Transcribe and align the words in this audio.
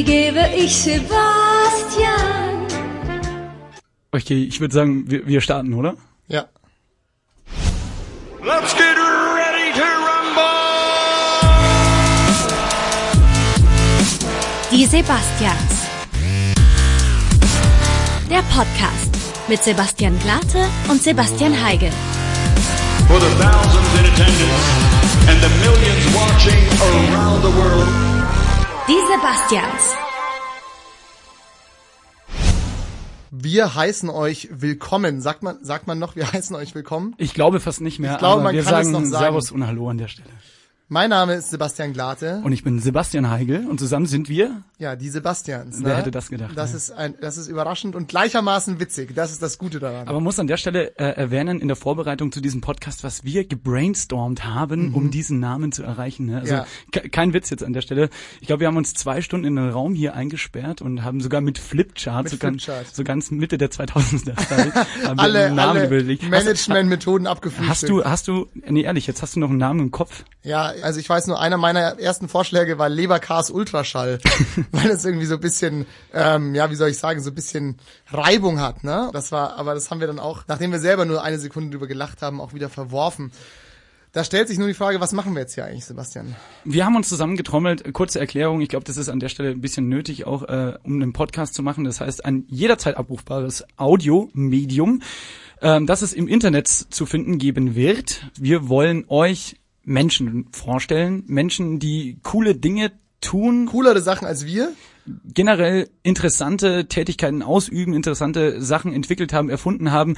die 0.00 0.04
gebe 0.04 0.40
ich 0.56 0.74
Sebastian. 0.74 2.66
Okay, 4.12 4.44
ich 4.44 4.60
würde 4.60 4.74
sagen, 4.74 5.10
wir, 5.10 5.26
wir 5.26 5.40
starten, 5.40 5.74
oder? 5.74 5.96
Ja. 6.28 6.46
Let's 8.42 8.74
get 8.74 8.96
ready 8.96 9.72
to 9.74 9.84
rumble! 10.08 10.42
Die 14.72 14.86
Sebastians. 14.86 15.86
Der 18.30 18.42
Podcast 18.54 19.10
mit 19.48 19.62
Sebastian 19.62 20.18
Glate 20.20 20.68
und 20.88 21.02
Sebastian 21.02 21.52
Heigel. 21.62 21.90
For 23.08 23.18
the 23.20 23.26
thousands 23.42 23.98
in 23.98 24.06
attendance 24.06 24.70
and 25.28 25.42
the 25.42 25.50
millions 25.60 26.14
watching 26.14 26.60
around 26.80 27.42
the 27.42 27.50
world. 27.50 28.09
Die 28.90 28.98
Sebastians. 29.06 29.94
Wir 33.30 33.76
heißen 33.76 34.10
euch 34.10 34.48
willkommen. 34.50 35.20
Sagt 35.20 35.44
man, 35.44 35.64
sagt 35.64 35.86
man 35.86 36.00
noch, 36.00 36.16
wir 36.16 36.32
heißen 36.32 36.56
euch 36.56 36.74
willkommen? 36.74 37.14
Ich 37.16 37.32
glaube 37.32 37.60
fast 37.60 37.80
nicht 37.82 38.00
mehr, 38.00 38.14
Ich 38.14 38.18
glaube, 38.18 38.32
aber 38.34 38.42
man 38.42 38.54
wir 38.56 38.64
kann 38.64 38.80
es 38.80 38.86
sagen, 38.86 38.90
noch 38.90 39.04
sagen. 39.08 39.22
Servus 39.22 39.52
und 39.52 39.64
Hallo 39.64 39.88
an 39.90 39.98
der 39.98 40.08
Stelle. 40.08 40.28
Mein 40.92 41.10
Name 41.10 41.34
ist 41.34 41.50
Sebastian 41.50 41.92
Glate. 41.92 42.40
Und 42.42 42.50
ich 42.50 42.64
bin 42.64 42.80
Sebastian 42.80 43.30
Heigel 43.30 43.64
und 43.68 43.78
zusammen 43.78 44.06
sind 44.06 44.28
wir. 44.28 44.64
Ja, 44.80 44.96
die 44.96 45.08
Sebastians. 45.08 45.76
Wer 45.80 45.90
ne? 45.92 45.96
hätte 45.98 46.10
das 46.10 46.30
gedacht, 46.30 46.50
Das 46.56 46.72
ja. 46.72 46.76
ist 46.78 46.90
ein, 46.90 47.14
das 47.20 47.36
ist 47.38 47.46
überraschend 47.46 47.94
und 47.94 48.08
gleichermaßen 48.08 48.80
witzig. 48.80 49.14
Das 49.14 49.30
ist 49.30 49.40
das 49.40 49.58
Gute 49.58 49.78
daran. 49.78 50.08
Aber 50.08 50.14
man 50.14 50.24
muss 50.24 50.40
an 50.40 50.48
der 50.48 50.56
Stelle 50.56 50.98
äh, 50.98 51.04
erwähnen, 51.14 51.60
in 51.60 51.68
der 51.68 51.76
Vorbereitung 51.76 52.32
zu 52.32 52.40
diesem 52.40 52.60
Podcast, 52.60 53.04
was 53.04 53.22
wir 53.22 53.44
gebrainstormt 53.46 54.44
haben, 54.44 54.92
um 54.92 55.12
diesen 55.12 55.38
Namen 55.38 55.70
zu 55.70 55.84
erreichen. 55.84 56.26
Ne? 56.26 56.40
Also 56.40 56.54
Mhm. 56.54 56.58
Ja. 56.58 56.66
ke- 56.90 57.08
kein 57.08 57.34
Witz 57.34 57.50
jetzt 57.50 57.62
an 57.62 57.72
der 57.72 57.82
Stelle. 57.82 58.10
Ich 58.40 58.48
glaube, 58.48 58.60
wir 58.60 58.66
haben 58.66 58.76
uns 58.76 58.92
zwei 58.92 59.22
Stunden 59.22 59.46
in 59.46 59.58
einen 59.58 59.70
Raum 59.70 59.94
hier 59.94 60.14
eingesperrt 60.14 60.82
und 60.82 61.04
haben 61.04 61.20
sogar 61.20 61.40
mit 61.40 61.58
Flipchart, 61.58 62.24
Mit 62.24 62.32
so, 62.32 62.38
ganz, 62.38 62.64
Flipchart. 62.64 62.86
so 62.92 63.04
ganz 63.04 63.30
Mitte 63.30 63.58
der 63.58 63.70
2000er 63.70 64.34
Zeit, 64.48 64.74
haben 65.06 65.20
alle 65.20 65.44
einen 65.46 65.54
Namen 65.54 65.82
alle 65.82 66.18
Managementmethoden 66.28 67.28
abgefrühstückt. 67.28 67.68
Hast 67.70 67.88
du, 67.88 68.02
hast 68.04 68.26
du, 68.26 68.48
nee 68.68 68.82
ehrlich, 68.82 69.06
jetzt 69.06 69.22
hast 69.22 69.36
du 69.36 69.40
noch 69.40 69.50
einen 69.50 69.58
Namen 69.58 69.78
im 69.78 69.90
Kopf? 69.92 70.24
Ja, 70.42 70.72
also 70.82 71.00
ich 71.00 71.08
weiß 71.08 71.26
nur, 71.26 71.40
einer 71.40 71.56
meiner 71.56 71.98
ersten 71.98 72.28
Vorschläge 72.28 72.78
war 72.78 72.88
Leberkas 72.88 73.50
Ultraschall, 73.50 74.18
weil 74.72 74.90
es 74.90 75.04
irgendwie 75.04 75.26
so 75.26 75.34
ein 75.34 75.40
bisschen, 75.40 75.86
ähm, 76.12 76.54
ja, 76.54 76.70
wie 76.70 76.74
soll 76.76 76.88
ich 76.88 76.98
sagen, 76.98 77.20
so 77.20 77.30
ein 77.30 77.34
bisschen 77.34 77.78
Reibung 78.10 78.60
hat, 78.60 78.84
ne? 78.84 79.10
Das 79.12 79.32
war, 79.32 79.56
aber 79.56 79.74
das 79.74 79.90
haben 79.90 80.00
wir 80.00 80.06
dann 80.06 80.18
auch, 80.18 80.44
nachdem 80.48 80.72
wir 80.72 80.78
selber 80.78 81.04
nur 81.04 81.22
eine 81.22 81.38
Sekunde 81.38 81.70
drüber 81.70 81.86
gelacht 81.86 82.22
haben, 82.22 82.40
auch 82.40 82.54
wieder 82.54 82.68
verworfen. 82.68 83.32
Da 84.12 84.24
stellt 84.24 84.48
sich 84.48 84.58
nur 84.58 84.66
die 84.66 84.74
Frage, 84.74 85.00
was 85.00 85.12
machen 85.12 85.34
wir 85.34 85.42
jetzt 85.42 85.54
hier 85.54 85.64
eigentlich, 85.64 85.84
Sebastian? 85.84 86.34
Wir 86.64 86.84
haben 86.84 86.96
uns 86.96 87.08
zusammengetrommelt. 87.08 87.92
Kurze 87.92 88.18
Erklärung. 88.18 88.60
Ich 88.60 88.68
glaube, 88.68 88.84
das 88.84 88.96
ist 88.96 89.08
an 89.08 89.20
der 89.20 89.28
Stelle 89.28 89.50
ein 89.50 89.60
bisschen 89.60 89.88
nötig, 89.88 90.26
auch 90.26 90.42
äh, 90.42 90.74
um 90.82 90.94
einen 90.94 91.12
Podcast 91.12 91.54
zu 91.54 91.62
machen. 91.62 91.84
Das 91.84 92.00
heißt, 92.00 92.24
ein 92.24 92.44
jederzeit 92.48 92.96
abrufbares 92.96 93.64
Audio-Medium, 93.76 95.02
ähm, 95.62 95.86
das 95.86 96.02
es 96.02 96.12
im 96.12 96.26
Internet 96.26 96.66
zu 96.66 97.06
finden 97.06 97.38
geben 97.38 97.76
wird. 97.76 98.26
Wir 98.36 98.68
wollen 98.68 99.04
euch 99.06 99.59
Menschen 99.90 100.46
vorstellen. 100.52 101.24
Menschen, 101.26 101.80
die 101.80 102.18
coole 102.22 102.54
Dinge 102.54 102.92
tun, 103.20 103.66
Coolere 103.66 104.00
Sachen 104.00 104.26
als 104.26 104.46
wir? 104.46 104.72
generell 105.24 105.88
interessante 106.02 106.86
Tätigkeiten 106.86 107.42
ausüben, 107.42 107.92
interessante 107.92 108.62
Sachen 108.62 108.92
entwickelt 108.92 109.32
haben, 109.32 109.50
erfunden 109.50 109.90
haben, 109.90 110.16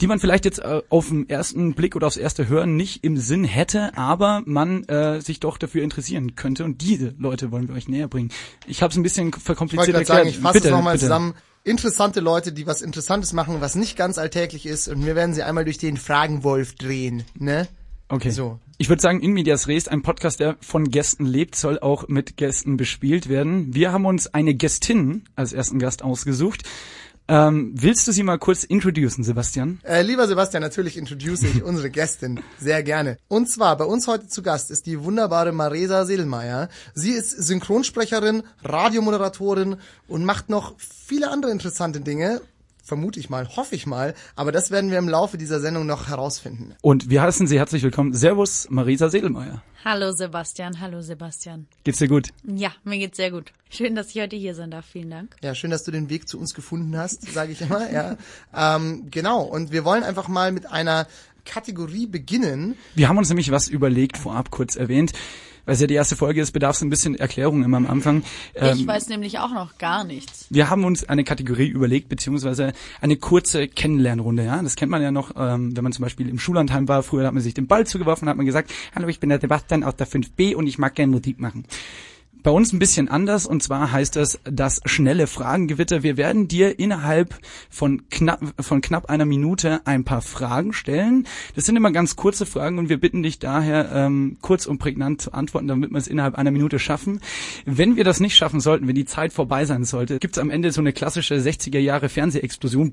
die 0.00 0.06
man 0.06 0.20
vielleicht 0.20 0.44
jetzt 0.44 0.58
äh, 0.58 0.82
auf 0.90 1.08
den 1.08 1.28
ersten 1.28 1.74
Blick 1.74 1.96
oder 1.96 2.06
aufs 2.06 2.18
erste 2.18 2.46
Hören 2.46 2.76
nicht 2.76 3.02
im 3.02 3.16
Sinn 3.16 3.44
hätte, 3.44 3.96
aber 3.96 4.42
man 4.44 4.84
äh, 4.84 5.20
sich 5.22 5.40
doch 5.40 5.56
dafür 5.56 5.82
interessieren 5.82 6.36
könnte. 6.36 6.64
Und 6.64 6.82
diese 6.82 7.14
Leute 7.18 7.50
wollen 7.50 7.68
wir 7.68 7.74
euch 7.74 7.88
näher 7.88 8.08
bringen. 8.08 8.30
Ich 8.66 8.82
habe 8.82 8.90
es 8.90 8.96
ein 8.98 9.02
bisschen 9.02 9.30
Ich 9.34 9.42
verkompliziert 9.42 10.06
sagen, 10.06 10.26
erklärt. 10.26 10.36
ich 10.36 10.38
fasse 10.38 10.58
es 10.58 10.70
nochmal 10.70 10.98
zusammen. 10.98 11.34
Interessante 11.64 12.20
Leute, 12.20 12.52
die 12.52 12.66
was 12.66 12.82
Interessantes 12.82 13.32
machen, 13.32 13.60
was 13.60 13.74
nicht 13.74 13.96
ganz 13.96 14.18
alltäglich 14.18 14.66
ist, 14.66 14.86
und 14.86 15.04
wir 15.04 15.16
werden 15.16 15.34
sie 15.34 15.42
einmal 15.42 15.64
durch 15.64 15.78
den 15.78 15.96
Fragenwolf 15.96 16.74
drehen, 16.76 17.24
ne? 17.34 17.66
Okay. 18.08 18.30
So. 18.30 18.60
Ich 18.78 18.90
würde 18.90 19.00
sagen, 19.00 19.22
in 19.22 19.32
Medias 19.32 19.68
Res, 19.68 19.88
ein 19.88 20.02
Podcast, 20.02 20.38
der 20.38 20.56
von 20.60 20.90
Gästen 20.90 21.24
lebt, 21.24 21.56
soll 21.56 21.78
auch 21.78 22.08
mit 22.08 22.36
Gästen 22.36 22.76
bespielt 22.76 23.26
werden. 23.26 23.74
Wir 23.74 23.90
haben 23.90 24.04
uns 24.04 24.26
eine 24.34 24.54
Gästin 24.54 25.24
als 25.34 25.54
ersten 25.54 25.78
Gast 25.78 26.02
ausgesucht. 26.02 26.62
Ähm, 27.26 27.72
willst 27.74 28.06
du 28.06 28.12
sie 28.12 28.22
mal 28.22 28.38
kurz 28.38 28.64
introducen, 28.64 29.24
Sebastian? 29.24 29.80
Äh, 29.82 30.02
lieber 30.02 30.28
Sebastian, 30.28 30.62
natürlich 30.62 30.98
introduce 30.98 31.44
ich 31.44 31.62
unsere 31.64 31.88
Gästin 31.88 32.40
sehr 32.58 32.82
gerne. 32.82 33.16
Und 33.28 33.48
zwar 33.48 33.78
bei 33.78 33.86
uns 33.86 34.08
heute 34.08 34.28
zu 34.28 34.42
Gast 34.42 34.70
ist 34.70 34.84
die 34.84 35.02
wunderbare 35.02 35.52
Maresa 35.52 36.04
Sedelmeier. 36.04 36.68
Sie 36.92 37.12
ist 37.12 37.30
Synchronsprecherin, 37.30 38.42
Radiomoderatorin 38.62 39.76
und 40.06 40.26
macht 40.26 40.50
noch 40.50 40.74
viele 40.78 41.30
andere 41.30 41.50
interessante 41.50 42.00
Dinge. 42.00 42.42
Vermute 42.86 43.18
ich 43.18 43.28
mal, 43.28 43.48
hoffe 43.56 43.74
ich 43.74 43.84
mal. 43.84 44.14
Aber 44.36 44.52
das 44.52 44.70
werden 44.70 44.92
wir 44.92 44.98
im 44.98 45.08
Laufe 45.08 45.36
dieser 45.38 45.58
Sendung 45.58 45.86
noch 45.86 46.06
herausfinden. 46.06 46.76
Und 46.82 47.10
wir 47.10 47.20
heißen 47.20 47.48
Sie 47.48 47.58
herzlich 47.58 47.82
willkommen. 47.82 48.14
Servus, 48.14 48.68
Marisa 48.70 49.08
Sedelmeier. 49.08 49.60
Hallo 49.84 50.12
Sebastian, 50.12 50.80
hallo 50.80 51.00
Sebastian. 51.00 51.66
Geht's 51.82 51.98
dir 51.98 52.06
gut? 52.06 52.28
Ja, 52.44 52.70
mir 52.84 52.98
geht's 52.98 53.16
sehr 53.16 53.32
gut. 53.32 53.50
Schön, 53.70 53.96
dass 53.96 54.14
ich 54.14 54.22
heute 54.22 54.36
hier 54.36 54.54
sein 54.54 54.70
darf. 54.70 54.86
Vielen 54.86 55.10
Dank. 55.10 55.34
Ja, 55.42 55.56
schön, 55.56 55.72
dass 55.72 55.82
du 55.82 55.90
den 55.90 56.10
Weg 56.10 56.28
zu 56.28 56.38
uns 56.38 56.54
gefunden 56.54 56.96
hast, 56.96 57.28
sage 57.32 57.50
ich 57.50 57.60
immer. 57.60 57.90
Ja, 57.90 58.16
ähm, 58.54 59.08
genau. 59.10 59.42
Und 59.42 59.72
wir 59.72 59.84
wollen 59.84 60.04
einfach 60.04 60.28
mal 60.28 60.52
mit 60.52 60.70
einer 60.70 61.08
Kategorie 61.44 62.06
beginnen. 62.06 62.76
Wir 62.94 63.08
haben 63.08 63.18
uns 63.18 63.28
nämlich 63.28 63.50
was 63.50 63.66
überlegt, 63.66 64.16
vorab 64.16 64.52
kurz 64.52 64.76
erwähnt. 64.76 65.12
Weil 65.66 65.74
es 65.74 65.80
ja 65.80 65.86
die 65.86 65.94
erste 65.94 66.16
Folge 66.16 66.40
ist, 66.40 66.52
bedarf 66.52 66.76
es 66.76 66.82
ein 66.82 66.90
bisschen 66.90 67.16
Erklärung 67.16 67.62
immer 67.64 67.76
am 67.76 67.86
Anfang. 67.86 68.22
ich 68.54 68.62
Ähm, 68.62 68.86
weiß 68.86 69.08
nämlich 69.08 69.38
auch 69.40 69.52
noch 69.52 69.76
gar 69.78 70.04
nichts. 70.04 70.46
wir 70.48 70.70
haben 70.70 70.84
uns 70.84 71.08
eine 71.08 71.24
Kategorie 71.24 71.68
überlegt, 71.68 72.08
beziehungsweise 72.08 72.72
eine 73.00 73.16
kurze 73.16 73.68
Kennenlernrunde. 73.68 74.44
Ja, 74.44 74.62
Das 74.62 74.76
kennt 74.76 74.90
man 74.90 75.02
ja 75.02 75.10
noch, 75.10 75.32
ähm, 75.36 75.76
wenn 75.76 75.82
man 75.84 75.92
zum 75.92 76.04
Beispiel 76.04 76.28
im 76.28 76.38
Schullandheim 76.38 76.88
war. 76.88 77.02
Früher 77.02 77.26
hat 77.26 77.34
man 77.34 77.42
sich 77.42 77.54
den 77.54 77.66
Ball 77.66 77.86
zugeworfen, 77.86 78.28
hat 78.28 78.36
man 78.36 78.46
gesagt, 78.46 78.72
hallo, 78.94 79.08
ich 79.08 79.20
bin 79.20 79.28
der 79.28 79.40
Sebastian 79.40 79.82
aus 79.84 79.96
der 79.96 80.06
5b 80.06 80.54
und 80.54 80.66
ich 80.66 80.78
mag 80.78 80.94
gerne 80.94 81.12
Musik 81.12 81.40
machen. 81.40 81.64
Bei 82.46 82.52
uns 82.52 82.72
ein 82.72 82.78
bisschen 82.78 83.08
anders 83.08 83.44
und 83.44 83.60
zwar 83.60 83.90
heißt 83.90 84.14
das 84.14 84.38
das 84.44 84.80
schnelle 84.84 85.26
Fragengewitter. 85.26 86.04
Wir 86.04 86.16
werden 86.16 86.46
dir 86.46 86.78
innerhalb 86.78 87.34
von 87.70 88.08
knapp, 88.08 88.40
von 88.60 88.80
knapp 88.80 89.10
einer 89.10 89.24
Minute 89.24 89.80
ein 89.84 90.04
paar 90.04 90.22
Fragen 90.22 90.72
stellen. 90.72 91.26
Das 91.56 91.64
sind 91.64 91.74
immer 91.74 91.90
ganz 91.90 92.14
kurze 92.14 92.46
Fragen 92.46 92.78
und 92.78 92.88
wir 92.88 93.00
bitten 93.00 93.24
dich 93.24 93.40
daher 93.40 93.90
ähm, 93.92 94.36
kurz 94.42 94.66
und 94.66 94.78
prägnant 94.78 95.22
zu 95.22 95.32
antworten, 95.32 95.66
damit 95.66 95.90
wir 95.90 95.98
es 95.98 96.06
innerhalb 96.06 96.36
einer 96.36 96.52
Minute 96.52 96.78
schaffen. 96.78 97.18
Wenn 97.64 97.96
wir 97.96 98.04
das 98.04 98.20
nicht 98.20 98.36
schaffen 98.36 98.60
sollten, 98.60 98.86
wenn 98.86 98.94
die 98.94 99.06
Zeit 99.06 99.32
vorbei 99.32 99.64
sein 99.64 99.82
sollte, 99.82 100.20
gibt 100.20 100.36
es 100.36 100.40
am 100.40 100.50
Ende 100.50 100.70
so 100.70 100.80
eine 100.80 100.92
klassische 100.92 101.34
60er 101.34 101.80
Jahre 101.80 102.08
Fernsehexplosion. 102.08 102.92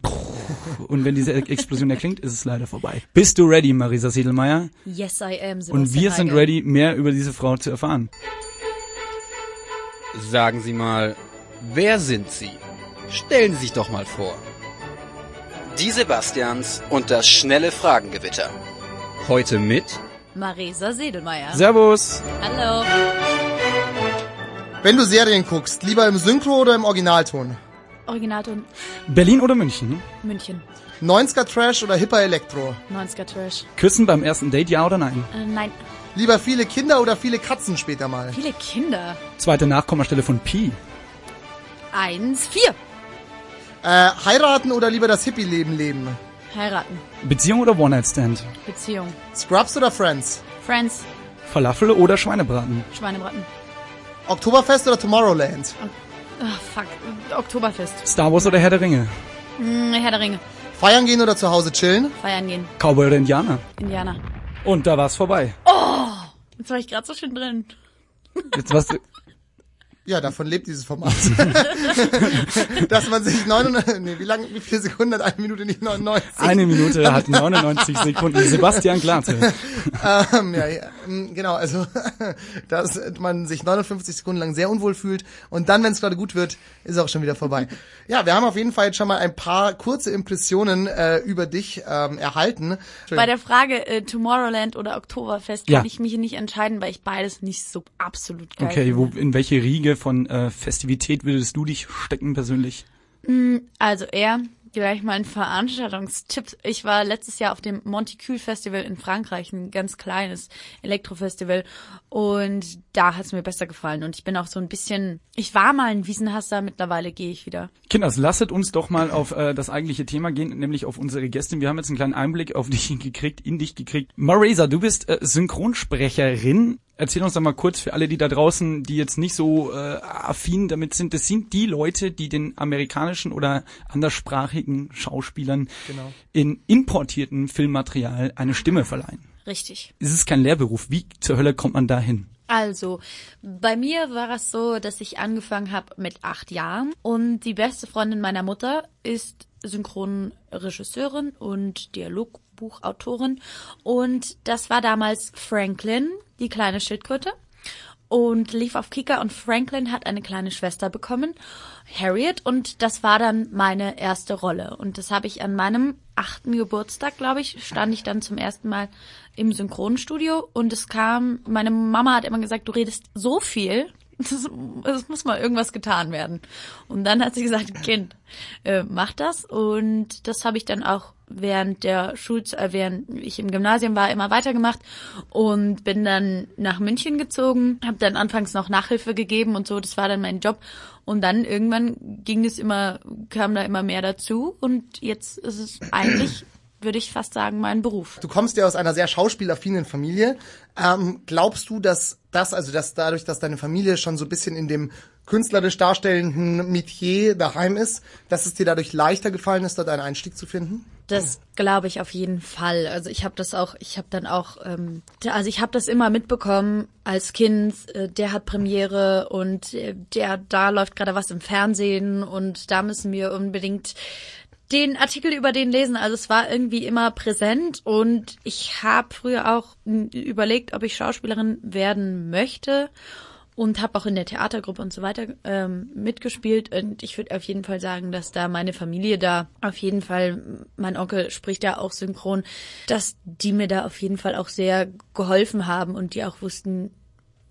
Und 0.88 1.06
wenn 1.06 1.14
diese 1.14 1.31
Explosion 1.31 1.91
erklingt, 1.91 2.20
ist 2.22 2.34
es 2.34 2.44
leider 2.44 2.66
vorbei. 2.66 3.03
Bist 3.14 3.38
du 3.38 3.46
ready, 3.46 3.72
Marisa 3.72 4.09
Siedelmeier? 4.09 4.70
Yes, 4.84 5.22
I 5.22 5.40
am, 5.40 5.62
Sebastian 5.62 5.78
Und 5.78 5.94
wir 5.94 6.09
sind 6.09 6.34
ready, 6.34 6.64
mehr 6.66 6.96
über 6.96 7.12
diese 7.12 7.34
Frau 7.34 7.56
zu 7.56 7.70
erfahren. 7.70 8.09
Sagen 10.19 10.62
Sie 10.62 10.74
mal, 10.74 11.16
wer 11.74 12.00
sind 12.00 12.29
Sie? 12.31 12.51
Stellen 13.09 13.53
Sie 13.53 13.62
sich 13.62 13.74
doch 13.74 13.90
mal 13.90 14.06
vor. 14.06 14.35
Die 15.79 15.91
Sebastians 15.91 16.84
und 16.91 17.09
das 17.09 17.28
schnelle 17.28 17.72
Fragengewitter. 17.72 18.50
Heute 19.28 19.57
mit 19.57 20.00
Marisa 20.35 20.91
Sedelmeier. 20.91 21.53
Servus! 21.56 22.22
Hallo. 22.41 22.85
Wenn 24.84 24.97
du 24.97 25.03
Serien 25.06 25.46
guckst, 25.47 25.81
lieber 25.84 26.07
im 26.07 26.18
Synchro 26.18 26.62
oder 26.62 26.75
im 26.75 26.84
Originalton? 26.85 27.57
Originalton 28.06 28.66
Berlin 29.07 29.41
oder 29.41 29.56
München? 29.56 30.02
München. 30.22 30.61
90er 31.02 31.46
Trash 31.46 31.84
oder 31.84 31.96
Hipper 31.96 32.22
Elektro? 32.22 32.76
90er 32.93 33.26
Trash. 33.26 33.64
Küssen 33.78 34.05
beim 34.05 34.23
ersten 34.23 34.52
Date, 34.52 34.70
ja 34.70 34.85
oder 34.85 34.97
nein? 34.97 35.23
Äh, 35.34 35.46
nein, 35.46 35.72
Lieber 36.15 36.37
viele 36.39 36.65
Kinder 36.65 37.01
oder 37.01 37.15
viele 37.15 37.39
Katzen 37.39 37.77
später 37.77 38.07
mal? 38.07 38.31
viele 38.33 38.53
Kinder. 38.53 39.15
Zweite 39.37 39.65
Nachkommastelle 39.67 40.21
von 40.23 40.39
Pi. 40.39 40.71
Eins, 41.91 42.47
vier. 42.47 42.73
Äh, 43.83 44.09
heiraten 44.25 44.71
oder 44.71 44.89
lieber 44.89 45.07
das 45.07 45.23
Hippie-Leben 45.23 45.75
leben? 45.77 46.07
Heiraten. 46.55 46.99
Beziehung 47.23 47.61
oder 47.61 47.77
One-Night-Stand? 47.77 48.43
Beziehung. 48.65 49.11
Scrubs 49.35 49.75
oder 49.75 49.91
Friends? 49.91 50.41
Friends. 50.65 51.03
Falafel 51.51 51.91
oder 51.91 52.15
Schweinebraten? 52.15 52.83
Schweinebraten. 52.97 53.43
Oktoberfest 54.27 54.87
oder 54.87 54.97
Tomorrowland? 54.97 55.73
Ah, 56.41 56.57
fuck. 56.73 56.85
Oktoberfest. 57.37 58.07
Star 58.07 58.31
Wars 58.31 58.45
oder 58.45 58.59
Herr 58.59 58.69
der 58.69 58.81
Ringe? 58.81 59.07
Hm, 59.57 59.93
Herr 59.93 60.11
der 60.11 60.19
Ringe. 60.19 60.39
Feiern 60.79 61.05
gehen 61.05 61.21
oder 61.21 61.35
zu 61.35 61.49
Hause 61.49 61.71
chillen? 61.71 62.11
Feiern 62.21 62.47
gehen. 62.47 62.65
Cowboy 62.79 63.07
oder 63.07 63.17
Indianer? 63.17 63.59
Indianer. 63.79 64.15
Und 64.63 64.87
da 64.87 64.97
war's 64.97 65.15
vorbei. 65.15 65.53
Jetzt 66.58 66.70
war 66.70 66.78
ich 66.78 66.88
gerade 66.88 67.05
so 67.05 67.14
schön 67.14 67.35
drin. 67.35 67.66
Jetzt 68.55 68.73
warst 68.73 68.91
du... 68.91 69.00
Ja, 70.05 70.20
davon 70.20 70.47
lebt 70.47 70.67
dieses 70.67 70.84
Format. 70.84 71.14
Dass 72.90 73.09
man 73.09 73.23
sich 73.23 73.46
99, 73.46 74.00
nee, 74.02 74.16
wie 74.20 74.26
lange, 74.26 74.53
wie 74.53 74.59
viele 74.59 74.82
Sekunden 74.82 75.14
hat 75.14 75.22
eine 75.22 75.41
Minute 75.41 75.66
nicht 75.66 75.82
99? 75.82 76.29
Eine 76.40 76.66
Minute 76.66 77.14
hat 77.14 77.29
99 77.29 77.97
Sekunden. 78.00 78.44
Sebastian 78.44 79.00
Glate. 79.00 79.38
ähm, 80.34 80.53
ja, 80.53 80.67
ja, 80.67 80.82
ähm, 81.08 81.34
genau, 81.34 81.53
also, 81.53 81.88
dass 82.67 83.00
man 83.17 83.47
sich 83.47 83.64
59 83.64 84.17
Sekunden 84.17 84.41
lang 84.41 84.53
sehr 84.53 84.70
unwohl 84.70 84.94
fühlt 84.94 85.23
und 85.50 85.70
dann, 85.70 85.84
wenn 85.84 85.94
es 85.94 86.02
gerade 86.02 86.17
gut 86.17 86.35
wird, 86.35 86.58
ist 86.84 86.97
auch 86.97 87.08
schon 87.08 87.22
wieder 87.22 87.35
vorbei. 87.35 87.70
Ja, 88.09 88.26
wir 88.26 88.34
haben 88.34 88.44
auf 88.44 88.58
jeden 88.58 88.73
Fall 88.73 88.88
jetzt 88.88 88.97
schon 88.97 89.08
mal 89.08 89.20
ein 89.20 89.34
paar 89.34 89.73
kurze 89.73 90.11
Impressionen 90.11 90.88
äh, 90.88 91.20
über 91.20 91.46
dich 91.46 91.84
ähm, 91.88 92.17
erhalten. 92.17 92.78
Bei 93.09 93.26
der 93.26 93.38
Frage 93.38 93.88
äh, 93.88 94.02
Tomorrowland 94.02 94.76
oder 94.76 94.97
Oktoberfest 94.97 95.70
Ja. 95.70 95.79
kann 95.79 95.88
ich 95.88 96.02
mich 96.02 96.17
nicht 96.17 96.34
entscheiden, 96.34 96.82
weil 96.82 96.91
ich 96.91 97.03
beides 97.03 97.41
nicht 97.41 97.64
so 97.64 97.85
absolut 97.97 98.58
geil 98.58 98.67
Okay, 98.70 98.97
wo, 98.97 99.06
in 99.16 99.34
welche 99.34 99.56
Riege 99.56 99.92
von 99.95 100.25
äh, 100.25 100.49
Festivität 100.49 101.23
würdest 101.23 101.55
du 101.55 101.66
dich 101.66 101.87
stecken 101.90 102.34
persönlich? 102.34 102.85
Also 103.79 104.05
eher 104.05 104.41
gleich 104.73 105.03
mal 105.03 105.13
ein 105.13 105.23
Veranstaltungstipp. 105.23 106.57
Ich 106.63 106.84
war 106.84 107.03
letztes 107.03 107.40
Jahr 107.40 107.53
auf 107.53 107.61
dem 107.61 107.81
Monticule 107.85 108.40
Festival 108.40 108.81
in 108.81 108.97
Frankreich, 108.97 109.53
ein 109.53 109.72
ganz 109.72 109.97
kleines 109.97 110.49
Elektrofestival. 110.81 111.63
Und 112.09 112.79
da 112.91 113.16
hat 113.16 113.25
es 113.25 113.31
mir 113.31 113.43
besser 113.43 113.67
gefallen. 113.67 114.03
Und 114.03 114.17
ich 114.17 114.23
bin 114.23 114.35
auch 114.35 114.47
so 114.47 114.59
ein 114.59 114.67
bisschen, 114.67 115.19
ich 115.35 115.53
war 115.53 115.73
mal 115.73 115.91
ein 115.91 116.07
Wiesenhasser, 116.07 116.61
mittlerweile 116.61 117.11
gehe 117.11 117.31
ich 117.31 117.46
wieder. 117.46 117.69
Kinders, 117.89 118.17
lasset 118.17 118.51
uns 118.51 118.72
doch 118.72 118.89
mal 118.89 119.11
auf 119.11 119.31
äh, 119.31 119.53
das 119.53 119.69
eigentliche 119.69 120.05
Thema 120.05 120.31
gehen, 120.31 120.57
nämlich 120.57 120.85
auf 120.85 120.97
unsere 120.97 121.29
Gästin. 121.29 121.61
Wir 121.61 121.69
haben 121.69 121.78
jetzt 121.78 121.89
einen 121.89 121.97
kleinen 121.97 122.16
Einblick 122.16 122.55
auf 122.55 122.69
dich 122.69 122.87
gekriegt, 122.99 123.41
in 123.41 123.59
dich 123.59 123.75
gekriegt. 123.75 124.11
Marisa, 124.16 124.67
du 124.67 124.79
bist 124.79 125.07
äh, 125.07 125.19
Synchronsprecherin. 125.22 126.79
Erzähl 126.95 127.23
uns 127.23 127.34
doch 127.34 127.41
mal 127.41 127.53
kurz 127.53 127.79
für 127.79 127.93
alle, 127.93 128.07
die 128.07 128.17
da 128.17 128.28
draußen, 128.28 128.84
die 128.84 128.97
jetzt 128.97 129.17
nicht 129.17 129.34
so 129.34 129.72
äh, 129.73 129.75
affin 129.75 130.67
damit 130.67 130.93
sind, 130.93 131.13
das 131.13 131.25
sind 131.28 131.51
die 131.51 131.66
Leute, 131.66 132.11
die 132.11 132.29
den 132.29 132.53
amerikanischen 132.55 133.31
oder 133.31 133.63
anderssprachigen 133.90 134.90
Schauspielern 134.93 135.69
Genau. 135.87 136.13
in 136.34 136.61
importierten 136.67 137.47
Filmmaterial 137.47 138.34
eine 138.35 138.53
Stimme 138.53 138.85
verleihen. 138.85 139.23
Richtig. 139.47 139.93
Es 139.99 140.13
ist 140.13 140.25
kein 140.28 140.43
Lehrberuf. 140.43 140.90
Wie 140.90 141.05
zur 141.19 141.37
Hölle 141.37 141.53
kommt 141.53 141.73
man 141.73 141.87
da 141.87 141.99
hin? 141.99 142.28
Also, 142.47 142.99
bei 143.41 143.75
mir 143.75 144.11
war 144.11 144.29
es 144.35 144.51
so, 144.51 144.78
dass 144.78 145.01
ich 145.01 145.17
angefangen 145.17 145.72
habe 145.72 145.96
mit 145.97 146.19
acht 146.23 146.51
Jahren 146.51 146.93
und 147.01 147.39
die 147.39 147.53
beste 147.55 147.87
Freundin 147.87 148.22
meiner 148.22 148.43
Mutter 148.43 148.87
ist 149.01 149.47
Synchronregisseurin 149.63 151.29
und 151.39 151.96
Dialogbuchautorin 151.96 153.39
und 153.84 154.37
das 154.43 154.69
war 154.69 154.81
damals 154.81 155.31
Franklin, 155.35 156.09
die 156.43 156.49
kleine 156.49 156.79
Schildkröte 156.79 157.31
und 158.13 158.53
lief 158.53 158.75
auf 158.75 158.91
Kika 158.91 159.22
und 159.22 159.34
Franklin 159.34 159.91
hat 159.91 160.05
eine 160.05 160.22
kleine 160.22 160.51
Schwester 160.51 160.91
bekommen, 160.91 161.34
Harriet, 161.99 162.45
und 162.45 162.84
das 162.84 163.01
war 163.01 163.17
dann 163.17 163.47
meine 163.51 163.99
erste 163.99 164.35
Rolle. 164.35 164.78
Und 164.78 164.99
das 164.99 165.09
habe 165.09 165.25
ich 165.25 165.41
an 165.41 165.55
meinem 165.55 165.95
achten 166.16 166.55
Geburtstag, 166.55 167.17
glaube 167.17 167.41
ich, 167.41 167.66
stand 167.66 167.91
ich 167.91 168.03
dann 168.03 168.22
zum 168.22 168.37
ersten 168.37 168.69
Mal 168.69 168.87
im 169.35 169.51
Synchronstudio 169.51 170.47
und 170.53 170.72
es 170.73 170.87
kam, 170.87 171.40
meine 171.47 171.72
Mama 171.72 172.16
hat 172.16 172.25
immer 172.25 172.37
gesagt, 172.37 172.67
du 172.67 172.73
redest 172.73 173.05
so 173.16 173.39
viel, 173.39 173.87
es 174.19 175.09
muss 175.09 175.25
mal 175.25 175.39
irgendwas 175.39 175.73
getan 175.73 176.11
werden. 176.11 176.41
Und 176.87 177.05
dann 177.05 177.23
hat 177.23 177.34
sie 177.34 177.43
gesagt, 177.43 177.81
Kind, 177.84 178.16
äh, 178.63 178.84
mach 178.84 179.13
das. 179.13 179.43
Und 179.43 180.28
das 180.28 180.46
habe 180.46 180.57
ich 180.57 180.66
dann 180.66 180.84
auch 180.84 181.13
während 181.35 181.84
der 181.84 182.16
Schulzeit, 182.16 182.59
äh, 182.59 182.74
während 182.74 183.09
ich 183.18 183.40
im 183.40 183.52
Gymnasium 183.52 183.96
war, 183.96 184.12
immer 184.12 184.30
weitergemacht 184.30 184.80
und 185.30 185.84
bin 185.84 186.03
dann 186.03 186.47
nach 186.58 186.80
München 186.80 187.18
gezogen, 187.18 187.80
habe 187.85 187.97
dann 187.97 188.16
anfangs 188.16 188.53
noch 188.53 188.70
Nachhilfe 188.70 189.14
gegeben 189.14 189.56
und 189.56 189.68
so, 189.68 189.80
das 189.80 189.97
war 189.97 190.08
dann 190.08 190.22
mein 190.22 190.40
Job. 190.40 190.59
Und 191.06 191.22
dann 191.22 191.44
irgendwann 191.44 191.97
ging 192.24 192.46
es 192.46 192.59
immer, 192.59 193.00
kam 193.30 193.56
da 193.56 193.64
immer 193.64 193.84
mehr 193.84 194.02
dazu 194.02 194.56
und 194.59 195.02
jetzt 195.02 195.38
ist 195.38 195.59
es 195.59 195.80
eigentlich, 195.91 196.46
würde 196.80 196.97
ich 196.97 197.12
fast 197.12 197.34
sagen, 197.34 197.59
mein 197.59 197.82
Beruf. 197.82 198.20
Du 198.22 198.28
kommst 198.28 198.56
ja 198.56 198.66
aus 198.66 198.76
einer 198.76 198.94
sehr 198.94 199.08
schauspielaffinen 199.08 199.84
Familie. 199.84 200.38
Ähm, 200.82 201.22
glaubst 201.26 201.70
du, 201.70 201.80
dass 201.80 202.20
das, 202.32 202.53
also 202.53 202.72
dass 202.72 202.94
dadurch, 202.94 203.26
dass 203.26 203.40
deine 203.40 203.58
Familie 203.58 203.97
schon 203.97 204.18
so 204.18 204.26
ein 204.26 204.30
bisschen 204.30 204.56
in 204.56 204.68
dem 204.68 204.91
künstlerisch 205.26 205.78
darstellenden 205.78 206.72
Metier 206.72 207.35
daheim 207.35 207.78
ist, 207.78 208.02
dass 208.30 208.46
es 208.46 208.53
dir 208.53 208.66
dadurch 208.66 208.94
leichter 208.94 209.32
gefallen 209.32 209.64
ist, 209.64 209.78
dort 209.78 209.90
einen 209.90 210.02
Einstieg 210.02 210.38
zu 210.38 210.46
finden? 210.46 210.85
Das 211.08 211.41
glaube 211.55 211.88
ich 211.88 212.00
auf 212.00 212.11
jeden 212.11 212.40
Fall. 212.40 212.88
Also 212.88 213.09
ich 213.09 213.26
habe 213.26 213.35
das 213.35 213.53
auch, 213.53 213.76
ich 213.79 213.97
habe 213.97 214.08
dann 214.09 214.26
auch, 214.26 214.58
ähm, 214.64 215.02
also 215.29 215.50
ich 215.50 215.59
habe 215.59 215.72
das 215.72 215.88
immer 215.88 216.09
mitbekommen 216.09 216.88
als 217.03 217.34
Kind. 217.34 217.76
Äh, 217.94 218.08
der 218.09 218.32
hat 218.32 218.46
Premiere 218.46 219.29
und 219.29 219.73
äh, 219.73 219.96
der 220.14 220.38
da 220.38 220.70
läuft 220.70 220.96
gerade 220.96 221.14
was 221.14 221.29
im 221.29 221.41
Fernsehen 221.41 222.23
und 222.23 222.72
da 222.72 222.84
müssen 222.84 223.11
wir 223.11 223.34
unbedingt 223.34 223.96
den 224.72 224.96
Artikel 224.97 225.34
über 225.34 225.52
den 225.52 225.72
lesen. 225.72 225.97
Also 225.97 226.14
es 226.16 226.29
war 226.29 226.50
irgendwie 226.50 226.85
immer 226.85 227.11
präsent 227.11 227.82
und 227.84 228.38
ich 228.44 228.82
habe 228.82 229.14
früher 229.14 229.56
auch 229.56 229.76
überlegt, 229.85 230.73
ob 230.73 230.84
ich 230.84 230.96
Schauspielerin 230.96 231.59
werden 231.61 232.29
möchte 232.29 232.90
und 233.55 233.82
habe 233.82 233.97
auch 233.97 234.05
in 234.05 234.16
der 234.16 234.26
Theatergruppe 234.26 234.82
und 234.82 234.94
so 234.94 235.02
weiter 235.02 235.28
ähm, 235.44 235.90
mitgespielt. 235.96 236.73
Und 236.76 237.03
ich 237.03 237.17
würde 237.17 237.35
auf 237.35 237.44
jeden 237.44 237.64
Fall 237.64 237.79
sagen, 237.79 238.11
dass 238.11 238.32
da 238.32 238.47
meine 238.47 238.73
Familie 238.73 239.17
da 239.17 239.47
auf 239.61 239.78
jeden 239.78 240.02
Fall, 240.02 240.66
mein 240.76 240.97
Onkel 240.97 241.29
spricht 241.32 241.64
ja 241.64 241.78
auch 241.78 241.91
synchron, 241.91 242.44
dass 242.88 243.16
die 243.26 243.53
mir 243.53 243.67
da 243.67 243.85
auf 243.85 244.02
jeden 244.02 244.17
Fall 244.17 244.35
auch 244.35 244.50
sehr 244.50 244.88
geholfen 245.14 245.67
haben 245.67 245.96
und 245.96 246.16
die 246.16 246.23
auch 246.23 246.41
wussten, 246.41 246.91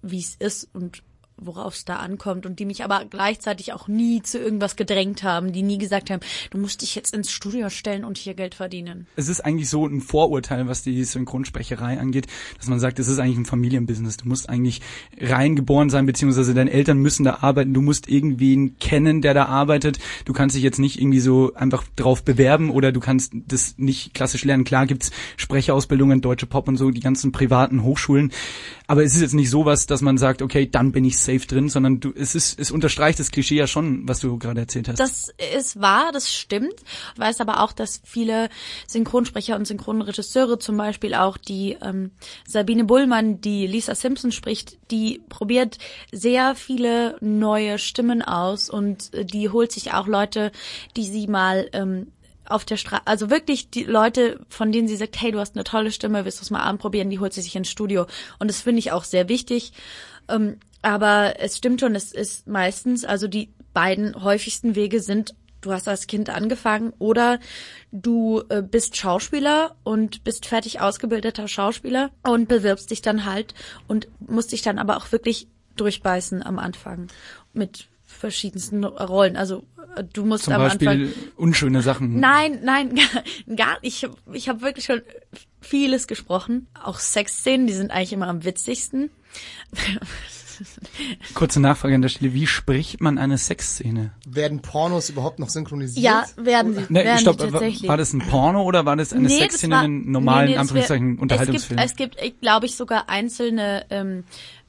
wie 0.02 0.20
es 0.20 0.34
ist 0.34 0.68
und 0.74 1.02
worauf 1.46 1.74
es 1.74 1.84
da 1.84 1.96
ankommt 1.96 2.46
und 2.46 2.58
die 2.58 2.64
mich 2.64 2.84
aber 2.84 3.04
gleichzeitig 3.04 3.72
auch 3.72 3.88
nie 3.88 4.22
zu 4.22 4.38
irgendwas 4.38 4.76
gedrängt 4.76 5.22
haben, 5.22 5.52
die 5.52 5.62
nie 5.62 5.78
gesagt 5.78 6.10
haben, 6.10 6.20
du 6.50 6.58
musst 6.58 6.82
dich 6.82 6.94
jetzt 6.94 7.14
ins 7.14 7.30
Studio 7.30 7.70
stellen 7.70 8.04
und 8.04 8.18
hier 8.18 8.34
Geld 8.34 8.54
verdienen. 8.54 9.06
es 9.16 9.28
ist 9.28 9.40
eigentlich 9.40 9.68
so 9.68 9.86
ein 9.86 10.00
Vorurteil, 10.00 10.68
was 10.68 10.82
die 10.82 11.04
Synchronsprecherei 11.04 11.98
angeht, 11.98 12.26
dass 12.58 12.68
man 12.68 12.80
sagt, 12.80 12.98
es 12.98 13.08
ist 13.08 13.18
eigentlich 13.18 13.38
ein 13.38 13.46
Familienbusiness. 13.46 14.16
Du 14.16 14.28
musst 14.28 14.48
eigentlich 14.48 14.80
reingeboren 15.20 15.90
sein, 15.90 16.06
beziehungsweise 16.06 16.54
deine 16.54 16.70
Eltern 16.70 16.98
müssen 16.98 17.24
da 17.24 17.38
arbeiten. 17.40 17.74
Du 17.74 17.82
musst 17.82 18.08
irgendwen 18.08 18.78
kennen, 18.78 19.22
der 19.22 19.34
da 19.34 19.46
arbeitet. 19.46 19.98
Du 20.24 20.32
kannst 20.32 20.56
dich 20.56 20.62
jetzt 20.62 20.78
nicht 20.78 21.00
irgendwie 21.00 21.20
so 21.20 21.54
einfach 21.54 21.84
drauf 21.96 22.24
bewerben 22.24 22.70
oder 22.70 22.92
du 22.92 23.00
kannst 23.00 23.32
das 23.34 23.74
nicht 23.78 24.14
klassisch 24.14 24.44
lernen. 24.44 24.64
Klar 24.64 24.86
gibt's 24.86 25.10
Sprecherausbildungen, 25.36 26.20
deutsche 26.20 26.46
Pop 26.46 26.68
und 26.68 26.76
so, 26.76 26.90
die 26.90 27.00
ganzen 27.00 27.32
privaten 27.32 27.82
Hochschulen. 27.82 28.32
Aber 28.92 29.02
es 29.02 29.14
ist 29.14 29.22
jetzt 29.22 29.32
nicht 29.32 29.48
sowas, 29.48 29.86
dass 29.86 30.02
man 30.02 30.18
sagt, 30.18 30.42
okay, 30.42 30.68
dann 30.70 30.92
bin 30.92 31.06
ich 31.06 31.18
safe 31.18 31.46
drin, 31.46 31.70
sondern 31.70 32.00
du, 32.00 32.12
es 32.14 32.34
ist, 32.34 32.60
es 32.60 32.70
unterstreicht 32.70 33.18
das 33.18 33.30
Klischee 33.30 33.54
ja 33.56 33.66
schon, 33.66 34.06
was 34.06 34.20
du 34.20 34.36
gerade 34.36 34.60
erzählt 34.60 34.86
hast. 34.86 35.00
Das 35.00 35.32
ist 35.56 35.80
wahr, 35.80 36.10
das 36.12 36.30
stimmt. 36.30 36.74
Ich 37.14 37.18
weiß 37.18 37.40
aber 37.40 37.62
auch, 37.62 37.72
dass 37.72 38.02
viele 38.04 38.50
Synchronsprecher 38.86 39.56
und 39.56 39.66
Synchronregisseure, 39.66 40.58
zum 40.58 40.76
Beispiel 40.76 41.14
auch 41.14 41.38
die 41.38 41.78
ähm, 41.80 42.10
Sabine 42.46 42.84
Bullmann, 42.84 43.40
die 43.40 43.66
Lisa 43.66 43.94
Simpson 43.94 44.30
spricht, 44.30 44.76
die 44.90 45.22
probiert 45.30 45.78
sehr 46.12 46.54
viele 46.54 47.16
neue 47.22 47.78
Stimmen 47.78 48.20
aus 48.20 48.68
und 48.68 49.14
äh, 49.14 49.24
die 49.24 49.48
holt 49.48 49.72
sich 49.72 49.94
auch 49.94 50.06
Leute, 50.06 50.52
die 50.98 51.04
sie 51.04 51.28
mal 51.28 51.66
ähm, 51.72 52.08
auf 52.46 52.64
der 52.64 52.76
Straße, 52.76 53.06
also 53.06 53.30
wirklich 53.30 53.70
die 53.70 53.84
Leute, 53.84 54.40
von 54.48 54.72
denen 54.72 54.88
sie 54.88 54.96
sagt, 54.96 55.20
hey, 55.20 55.32
du 55.32 55.38
hast 55.38 55.56
eine 55.56 55.64
tolle 55.64 55.92
Stimme, 55.92 56.24
willst 56.24 56.40
du 56.40 56.44
es 56.44 56.50
mal 56.50 56.62
anprobieren, 56.62 57.10
die 57.10 57.18
holt 57.18 57.32
sie 57.32 57.42
sich 57.42 57.56
ins 57.56 57.70
Studio. 57.70 58.06
Und 58.38 58.48
das 58.48 58.62
finde 58.62 58.80
ich 58.80 58.92
auch 58.92 59.04
sehr 59.04 59.28
wichtig. 59.28 59.72
Ähm, 60.28 60.58
aber 60.82 61.34
es 61.38 61.56
stimmt 61.56 61.80
schon, 61.80 61.94
es 61.94 62.12
ist 62.12 62.46
meistens, 62.46 63.04
also 63.04 63.28
die 63.28 63.52
beiden 63.72 64.22
häufigsten 64.22 64.74
Wege 64.74 65.00
sind, 65.00 65.34
du 65.60 65.72
hast 65.72 65.88
als 65.88 66.08
Kind 66.08 66.28
angefangen 66.28 66.92
oder 66.98 67.38
du 67.92 68.42
äh, 68.48 68.62
bist 68.62 68.96
Schauspieler 68.96 69.76
und 69.84 70.24
bist 70.24 70.46
fertig 70.46 70.80
ausgebildeter 70.80 71.48
Schauspieler 71.48 72.10
und 72.24 72.48
bewirbst 72.48 72.90
dich 72.90 73.00
dann 73.00 73.24
halt 73.24 73.54
und 73.88 74.08
musst 74.18 74.52
dich 74.52 74.62
dann 74.62 74.78
aber 74.78 74.96
auch 74.96 75.12
wirklich 75.12 75.46
durchbeißen 75.76 76.42
am 76.42 76.58
Anfang 76.58 77.06
mit 77.52 77.88
verschiedensten 78.22 78.84
Rollen. 78.84 79.36
Also 79.36 79.64
äh, 79.96 80.02
du 80.12 80.24
musst 80.24 80.44
Zum 80.44 80.54
am 80.54 80.60
Beispiel 80.62 80.88
Anfang 80.88 81.12
unschöne 81.36 81.82
Sachen. 81.82 82.18
Nein, 82.20 82.60
nein, 82.64 82.94
gar, 83.46 83.56
gar 83.56 83.78
ich, 83.82 84.06
ich 84.32 84.48
habe 84.48 84.62
wirklich 84.62 84.86
schon 84.86 85.02
vieles 85.60 86.06
gesprochen. 86.06 86.66
Auch 86.82 86.98
Sexszenen, 86.98 87.66
die 87.66 87.74
sind 87.74 87.90
eigentlich 87.90 88.12
immer 88.14 88.28
am 88.28 88.44
witzigsten. 88.44 89.10
Kurze 91.34 91.60
Nachfrage 91.60 91.94
an 91.94 92.02
der 92.02 92.08
Stelle, 92.08 92.34
wie 92.34 92.46
spricht 92.46 93.00
man 93.00 93.18
eine 93.18 93.36
Sexszene? 93.38 94.12
Werden 94.26 94.60
Pornos 94.62 95.08
überhaupt 95.10 95.38
noch 95.38 95.48
synchronisiert? 95.48 96.04
Ja, 96.04 96.24
werden 96.36 96.74
sie, 96.74 96.80
Ne, 96.88 97.04
werden 97.04 97.18
stopp, 97.18 97.40
sie 97.40 97.50
tatsächlich. 97.50 97.88
war 97.88 97.96
das 97.96 98.12
ein 98.12 98.20
Porno 98.20 98.62
oder 98.62 98.84
war 98.84 98.94
das 98.96 99.12
eine 99.12 99.22
Nee, 99.22 99.28
das 99.30 99.38
Sexszene 99.38 99.74
war- 99.74 99.84
in 99.84 100.02
einem 100.02 100.12
normalen, 100.12 100.46
nee, 100.46 100.52
nee, 100.52 100.58
Anführungszeichen, 100.58 101.16
wär- 101.16 101.22
Unterhaltungsfilm? 101.22 101.80
Es 101.80 101.96
gibt, 101.96 102.16
es 102.16 102.22
gibt 102.22 102.40
glaube 102.42 102.66
ich, 102.66 102.76
sogar 102.76 103.08
einzelne 103.08 103.86
ähm, 103.90 104.24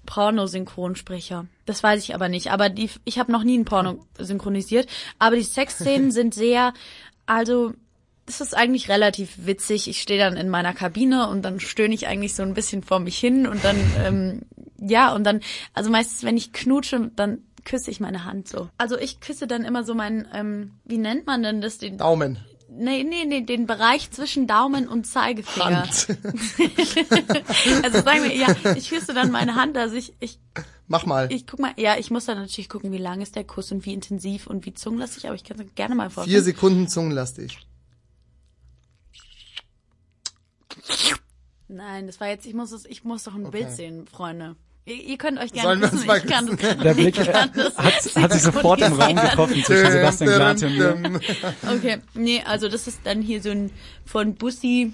Pornosynchronsprecher. 0.06 1.48
Das 1.66 1.84
weiß 1.84 2.04
ich 2.04 2.16
aber 2.16 2.30
nicht. 2.30 2.52
Aber 2.52 2.70
die, 2.70 2.90
ich 3.06 3.20
habe 3.20 3.32
noch 3.32 3.44
nie 3.44 3.58
ein 3.58 3.66
Porno 3.66 4.06
synchronisiert. 4.18 4.88
Aber 5.20 5.36
die 5.36 5.44
Sexszenen 5.44 6.12
sind 6.14 6.34
sehr, 6.34 6.74
also 7.26 7.74
das 8.26 8.42
ist 8.42 8.56
eigentlich 8.56 8.90
relativ 8.90 9.46
witzig. 9.46 9.88
Ich 9.88 10.02
stehe 10.02 10.20
dann 10.20 10.38
in 10.38 10.50
meiner 10.50 10.74
Kabine 10.74 11.28
und 11.28 11.44
dann 11.44 11.60
stöhne 11.60 11.94
ich 11.94 12.08
eigentlich 12.08 12.36
so 12.36 12.44
ein 12.44 12.54
bisschen 12.54 12.84
vor 12.84 13.00
mich 13.00 13.18
hin 13.18 13.48
und 13.48 13.64
dann, 13.64 13.78
ähm, 14.04 14.42
ja, 14.80 15.14
und 15.14 15.24
dann, 15.24 15.42
also 15.74 15.90
meistens, 15.90 16.24
wenn 16.24 16.38
ich 16.38 16.54
knutsche, 16.54 17.12
dann 17.16 17.40
küsse 17.66 17.92
ich 17.92 18.00
meine 18.00 18.26
Hand 18.26 18.48
so. 18.48 18.70
Also 18.78 18.98
ich 18.98 19.20
küsse 19.20 19.48
dann 19.48 19.64
immer 19.64 19.84
so 19.84 19.94
meinen, 19.94 20.28
ähm, 20.34 20.72
wie 20.86 20.98
nennt 20.98 21.26
man 21.26 21.44
denn 21.44 21.62
das? 21.62 21.78
Den, 21.78 21.98
Daumen. 21.98 22.38
Nee, 22.78 23.04
nee, 23.04 23.26
nee, 23.26 23.42
den 23.42 23.66
Bereich 23.66 24.12
zwischen 24.12 24.48
Daumen 24.48 24.88
und 24.88 25.06
Zeigefinger. 25.06 25.84
Hand. 25.84 26.08
Also 27.84 28.02
sagen 28.02 28.24
wir, 28.24 28.36
ja, 28.36 28.56
ich 28.76 28.90
küsse 28.90 29.14
dann 29.14 29.32
meine 29.32 29.56
Hand, 29.56 29.78
also 29.78 29.96
ich, 29.96 30.14
ich, 30.20 30.40
Mach 30.88 31.06
mal. 31.06 31.32
ich 31.32 31.48
guck 31.48 31.60
mal, 31.60 31.74
ja, 31.78 31.98
ich 31.98 32.12
muss 32.12 32.26
dann 32.26 32.38
natürlich 32.38 32.70
gucken, 32.70 32.92
wie 32.92 32.98
lang 32.98 33.22
ist 33.22 33.36
der 33.36 33.44
Kuss 33.44 33.72
und 33.72 33.86
wie 33.86 33.94
intensiv 33.94 34.48
und 34.48 34.66
wie 34.66 34.74
zungenlastig, 34.74 35.26
aber 35.26 35.36
ich 35.36 35.44
kann 35.44 35.60
es 35.60 35.76
gerne 35.76 35.96
mal 35.96 36.10
Vier 36.10 36.16
vorstellen. 36.16 36.44
Sekunden 36.44 36.88
zungenlastig. 36.88 37.58
Nein, 41.68 42.08
das 42.08 42.20
war 42.20 42.28
jetzt, 42.28 42.46
ich 42.46 42.54
muss 42.54 42.72
es, 42.72 42.86
ich 42.86 43.04
muss 43.04 43.24
doch 43.24 43.36
ein 43.36 43.50
Bild 43.50 43.72
sehen, 43.72 44.08
Freunde. 44.08 44.56
Ihr, 44.86 44.96
ihr 44.96 45.18
könnt 45.18 45.40
euch 45.40 45.54
gerne 45.54 45.80
mal 45.80 45.88
ich 45.88 46.26
kann 46.26 46.48
das 46.48 46.58
küssen? 46.58 46.78
gar 46.78 46.84
Der. 46.84 46.94
Blick 46.94 47.18
hat, 47.20 47.52
hat 47.56 48.34
sich 48.34 48.42
sofort 48.42 48.82
im 48.82 48.94
Raum 48.94 49.16
getroffen 49.16 49.64
zwischen 49.64 49.92
Sebastian 49.92 50.36
Glate 50.36 50.68
und 50.68 50.78
mir. 50.78 51.20
Okay, 51.76 51.98
nee, 52.14 52.44
also 52.46 52.68
das 52.68 52.88
ist 52.88 53.00
dann 53.06 53.22
hier 53.22 53.42
so 53.42 53.52
ein 53.52 53.72
von 54.06 54.36
Bussi 54.36 54.94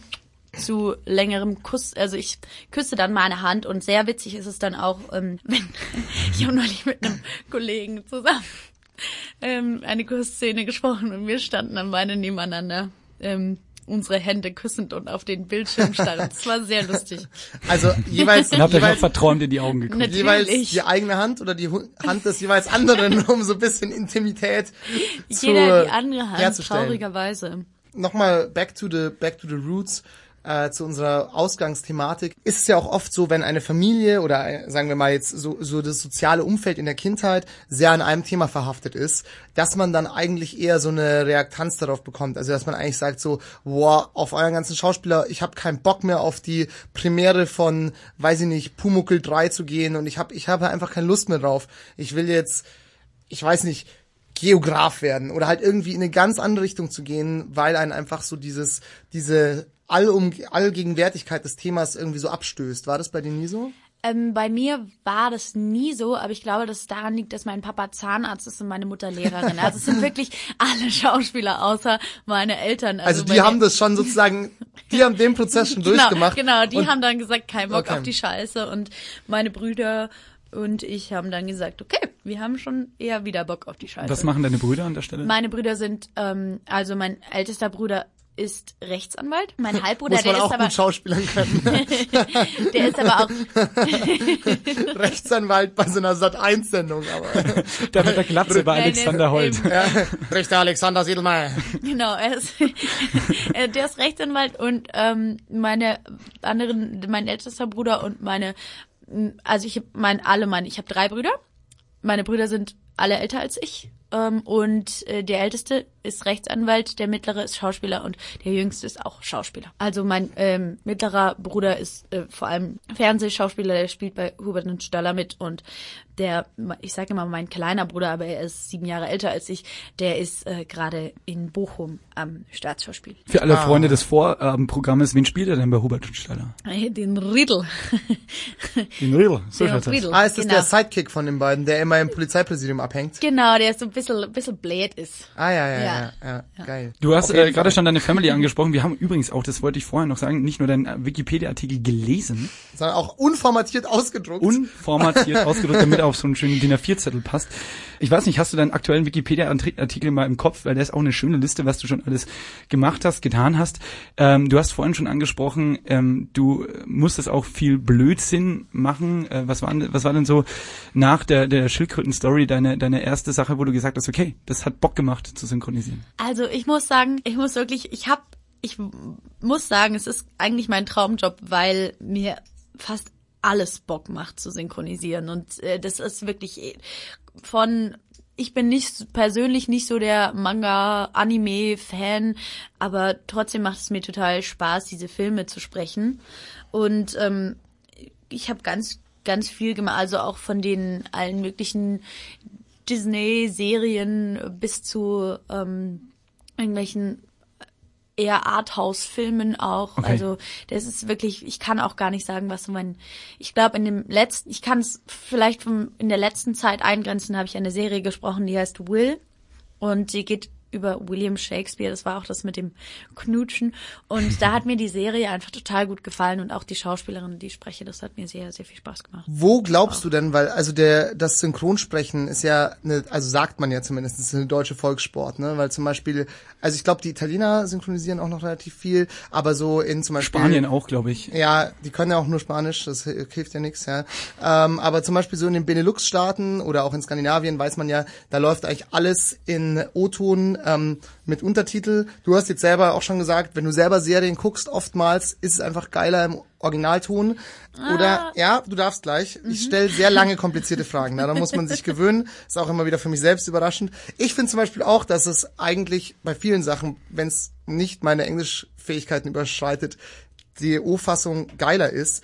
zu 0.53 0.95
längerem 1.05 1.63
Kuss. 1.63 1.93
Also 1.95 2.17
ich 2.17 2.37
küsse 2.71 2.95
dann 2.95 3.13
meine 3.13 3.41
Hand 3.41 3.65
und 3.65 3.83
sehr 3.83 4.07
witzig 4.07 4.35
ist 4.35 4.45
es 4.45 4.59
dann 4.59 4.75
auch, 4.75 4.99
ähm, 5.11 5.39
wenn 5.43 5.67
ich 6.33 6.43
habe 6.43 6.55
neulich 6.55 6.85
mit 6.85 7.03
einem 7.03 7.19
Kollegen 7.49 8.05
zusammen 8.07 8.43
ähm, 9.41 9.81
eine 9.85 10.05
Kussszene 10.05 10.65
gesprochen 10.65 11.13
und 11.13 11.27
wir 11.27 11.39
standen 11.39 11.75
dann 11.75 11.91
beide 11.91 12.15
nebeneinander. 12.15 12.89
Ähm, 13.19 13.57
unsere 13.89 14.19
Hände 14.19 14.53
küssend 14.53 14.93
und 14.93 15.09
auf 15.09 15.25
den 15.25 15.47
Bildschirm 15.47 15.93
starren. 15.93 16.29
Das 16.29 16.45
war 16.45 16.63
sehr 16.63 16.83
lustig. 16.83 17.27
Also 17.67 17.91
jeweils, 18.09 18.51
Und 18.51 18.59
habt 18.61 18.73
euch 18.73 18.79
auch 18.79 18.83
jeweils, 18.85 18.99
verträumt 18.99 19.41
in 19.41 19.49
die 19.49 19.59
Augen 19.59 19.81
geguckt. 19.81 19.99
Natürlich. 19.99 20.21
jeweils 20.21 20.69
die 20.69 20.81
eigene 20.81 21.17
Hand 21.17 21.41
oder 21.41 21.55
die 21.55 21.69
Hand 21.69 22.25
des 22.25 22.39
jeweils 22.39 22.67
anderen, 22.67 23.23
um 23.27 23.43
so 23.43 23.53
ein 23.53 23.59
bisschen 23.59 23.91
Intimität 23.91 24.71
zu 25.29 25.47
Jeder 25.47 25.85
die 25.85 25.89
andere 25.91 26.29
Hand, 26.29 26.39
herzustellen. 26.39 26.83
traurigerweise. 26.83 27.65
Nochmal 27.93 28.47
back 28.49 28.75
to 28.75 28.87
the 28.89 29.09
back 29.09 29.39
to 29.39 29.47
the 29.47 29.55
roots. 29.55 30.03
Äh, 30.41 30.71
zu 30.71 30.85
unserer 30.85 31.35
Ausgangsthematik 31.35 32.33
ist 32.45 32.59
es 32.59 32.67
ja 32.67 32.77
auch 32.77 32.85
oft 32.85 33.11
so, 33.11 33.29
wenn 33.29 33.43
eine 33.43 33.59
Familie 33.59 34.21
oder 34.21 34.47
äh, 34.47 34.71
sagen 34.71 34.87
wir 34.87 34.95
mal 34.95 35.11
jetzt 35.11 35.29
so, 35.31 35.57
so 35.59 35.81
das 35.81 35.99
soziale 36.01 36.45
Umfeld 36.45 36.77
in 36.77 36.85
der 36.85 36.95
Kindheit 36.95 37.45
sehr 37.67 37.91
an 37.91 38.01
einem 38.01 38.23
Thema 38.23 38.47
verhaftet 38.47 38.95
ist, 38.95 39.25
dass 39.53 39.75
man 39.75 39.91
dann 39.91 40.07
eigentlich 40.07 40.57
eher 40.57 40.79
so 40.79 40.89
eine 40.89 41.25
Reaktanz 41.25 41.75
darauf 41.75 42.05
bekommt. 42.05 42.37
Also 42.37 42.53
dass 42.53 42.65
man 42.65 42.73
eigentlich 42.73 42.97
sagt 42.97 43.19
so, 43.19 43.39
boah, 43.65 44.11
auf 44.13 44.31
euren 44.31 44.53
ganzen 44.53 44.77
Schauspieler, 44.77 45.25
ich 45.29 45.41
habe 45.41 45.55
keinen 45.55 45.81
Bock 45.81 46.05
mehr 46.05 46.21
auf 46.21 46.39
die 46.39 46.67
Premiere 46.93 47.45
von, 47.45 47.91
weiß 48.17 48.39
ich 48.41 48.47
nicht, 48.47 48.77
Pumuckel 48.77 49.21
3 49.21 49.49
zu 49.49 49.65
gehen 49.65 49.97
und 49.97 50.07
ich 50.07 50.17
habe 50.17 50.33
ich 50.33 50.47
habe 50.47 50.69
einfach 50.69 50.91
keine 50.91 51.07
Lust 51.07 51.27
mehr 51.27 51.39
drauf. 51.39 51.67
Ich 51.97 52.15
will 52.15 52.29
jetzt, 52.29 52.65
ich 53.27 53.43
weiß 53.43 53.65
nicht, 53.65 53.89
Geograf 54.35 55.01
werden 55.01 55.31
oder 55.31 55.47
halt 55.47 55.59
irgendwie 55.61 55.91
in 55.91 56.01
eine 56.01 56.09
ganz 56.09 56.39
andere 56.39 56.63
Richtung 56.63 56.89
zu 56.89 57.03
gehen, 57.03 57.45
weil 57.49 57.75
einen 57.75 57.91
einfach 57.91 58.21
so 58.21 58.37
dieses, 58.37 58.79
diese 59.11 59.67
Allum 59.89 60.31
Allgegenwärtigkeit 60.51 61.43
des 61.43 61.55
Themas 61.55 61.95
irgendwie 61.95 62.19
so 62.19 62.29
abstößt. 62.29 62.87
War 62.87 62.97
das 62.97 63.09
bei 63.09 63.21
dir 63.21 63.31
nie 63.31 63.47
so? 63.47 63.71
Ähm, 64.01 64.33
bei 64.33 64.47
mir 64.47 64.87
war 65.03 65.29
das 65.29 65.55
nie 65.55 65.93
so, 65.93 66.15
aber 66.15 66.31
ich 66.31 66.41
glaube, 66.41 66.65
dass 66.65 66.79
es 66.81 66.87
daran 66.87 67.15
liegt, 67.15 67.33
dass 67.33 67.43
mein 67.43 67.59
Papa 67.59 67.91
Zahnarzt 67.91 68.47
ist 68.47 68.61
und 68.61 68.69
meine 68.69 68.85
Mutter 68.85 69.11
Lehrerin. 69.11 69.59
Also 69.59 69.77
es 69.77 69.85
sind 69.85 70.01
wirklich 70.01 70.29
alle 70.57 70.89
Schauspieler 70.89 71.65
außer 71.65 71.99
meine 72.25 72.57
Eltern. 72.59 73.01
Also 73.01 73.23
die 73.23 73.31
meine- 73.33 73.43
haben 73.43 73.59
das 73.59 73.75
schon 73.77 73.97
sozusagen, 73.97 74.51
die 74.93 75.03
haben 75.03 75.17
den 75.17 75.33
Prozess 75.33 75.73
schon 75.73 75.83
genau, 75.83 75.97
durchgemacht. 75.97 76.37
Genau, 76.37 76.65
die 76.65 76.87
haben 76.87 77.01
dann 77.01 77.19
gesagt, 77.19 77.49
kein 77.49 77.69
Bock 77.69 77.79
Okay. 77.87 77.97
auf 77.97 78.03
die 78.03 78.13
Scheiße 78.13 78.69
und 78.69 78.89
meine 79.27 79.49
Brüder 79.49 80.09
und 80.51 80.81
ich 80.81 81.11
haben 81.11 81.29
dann 81.29 81.45
gesagt, 81.47 81.81
okay, 81.81 82.07
wir 82.23 82.39
haben 82.39 82.57
schon 82.57 82.93
eher 82.99 83.25
wieder 83.25 83.43
Bock 83.43 83.67
auf 83.67 83.75
die 83.75 83.89
Scheiße. 83.89 84.09
Was 84.09 84.23
machen 84.23 84.43
deine 84.43 84.59
Brüder 84.59 84.85
an 84.85 84.93
der 84.93 85.01
Stelle? 85.01 85.25
Meine 85.25 85.49
Brüder 85.49 85.75
sind, 85.75 86.09
ähm, 86.15 86.61
also 86.67 86.95
mein 86.95 87.17
ältester 87.33 87.67
Bruder 87.69 88.05
ist 88.39 88.75
Rechtsanwalt, 88.81 89.53
mein 89.57 89.83
Halbbruder, 89.83 90.15
muss 90.15 90.25
man 90.25 90.33
der 90.33 90.43
auch 90.43 90.47
ist 90.47 90.53
aber, 90.53 90.63
gut 90.63 90.73
schauspielern 90.73 91.27
können. 91.27 91.61
der 92.73 92.87
ist 92.87 92.99
aber 92.99 93.23
auch 93.23 93.29
Rechtsanwalt 94.95 95.75
bei 95.75 95.87
so 95.87 95.99
einer 95.99 96.13
Sat1-Sendung, 96.13 97.03
aber. 97.15 97.63
Da 97.91 98.05
wird 98.05 98.17
der 98.17 98.23
Glatze 98.23 98.63
bei 98.63 98.81
Alexander 98.81 99.19
der 99.19 99.31
Holt. 99.31 99.63
ja, 99.65 99.83
Richter 100.31 100.59
Alexander 100.59 101.03
Siedelmeier. 101.03 101.51
Genau, 101.81 102.15
er 102.15 102.37
ist, 102.37 102.53
äh, 103.53 103.67
der 103.67 103.85
ist 103.85 103.97
Rechtsanwalt 103.97 104.57
und 104.57 104.87
ähm, 104.93 105.37
meine 105.49 105.99
anderen, 106.41 107.05
mein 107.09 107.27
ältester 107.27 107.67
Bruder 107.67 108.03
und 108.03 108.21
meine, 108.21 108.55
also 109.43 109.67
ich 109.67 109.75
habe 109.75 109.87
mein, 109.93 110.25
alle 110.25 110.47
meine, 110.47 110.67
ich 110.67 110.77
habe 110.77 110.87
drei 110.87 111.09
Brüder. 111.09 111.31
Meine 112.01 112.23
Brüder 112.23 112.47
sind 112.47 112.75
alle 112.95 113.17
älter 113.17 113.39
als 113.39 113.57
ich 113.61 113.89
ähm, 114.11 114.41
und 114.41 115.07
äh, 115.07 115.23
der 115.23 115.41
älteste 115.41 115.85
ist 116.03 116.25
Rechtsanwalt, 116.25 116.99
der 116.99 117.07
mittlere 117.07 117.43
ist 117.43 117.55
Schauspieler 117.55 118.03
und 118.03 118.17
der 118.45 118.53
jüngste 118.53 118.85
ist 118.85 119.05
auch 119.05 119.23
Schauspieler. 119.23 119.71
Also 119.77 120.03
mein 120.03 120.31
ähm, 120.35 120.77
mittlerer 120.83 121.35
Bruder 121.35 121.77
ist 121.77 122.11
äh, 122.13 122.23
vor 122.29 122.47
allem 122.47 122.79
Fernsehschauspieler, 122.93 123.73
der 123.73 123.87
spielt 123.87 124.15
bei 124.15 124.33
Hubert 124.39 124.65
und 124.65 124.83
Staller 124.83 125.13
mit 125.13 125.35
und 125.39 125.63
der, 126.19 126.45
ich 126.81 126.93
sage 126.93 127.11
immer 127.11 127.25
mein 127.25 127.49
kleiner 127.49 127.85
Bruder, 127.85 128.09
aber 128.09 128.25
er 128.25 128.41
ist 128.41 128.69
sieben 128.69 128.85
Jahre 128.85 129.07
älter 129.07 129.29
als 129.31 129.47
ich, 129.49 129.63
der 129.99 130.19
ist 130.19 130.45
äh, 130.45 130.65
gerade 130.65 131.13
in 131.25 131.51
Bochum 131.51 131.99
am 132.13 132.45
Staatsschauspiel. 132.51 133.15
Für 133.25 133.41
alle 133.41 133.55
Freunde 133.55 133.87
des 133.87 134.03
Vorabendprogrammes, 134.03 135.15
wen 135.15 135.25
spielt 135.25 135.47
er 135.47 135.55
denn 135.55 135.69
bei 135.69 135.77
Hubert 135.77 136.05
und 136.05 136.15
Staller? 136.15 136.53
Äh, 136.65 136.89
Den 136.89 137.17
Riedel. 137.17 137.63
Den 138.99 139.15
Riedel, 139.15 139.41
so 139.49 139.63
Den 139.63 139.73
schaut's 139.73 139.87
aus. 139.87 139.93
Riedel. 139.93 140.13
Ah, 140.13 140.23
ist 140.23 140.37
das 140.37 140.45
genau. 140.45 140.55
der 140.55 140.63
Sidekick 140.63 141.09
von 141.09 141.25
den 141.25 141.39
beiden, 141.39 141.65
der 141.65 141.81
immer 141.81 141.99
im 141.99 142.09
Polizeipräsidium 142.09 142.81
abhängt? 142.81 143.21
Genau, 143.21 143.57
der 143.57 143.73
so 143.73 143.85
ein 143.85 143.91
bisschen, 143.91 144.31
bisschen 144.31 144.57
blöd 144.57 144.93
ist. 144.95 145.29
Ah, 145.35 145.51
ja, 145.51 145.69
ja, 145.69 145.79
ja, 145.79 145.88
Ja. 145.89 146.13
ja, 146.23 146.43
ja, 146.57 146.65
geil. 146.65 146.93
Du 147.01 147.15
hast 147.15 147.29
äh, 147.31 147.51
gerade 147.51 147.71
schon 147.71 147.85
deine 147.85 147.99
Family 147.99 148.29
angesprochen. 148.31 148.73
Wir 148.73 148.83
haben 148.83 148.95
übrigens 148.95 149.31
auch, 149.31 149.43
das 149.43 149.61
wollte 149.61 149.79
ich 149.79 149.85
vorher 149.85 150.07
noch 150.07 150.17
sagen, 150.17 150.41
nicht 150.43 150.59
nur 150.59 150.67
deinen 150.67 151.05
Wikipedia-Artikel 151.05 151.81
gelesen, 151.81 152.49
Sondern 152.75 152.95
auch 152.95 153.17
unformatiert 153.17 153.85
ausgedruckt. 153.87 154.43
unformatiert 154.43 155.37
ausgedrückt, 155.45 155.81
damit 155.81 155.99
er 155.99 156.05
auf 156.05 156.15
so 156.15 156.27
einen 156.27 156.35
schönen 156.35 156.59
DIN 156.59 156.73
A4-Zettel 156.73 157.21
passt. 157.21 157.47
Ich 158.01 158.09
weiß 158.09 158.25
nicht, 158.27 158.39
hast 158.39 158.53
du 158.53 158.57
deinen 158.57 158.71
aktuellen 158.71 159.05
Wikipedia-Artikel 159.05 160.11
mal 160.11 160.25
im 160.25 160.37
Kopf, 160.37 160.65
weil 160.65 160.73
der 160.75 160.83
ist 160.83 160.93
auch 160.93 160.99
eine 160.99 161.11
schöne 161.11 161.37
Liste, 161.37 161.65
was 161.65 161.79
du 161.79 161.87
schon 161.87 162.03
alles 162.05 162.27
gemacht 162.69 163.03
hast, 163.05 163.21
getan 163.21 163.57
hast. 163.57 163.79
Ähm, 164.17 164.47
du 164.49 164.57
hast 164.57 164.71
vorhin 164.71 164.93
schon 164.93 165.07
angesprochen, 165.07 165.79
ähm, 165.85 166.29
du 166.33 166.65
musstest 166.85 167.27
auch 167.29 167.45
viel 167.45 167.77
Blödsinn 167.77 168.67
machen. 168.71 169.29
Äh, 169.29 169.47
was, 169.47 169.61
war, 169.61 169.69
denn- 169.73 169.89
was 169.91 170.03
war 170.05 170.13
denn 170.13 170.25
so 170.25 170.45
nach 170.93 171.23
der, 171.23 171.47
der 171.47 171.67
Schildkröten-Story 171.67 172.47
deine, 172.47 172.77
deine 172.77 173.01
erste 173.03 173.33
Sache, 173.33 173.57
wo 173.57 173.65
du 173.65 173.71
gesagt 173.71 173.97
hast, 173.97 174.07
okay, 174.07 174.35
das 174.45 174.65
hat 174.65 174.79
Bock 174.79 174.95
gemacht 174.95 175.27
zu 175.37 175.45
synchronisieren? 175.45 175.78
Also 176.17 176.45
ich 176.45 176.67
muss 176.67 176.87
sagen, 176.87 177.19
ich 177.23 177.35
muss 177.35 177.55
wirklich, 177.55 177.91
ich 177.91 178.07
hab, 178.07 178.37
ich 178.61 178.77
muss 179.41 179.67
sagen, 179.67 179.95
es 179.95 180.07
ist 180.07 180.25
eigentlich 180.37 180.69
mein 180.69 180.85
Traumjob, 180.85 181.37
weil 181.41 181.95
mir 181.99 182.37
fast 182.77 183.11
alles 183.41 183.79
Bock 183.79 184.09
macht 184.09 184.39
zu 184.39 184.51
synchronisieren 184.51 185.29
und 185.29 185.61
äh, 185.63 185.79
das 185.79 185.99
ist 185.99 186.27
wirklich 186.27 186.61
äh, 186.61 186.77
von 187.41 187.95
ich 188.39 188.53
bin 188.53 188.69
nicht 188.69 189.11
persönlich 189.11 189.67
nicht 189.67 189.85
so 189.85 189.99
der 189.99 190.33
Manga-Anime-Fan, 190.33 192.35
aber 192.79 193.17
trotzdem 193.27 193.63
macht 193.63 193.79
es 193.79 193.89
mir 193.89 193.99
total 193.99 194.41
Spaß, 194.41 194.85
diese 194.85 195.09
Filme 195.09 195.45
zu 195.45 195.59
sprechen. 195.59 196.21
Und 196.71 197.17
ähm, 197.19 197.57
ich 198.29 198.49
habe 198.49 198.61
ganz, 198.61 199.01
ganz 199.25 199.49
viel 199.49 199.73
gemacht, 199.73 199.97
also 199.97 200.19
auch 200.19 200.37
von 200.37 200.61
den 200.61 201.03
allen 201.11 201.41
möglichen 201.41 202.01
Disney-Serien 202.89 204.57
bis 204.59 204.83
zu 204.83 205.37
ähm, 205.49 206.11
irgendwelchen 206.57 207.23
eher 208.19 208.45
Arthouse-Filmen 208.45 209.57
auch. 209.57 209.97
Okay. 209.97 210.07
Also 210.07 210.37
das 210.67 210.85
ist 210.85 211.07
wirklich, 211.07 211.47
ich 211.47 211.59
kann 211.59 211.79
auch 211.79 211.95
gar 211.95 212.09
nicht 212.11 212.25
sagen, 212.25 212.49
was 212.49 212.65
so 212.65 212.71
mein, 212.71 212.97
ich 213.37 213.53
glaube 213.53 213.77
in 213.77 213.85
dem 213.85 214.03
letzten, 214.07 214.49
ich 214.49 214.61
kann 214.61 214.79
es 214.79 215.01
vielleicht 215.07 215.63
vom, 215.63 215.91
in 215.97 216.09
der 216.09 216.17
letzten 216.17 216.53
Zeit 216.53 216.81
eingrenzen, 216.81 217.37
habe 217.37 217.47
ich 217.47 217.55
eine 217.55 217.71
Serie 217.71 218.01
gesprochen, 218.01 218.45
die 218.45 218.57
heißt 218.57 218.89
Will 218.89 219.19
und 219.79 220.11
die 220.11 220.25
geht 220.25 220.49
über 220.71 221.07
William 221.07 221.37
Shakespeare, 221.37 221.89
das 221.89 222.05
war 222.05 222.17
auch 222.17 222.25
das 222.25 222.43
mit 222.43 222.57
dem 222.57 222.71
Knutschen 223.15 223.73
und 224.07 224.41
da 224.41 224.51
hat 224.51 224.65
mir 224.65 224.75
die 224.77 224.87
Serie 224.87 225.29
einfach 225.29 225.51
total 225.51 225.87
gut 225.87 226.03
gefallen 226.03 226.39
und 226.39 226.51
auch 226.51 226.63
die 226.63 226.75
Schauspielerin, 226.75 227.39
die 227.39 227.47
ich 227.47 227.53
spreche, 227.53 227.85
das 227.85 228.01
hat 228.01 228.17
mir 228.17 228.27
sehr, 228.27 228.51
sehr 228.51 228.65
viel 228.65 228.77
Spaß 228.77 229.03
gemacht. 229.03 229.25
Wo 229.27 229.61
glaubst 229.61 230.03
du 230.03 230.09
denn, 230.09 230.33
weil 230.33 230.47
also 230.49 230.71
der 230.71 231.15
das 231.15 231.39
Synchronsprechen 231.39 232.27
ist 232.27 232.43
ja 232.43 232.75
eine, 232.83 233.03
also 233.09 233.29
sagt 233.29 233.59
man 233.59 233.71
ja 233.71 233.81
zumindest, 233.81 234.19
ist 234.19 234.35
eine 234.35 234.45
deutsche 234.45 234.75
Volkssport, 234.75 235.39
ne? 235.39 235.57
Weil 235.57 235.71
zum 235.71 235.83
Beispiel, 235.83 236.27
also 236.61 236.75
ich 236.75 236.83
glaube, 236.83 237.01
die 237.01 237.09
Italiener 237.09 237.67
synchronisieren 237.67 238.19
auch 238.19 238.27
noch 238.27 238.43
relativ 238.43 238.75
viel, 238.75 239.07
aber 239.31 239.55
so 239.55 239.81
in 239.81 240.03
zum 240.03 240.15
Beispiel 240.15 240.39
Spanien 240.39 240.65
auch, 240.65 240.87
glaube 240.87 241.11
ich. 241.11 241.27
Ja, 241.27 241.71
die 241.83 241.89
können 241.89 242.11
ja 242.11 242.17
auch 242.17 242.27
nur 242.27 242.39
Spanisch, 242.39 242.85
das 242.85 243.05
hi- 243.05 243.25
hilft 243.29 243.53
ja 243.53 243.59
nichts, 243.59 243.85
ja. 243.85 244.05
Ähm, 244.41 244.79
aber 244.79 245.03
zum 245.03 245.15
Beispiel 245.15 245.37
so 245.39 245.47
in 245.47 245.53
den 245.53 245.65
Benelux-Staaten 245.65 246.61
oder 246.61 246.83
auch 246.83 246.93
in 246.93 247.01
Skandinavien 247.01 247.57
weiß 247.57 247.77
man 247.77 247.89
ja, 247.89 248.05
da 248.29 248.37
läuft 248.37 248.65
eigentlich 248.65 248.85
alles 248.91 249.37
in 249.45 249.83
O-Ton 249.93 250.57
ähm, 250.65 250.99
mit 251.25 251.43
Untertitel. 251.43 252.07
Du 252.23 252.35
hast 252.35 252.49
jetzt 252.49 252.61
selber 252.61 252.93
auch 252.93 253.01
schon 253.01 253.19
gesagt, 253.19 253.55
wenn 253.55 253.65
du 253.65 253.71
selber 253.71 254.01
Serien 254.01 254.35
guckst, 254.35 254.69
oftmals 254.69 255.37
ist 255.41 255.53
es 255.53 255.59
einfach 255.59 255.91
geiler 255.91 256.25
im 256.25 256.41
Originalton. 256.59 257.39
Oder 257.93 258.31
ja, 258.35 258.61
du 258.67 258.75
darfst 258.75 259.03
gleich. 259.03 259.39
Ich 259.47 259.63
stelle 259.63 259.89
sehr 259.89 260.09
lange 260.09 260.35
komplizierte 260.35 260.83
Fragen. 260.83 261.17
Da 261.17 261.33
muss 261.33 261.55
man 261.55 261.67
sich 261.67 261.83
gewöhnen. 261.83 262.27
Ist 262.47 262.57
auch 262.57 262.69
immer 262.69 262.85
wieder 262.85 262.99
für 262.99 263.09
mich 263.09 263.21
selbst 263.21 263.47
überraschend. 263.47 263.91
Ich 264.17 264.33
finde 264.33 264.51
zum 264.51 264.57
Beispiel 264.57 264.83
auch, 264.83 265.05
dass 265.05 265.25
es 265.25 265.57
eigentlich 265.57 266.15
bei 266.23 266.35
vielen 266.35 266.63
Sachen, 266.63 266.97
wenn 267.09 267.29
es 267.29 267.51
nicht 267.65 268.03
meine 268.03 268.25
Englischfähigkeiten 268.25 269.29
überschreitet, 269.29 269.97
die 270.59 270.79
O-Fassung 270.79 271.47
geiler 271.57 271.89
ist. 271.89 272.23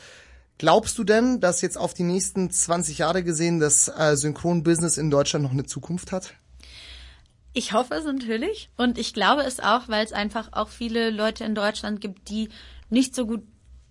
Glaubst 0.58 0.98
du 0.98 1.04
denn, 1.04 1.42
dass 1.42 1.62
jetzt 1.62 1.77
auf 1.77 1.94
die 1.94 2.04
nächsten 2.04 2.50
20 2.50 3.00
Jahre 3.00 3.24
gesehen 3.24 3.60
das 3.60 3.89
äh, 3.89 4.15
Synchronbusiness 4.15 4.98
in 4.98 5.12
Deutschland 5.12 5.44
noch 5.44 5.51
eine 5.51 5.65
Zukunft 5.65 6.12
hat? 6.12 6.34
Ich 7.58 7.72
hoffe 7.72 7.96
es 7.96 8.04
natürlich. 8.04 8.70
Und 8.76 8.98
ich 8.98 9.14
glaube 9.14 9.44
es 9.44 9.62
auch, 9.62 9.88
weil 9.88 10.04
es 10.04 10.12
einfach 10.12 10.50
auch 10.52 10.68
viele 10.68 11.10
Leute 11.10 11.46
in 11.46 11.56
Deutschland 11.56 12.02
gibt, 12.02 12.30
die 12.30 12.50
nicht 12.90 13.16
so 13.16 13.26
gut 13.26 13.44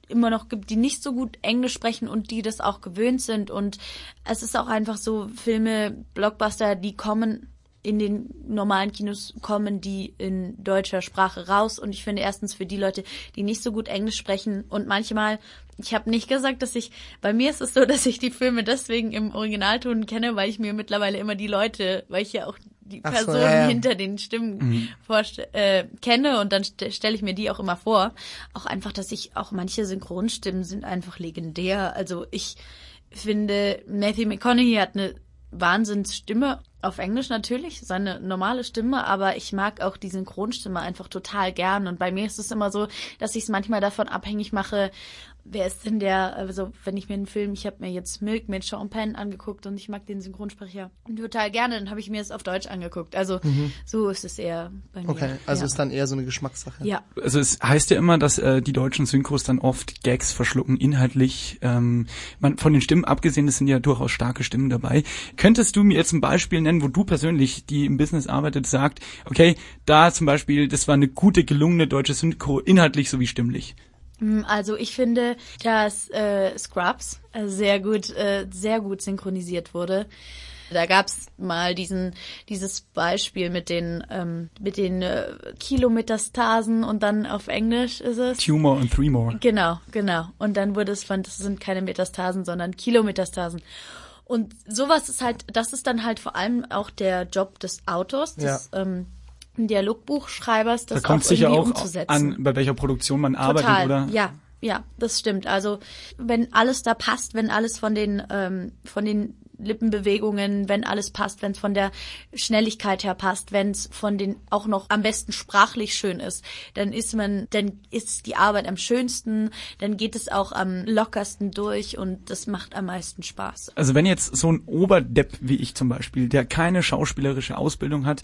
immer 0.06 0.28
noch 0.28 0.50
gibt, 0.50 0.68
die 0.68 0.76
nicht 0.76 1.02
so 1.02 1.14
gut 1.14 1.38
Englisch 1.40 1.73
sprechen 1.73 2.06
und 2.06 2.30
die 2.30 2.42
das 2.42 2.61
auch 2.61 2.83
gewöhnt 2.83 3.23
sind. 3.23 3.50
Und 3.50 3.78
es 4.23 4.42
ist 4.42 4.54
auch 4.54 4.66
einfach 4.66 4.99
so 4.99 5.28
Filme, 5.28 6.04
Blockbuster, 6.12 6.76
die 6.76 6.94
kommen 6.94 7.49
in 7.85 7.99
den 7.99 8.30
normalen 8.49 8.92
Kinos 8.92 9.35
kommen 9.42 9.80
die 9.80 10.14
in 10.16 10.62
deutscher 10.62 11.02
Sprache 11.02 11.49
raus. 11.49 11.78
Und 11.78 11.90
ich 11.90 12.02
finde 12.02 12.23
erstens 12.23 12.54
für 12.54 12.66
die 12.66 12.78
Leute, 12.78 13.04
die 13.37 13.42
nicht 13.42 13.62
so 13.62 13.73
gut 13.73 13.88
Englisch 13.88 14.16
sprechen 14.16 14.64
und 14.71 14.87
manchmal, 14.87 15.38
ich 15.76 15.92
habe 15.92 16.09
nicht 16.09 16.28
gesagt, 16.28 16.62
dass 16.62 16.75
ich, 16.75 16.90
bei 17.21 17.33
mir 17.33 17.50
ist 17.50 17.61
es 17.61 17.75
so, 17.75 17.85
dass 17.87 18.06
ich 18.06 18.18
die 18.18 18.30
Filme 18.30 18.64
deswegen 18.64 19.12
im 19.12 19.35
Originalton 19.35 20.06
kenne, 20.06 20.35
weil 20.35 20.49
ich 20.49 20.59
mir 20.59 20.73
mittlerweile 20.73 21.18
immer 21.18 21.35
die 21.35 21.47
Leute, 21.47 22.04
weil 22.09 22.23
ich 22.23 22.33
ja 22.33 22.47
auch 22.47 22.59
die 22.84 23.00
Ach 23.02 23.10
so, 23.10 23.16
Personen 23.26 23.42
ja, 23.42 23.60
ja. 23.62 23.66
hinter 23.66 23.94
den 23.94 24.18
Stimmen 24.18 24.88
vorste- 25.06 25.52
äh, 25.54 25.86
kenne 26.00 26.40
und 26.40 26.52
dann 26.52 26.64
st 26.64 26.92
stelle 26.92 27.14
ich 27.14 27.22
mir 27.22 27.34
die 27.34 27.50
auch 27.50 27.60
immer 27.60 27.76
vor. 27.76 28.12
Auch 28.52 28.66
einfach, 28.66 28.92
dass 28.92 29.10
ich 29.12 29.36
auch 29.36 29.52
manche 29.52 29.86
Synchronstimmen 29.86 30.64
sind 30.64 30.84
einfach 30.84 31.18
legendär. 31.18 31.96
Also 31.96 32.26
ich 32.30 32.56
finde, 33.10 33.82
Matthew 33.86 34.26
McConaughey 34.28 34.74
hat 34.74 34.94
eine 34.94 35.14
Wahnsinnsstimme 35.50 36.60
auf 36.82 36.98
Englisch 36.98 37.30
natürlich, 37.30 37.80
seine 37.80 38.20
normale 38.20 38.64
Stimme, 38.64 39.06
aber 39.06 39.36
ich 39.36 39.52
mag 39.52 39.80
auch 39.80 39.96
die 39.96 40.10
Synchronstimme 40.10 40.80
einfach 40.80 41.08
total 41.08 41.52
gern 41.52 41.86
und 41.86 41.98
bei 41.98 42.12
mir 42.12 42.26
ist 42.26 42.38
es 42.38 42.50
immer 42.50 42.70
so, 42.70 42.88
dass 43.18 43.34
ich 43.36 43.44
es 43.44 43.48
manchmal 43.48 43.80
davon 43.80 44.08
abhängig 44.08 44.52
mache, 44.52 44.90
wer 45.44 45.66
ist 45.66 45.84
denn 45.84 46.00
der, 46.00 46.36
also 46.36 46.72
wenn 46.84 46.96
ich 46.96 47.08
mir 47.08 47.14
einen 47.14 47.26
Film, 47.26 47.52
ich 47.52 47.66
habe 47.66 47.76
mir 47.80 47.90
jetzt 47.90 48.22
Milk 48.22 48.48
mit 48.48 48.64
Sean 48.64 48.90
Penn 48.90 49.14
angeguckt 49.14 49.66
und 49.66 49.76
ich 49.76 49.88
mag 49.88 50.06
den 50.06 50.20
Synchronsprecher 50.20 50.90
total 51.16 51.50
gerne, 51.50 51.78
dann 51.78 51.90
habe 51.90 52.00
ich 52.00 52.10
mir 52.10 52.20
es 52.20 52.30
auf 52.30 52.42
Deutsch 52.42 52.66
angeguckt. 52.66 53.14
Also 53.14 53.40
so 53.84 54.08
ist 54.08 54.24
es 54.24 54.38
eher 54.38 54.72
bei 54.92 55.02
mir. 55.02 55.08
Okay, 55.08 55.30
also 55.46 55.60
ja. 55.60 55.66
ist 55.66 55.78
dann 55.78 55.90
eher 55.90 56.06
so 56.06 56.14
eine 56.14 56.24
Geschmackssache. 56.24 56.86
ja. 56.86 57.02
Also 57.22 57.38
es 57.38 57.58
heißt 57.62 57.90
ja 57.90 57.98
immer, 57.98 58.18
dass 58.18 58.38
äh, 58.38 58.62
die 58.62 58.72
deutschen 58.72 59.06
Synchros 59.06 59.44
dann 59.44 59.58
oft 59.58 60.02
Gags 60.02 60.32
verschlucken, 60.32 60.76
inhaltlich. 60.76 61.58
Ähm, 61.62 62.06
man, 62.40 62.58
von 62.58 62.72
den 62.72 62.82
Stimmen 62.82 63.04
abgesehen, 63.04 63.46
es 63.48 63.58
sind 63.58 63.68
ja 63.68 63.78
durchaus 63.78 64.10
starke 64.10 64.44
Stimmen 64.44 64.70
dabei. 64.70 65.04
Könntest 65.36 65.76
du 65.76 65.84
mir 65.84 65.96
jetzt 65.96 66.12
ein 66.12 66.20
Beispiel 66.20 66.60
nennen, 66.60 66.82
wo 66.82 66.88
du 66.88 67.04
persönlich, 67.04 67.66
die 67.66 67.86
im 67.86 67.96
Business 67.96 68.26
arbeitet, 68.26 68.66
sagt, 68.66 69.00
okay, 69.26 69.56
da 69.86 70.12
zum 70.12 70.26
Beispiel, 70.26 70.68
das 70.68 70.88
war 70.88 70.94
eine 70.94 71.08
gute, 71.08 71.44
gelungene 71.44 71.86
deutsche 71.86 72.14
Synchro, 72.14 72.60
inhaltlich 72.60 73.10
sowie 73.10 73.26
stimmlich. 73.26 73.76
Also 74.47 74.76
ich 74.76 74.94
finde, 74.94 75.37
dass 75.62 76.09
äh, 76.11 76.56
Scrubs 76.59 77.21
äh, 77.33 77.47
sehr 77.47 77.80
gut, 77.80 78.11
äh, 78.11 78.47
sehr 78.50 78.80
gut 78.80 79.02
synchronisiert 79.02 79.75
wurde. 79.75 80.06
Da 80.71 80.87
gab's 80.87 81.26
mal 81.37 81.75
diesen, 81.75 82.14
dieses 82.49 82.80
Beispiel 82.80 83.50
mit 83.50 83.68
den, 83.68 84.04
ähm, 84.11 84.50
mit 84.61 84.76
den 84.76 85.02
äh, 85.02 85.33
Kilometastasen 85.59 86.85
und 86.85 87.02
dann 87.02 87.26
auf 87.26 87.49
Englisch 87.49 88.00
ist 88.00 88.18
es. 88.18 88.38
Tumor 88.38 88.76
und 88.76 88.92
Three 88.92 89.11
More. 89.11 89.37
Genau, 89.40 89.80
genau. 89.90 90.26
Und 90.38 90.56
dann 90.56 90.75
wurde 90.75 90.92
es 90.92 91.04
von, 91.04 91.23
das 91.23 91.38
sind 91.38 91.61
keine 91.61 91.83
Metastasen, 91.83 92.44
sondern 92.44 92.76
Kilometastasen. 92.76 93.62
Und 94.25 94.54
sowas 94.66 95.09
ist 95.09 95.23
halt, 95.23 95.44
das 95.52 95.73
ist 95.73 95.87
dann 95.87 96.04
halt 96.04 96.18
vor 96.18 96.35
allem 96.35 96.64
auch 96.71 96.90
der 96.90 97.25
Job 97.25 97.59
des 97.59 97.83
Autors, 97.87 98.37
des 98.37 98.71
ähm, 98.73 99.06
Dialogbuchschreibers, 99.56 100.87
Da 100.87 100.96
das 100.96 101.04
kommt 101.04 101.23
auch 101.23 101.28
sicher 101.28 101.50
auch 101.50 101.66
umzusetzen. 101.66 102.11
an, 102.11 102.37
bei 102.42 102.54
welcher 102.56 102.75
Produktion 102.75 103.20
man 103.20 103.34
arbeitet, 103.34 103.68
Total, 103.68 103.87
oder? 103.87 104.08
ja, 104.12 104.32
ja, 104.61 104.83
das 104.98 105.18
stimmt. 105.18 105.46
Also 105.46 105.78
wenn 106.16 106.52
alles 106.52 106.83
da 106.83 106.94
passt, 106.94 107.35
wenn 107.35 107.50
alles 107.50 107.78
von 107.78 107.94
den 107.94 108.22
ähm, 108.31 108.72
von 108.85 109.05
den 109.05 109.35
Lippenbewegungen, 109.59 110.68
wenn 110.68 110.85
alles 110.85 111.11
passt, 111.11 111.42
wenn 111.42 111.52
es 111.52 111.59
von 111.59 111.74
der 111.74 111.90
Schnelligkeit 112.35 113.05
her 113.05 113.14
passt, 113.14 113.52
wenn 113.52 113.70
es 113.70 113.88
von 113.92 114.18
den 114.18 114.37
auch 114.50 114.66
noch 114.66 114.87
am 114.88 115.02
besten 115.02 115.33
sprachlich 115.33 115.94
schön 115.94 116.20
ist, 116.20 116.44
dann 116.74 116.92
ist 116.92 117.14
man, 117.14 117.46
dann 117.50 117.81
ist 117.90 118.26
die 118.26 118.37
Arbeit 118.37 118.66
am 118.66 118.76
schönsten, 118.76 119.50
dann 119.78 119.96
geht 119.96 120.16
es 120.16 120.28
auch 120.28 120.52
am 120.52 120.85
lockersten 120.85 121.50
durch 121.50 121.98
und 121.98 122.31
das 122.31 122.46
macht 122.46 122.74
am 122.74 122.87
meisten 122.87 123.22
Spaß. 123.22 123.72
Also 123.76 123.94
wenn 123.94 124.07
jetzt 124.07 124.37
so 124.37 124.50
ein 124.52 124.62
Oberdepp 124.66 125.38
wie 125.40 125.57
ich 125.57 125.74
zum 125.74 125.88
Beispiel, 125.88 126.28
der 126.28 126.44
keine 126.44 126.83
schauspielerische 126.83 127.57
Ausbildung 127.57 128.07
hat 128.07 128.22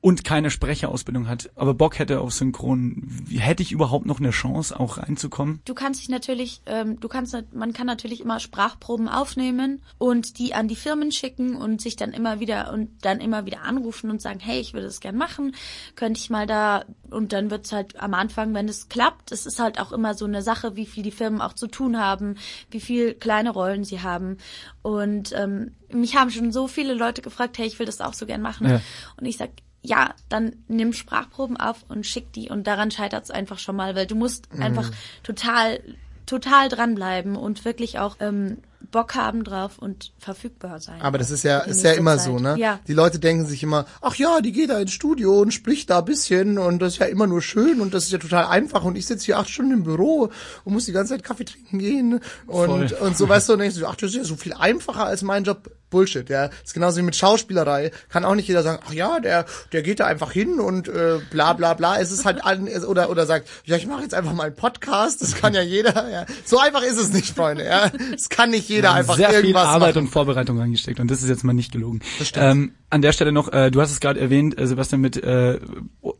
und 0.00 0.22
keine 0.22 0.50
Sprecherausbildung 0.50 1.26
hat, 1.28 1.50
aber 1.56 1.74
Bock 1.74 1.98
hätte 1.98 2.20
auf 2.20 2.32
Synchron, 2.32 3.02
wie- 3.26 3.40
hätte 3.40 3.64
ich 3.64 3.72
überhaupt 3.72 4.06
noch 4.06 4.20
eine 4.20 4.30
Chance, 4.30 4.78
auch 4.78 4.98
reinzukommen? 4.98 5.60
Du 5.64 5.74
kannst 5.74 6.00
dich 6.00 6.08
natürlich, 6.08 6.60
ähm, 6.66 7.00
du 7.00 7.08
kannst, 7.08 7.36
man 7.52 7.72
kann 7.72 7.86
natürlich 7.88 8.20
immer 8.20 8.38
Sprachproben 8.38 9.08
aufnehmen 9.08 9.82
und 9.98 10.38
die 10.38 10.54
an 10.54 10.68
die 10.68 10.76
Firmen 10.76 11.10
schicken 11.10 11.56
und 11.56 11.80
sich 11.80 11.96
dann 11.96 12.12
immer 12.12 12.38
wieder 12.38 12.72
und 12.72 12.90
dann 13.04 13.20
immer 13.20 13.44
wieder 13.44 13.62
anrufen 13.62 14.10
und 14.10 14.22
sagen, 14.22 14.38
hey, 14.38 14.60
ich 14.60 14.72
würde 14.72 14.86
es 14.86 15.00
gern 15.00 15.16
machen, 15.16 15.56
könnte 15.96 16.20
ich 16.20 16.30
mal 16.30 16.46
da 16.46 16.84
und 17.10 17.32
dann 17.32 17.50
wird's 17.50 17.72
halt 17.72 18.00
am 18.00 18.14
Anfang, 18.14 18.54
wenn 18.54 18.68
es 18.68 18.88
klappt, 18.88 19.32
es 19.32 19.46
ist 19.46 19.58
halt 19.58 19.80
auch 19.80 19.90
immer 19.90 20.14
so 20.14 20.26
eine 20.26 20.42
Sache, 20.42 20.76
wie 20.76 20.86
viel 20.86 21.02
die 21.02 21.10
Firmen 21.10 21.40
auch 21.40 21.54
zu 21.54 21.66
tun 21.66 21.98
haben, 21.98 22.36
wie 22.70 22.80
viel 22.80 23.14
kleine 23.14 23.50
Rollen 23.50 23.82
sie 23.82 24.00
haben 24.00 24.36
und 24.82 25.32
ähm, 25.32 25.72
mich 25.92 26.14
haben 26.16 26.30
schon 26.30 26.52
so 26.52 26.68
viele 26.68 26.94
Leute 26.94 27.20
gefragt, 27.20 27.58
hey, 27.58 27.66
ich 27.66 27.80
will 27.80 27.86
das 27.86 28.00
auch 28.00 28.14
so 28.14 28.26
gern 28.26 28.42
machen 28.42 28.68
Ja. 28.68 28.80
und 29.16 29.26
ich 29.26 29.36
sag 29.38 29.50
ja, 29.82 30.14
dann 30.28 30.56
nimm 30.68 30.92
Sprachproben 30.92 31.56
auf 31.56 31.84
und 31.88 32.06
schick 32.06 32.32
die 32.32 32.48
und 32.50 32.66
daran 32.66 32.90
scheitert 32.90 33.24
es 33.24 33.30
einfach 33.30 33.58
schon 33.58 33.76
mal, 33.76 33.94
weil 33.94 34.06
du 34.06 34.14
musst 34.16 34.52
Mhm. 34.52 34.62
einfach 34.62 34.90
total, 35.22 35.80
total 36.26 36.68
dranbleiben 36.68 37.36
und 37.36 37.64
wirklich 37.64 37.98
auch 37.98 38.16
ähm, 38.20 38.58
Bock 38.90 39.14
haben 39.16 39.44
drauf 39.44 39.78
und 39.78 40.12
verfügbar 40.18 40.78
sein. 40.80 41.00
Aber 41.02 41.18
das 41.18 41.30
ist 41.30 41.42
ja, 41.42 41.58
ist 41.58 41.82
ja 41.84 41.92
immer 41.92 42.16
Zeit. 42.16 42.26
so, 42.26 42.38
ne? 42.38 42.56
Ja. 42.58 42.78
Die 42.86 42.92
Leute 42.94 43.18
denken 43.18 43.44
sich 43.44 43.62
immer, 43.62 43.86
ach 44.00 44.14
ja, 44.14 44.40
die 44.40 44.52
geht 44.52 44.70
da 44.70 44.78
ins 44.78 44.92
Studio 44.92 45.40
und 45.40 45.52
spricht 45.52 45.90
da 45.90 45.98
ein 45.98 46.04
bisschen 46.06 46.58
und 46.58 46.80
das 46.80 46.94
ist 46.94 46.98
ja 47.00 47.06
immer 47.06 47.26
nur 47.26 47.42
schön 47.42 47.80
und 47.80 47.92
das 47.92 48.04
ist 48.04 48.12
ja 48.12 48.18
total 48.18 48.46
einfach 48.46 48.84
und 48.84 48.96
ich 48.96 49.04
sitze 49.06 49.26
hier 49.26 49.38
acht 49.38 49.50
Stunden 49.50 49.72
im 49.72 49.82
Büro 49.84 50.30
und 50.64 50.72
muss 50.72 50.86
die 50.86 50.92
ganze 50.92 51.14
Zeit 51.14 51.24
Kaffee 51.24 51.44
trinken 51.44 51.78
gehen 51.78 52.20
und, 52.46 52.90
Voll. 52.90 52.92
und 53.00 53.18
so, 53.18 53.28
weißt 53.28 53.48
du, 53.48 53.54
und 53.54 53.58
denkst 53.58 53.76
du, 53.76 53.86
ach, 53.86 53.96
das 53.96 54.10
ist 54.10 54.16
ja 54.16 54.24
so 54.24 54.36
viel 54.36 54.54
einfacher 54.54 55.04
als 55.04 55.22
mein 55.22 55.44
Job. 55.44 55.70
Bullshit, 55.90 56.28
ja. 56.28 56.50
ist 56.64 56.74
genauso 56.74 56.98
wie 56.98 57.02
mit 57.02 57.16
Schauspielerei. 57.16 57.90
Kann 58.08 58.24
auch 58.24 58.34
nicht 58.34 58.48
jeder 58.48 58.62
sagen, 58.62 58.82
ach 58.86 58.92
ja, 58.92 59.20
der, 59.20 59.46
der 59.72 59.82
geht 59.82 60.00
da 60.00 60.06
einfach 60.06 60.32
hin 60.32 60.60
und 60.60 60.88
äh, 60.88 61.18
bla 61.30 61.52
bla 61.52 61.74
bla. 61.74 61.98
Es 62.00 62.12
ist 62.12 62.24
halt 62.24 62.44
an, 62.44 62.68
oder 62.68 63.10
oder 63.10 63.26
sagt, 63.26 63.48
ja, 63.64 63.76
ich 63.76 63.86
mache 63.86 64.02
jetzt 64.02 64.14
einfach 64.14 64.32
mal 64.32 64.44
einen 64.44 64.56
Podcast. 64.56 65.22
Das 65.22 65.34
kann 65.34 65.54
ja 65.54 65.62
jeder. 65.62 66.10
Ja. 66.10 66.26
So 66.44 66.58
einfach 66.58 66.82
ist 66.82 66.98
es 66.98 67.12
nicht, 67.12 67.34
Freunde. 67.34 67.64
Ja, 67.64 67.90
es 68.14 68.28
kann 68.28 68.50
nicht 68.50 68.68
jeder 68.68 68.92
einfach 68.92 69.16
Sehr 69.16 69.30
viel 69.30 69.38
irgendwas 69.40 69.66
Arbeit 69.66 69.94
machen. 69.94 70.06
und 70.06 70.12
Vorbereitung 70.12 70.58
reingesteckt 70.58 71.00
und 71.00 71.10
das 71.10 71.22
ist 71.22 71.28
jetzt 71.28 71.44
mal 71.44 71.52
nicht 71.52 71.72
gelogen. 71.72 72.00
Ähm, 72.34 72.72
an 72.90 73.02
der 73.02 73.12
Stelle 73.12 73.32
noch, 73.32 73.52
äh, 73.52 73.70
du 73.70 73.80
hast 73.80 73.90
es 73.90 74.00
gerade 74.00 74.20
erwähnt, 74.20 74.58
äh, 74.58 74.66
Sebastian, 74.66 75.00
mit 75.00 75.16
äh, 75.22 75.58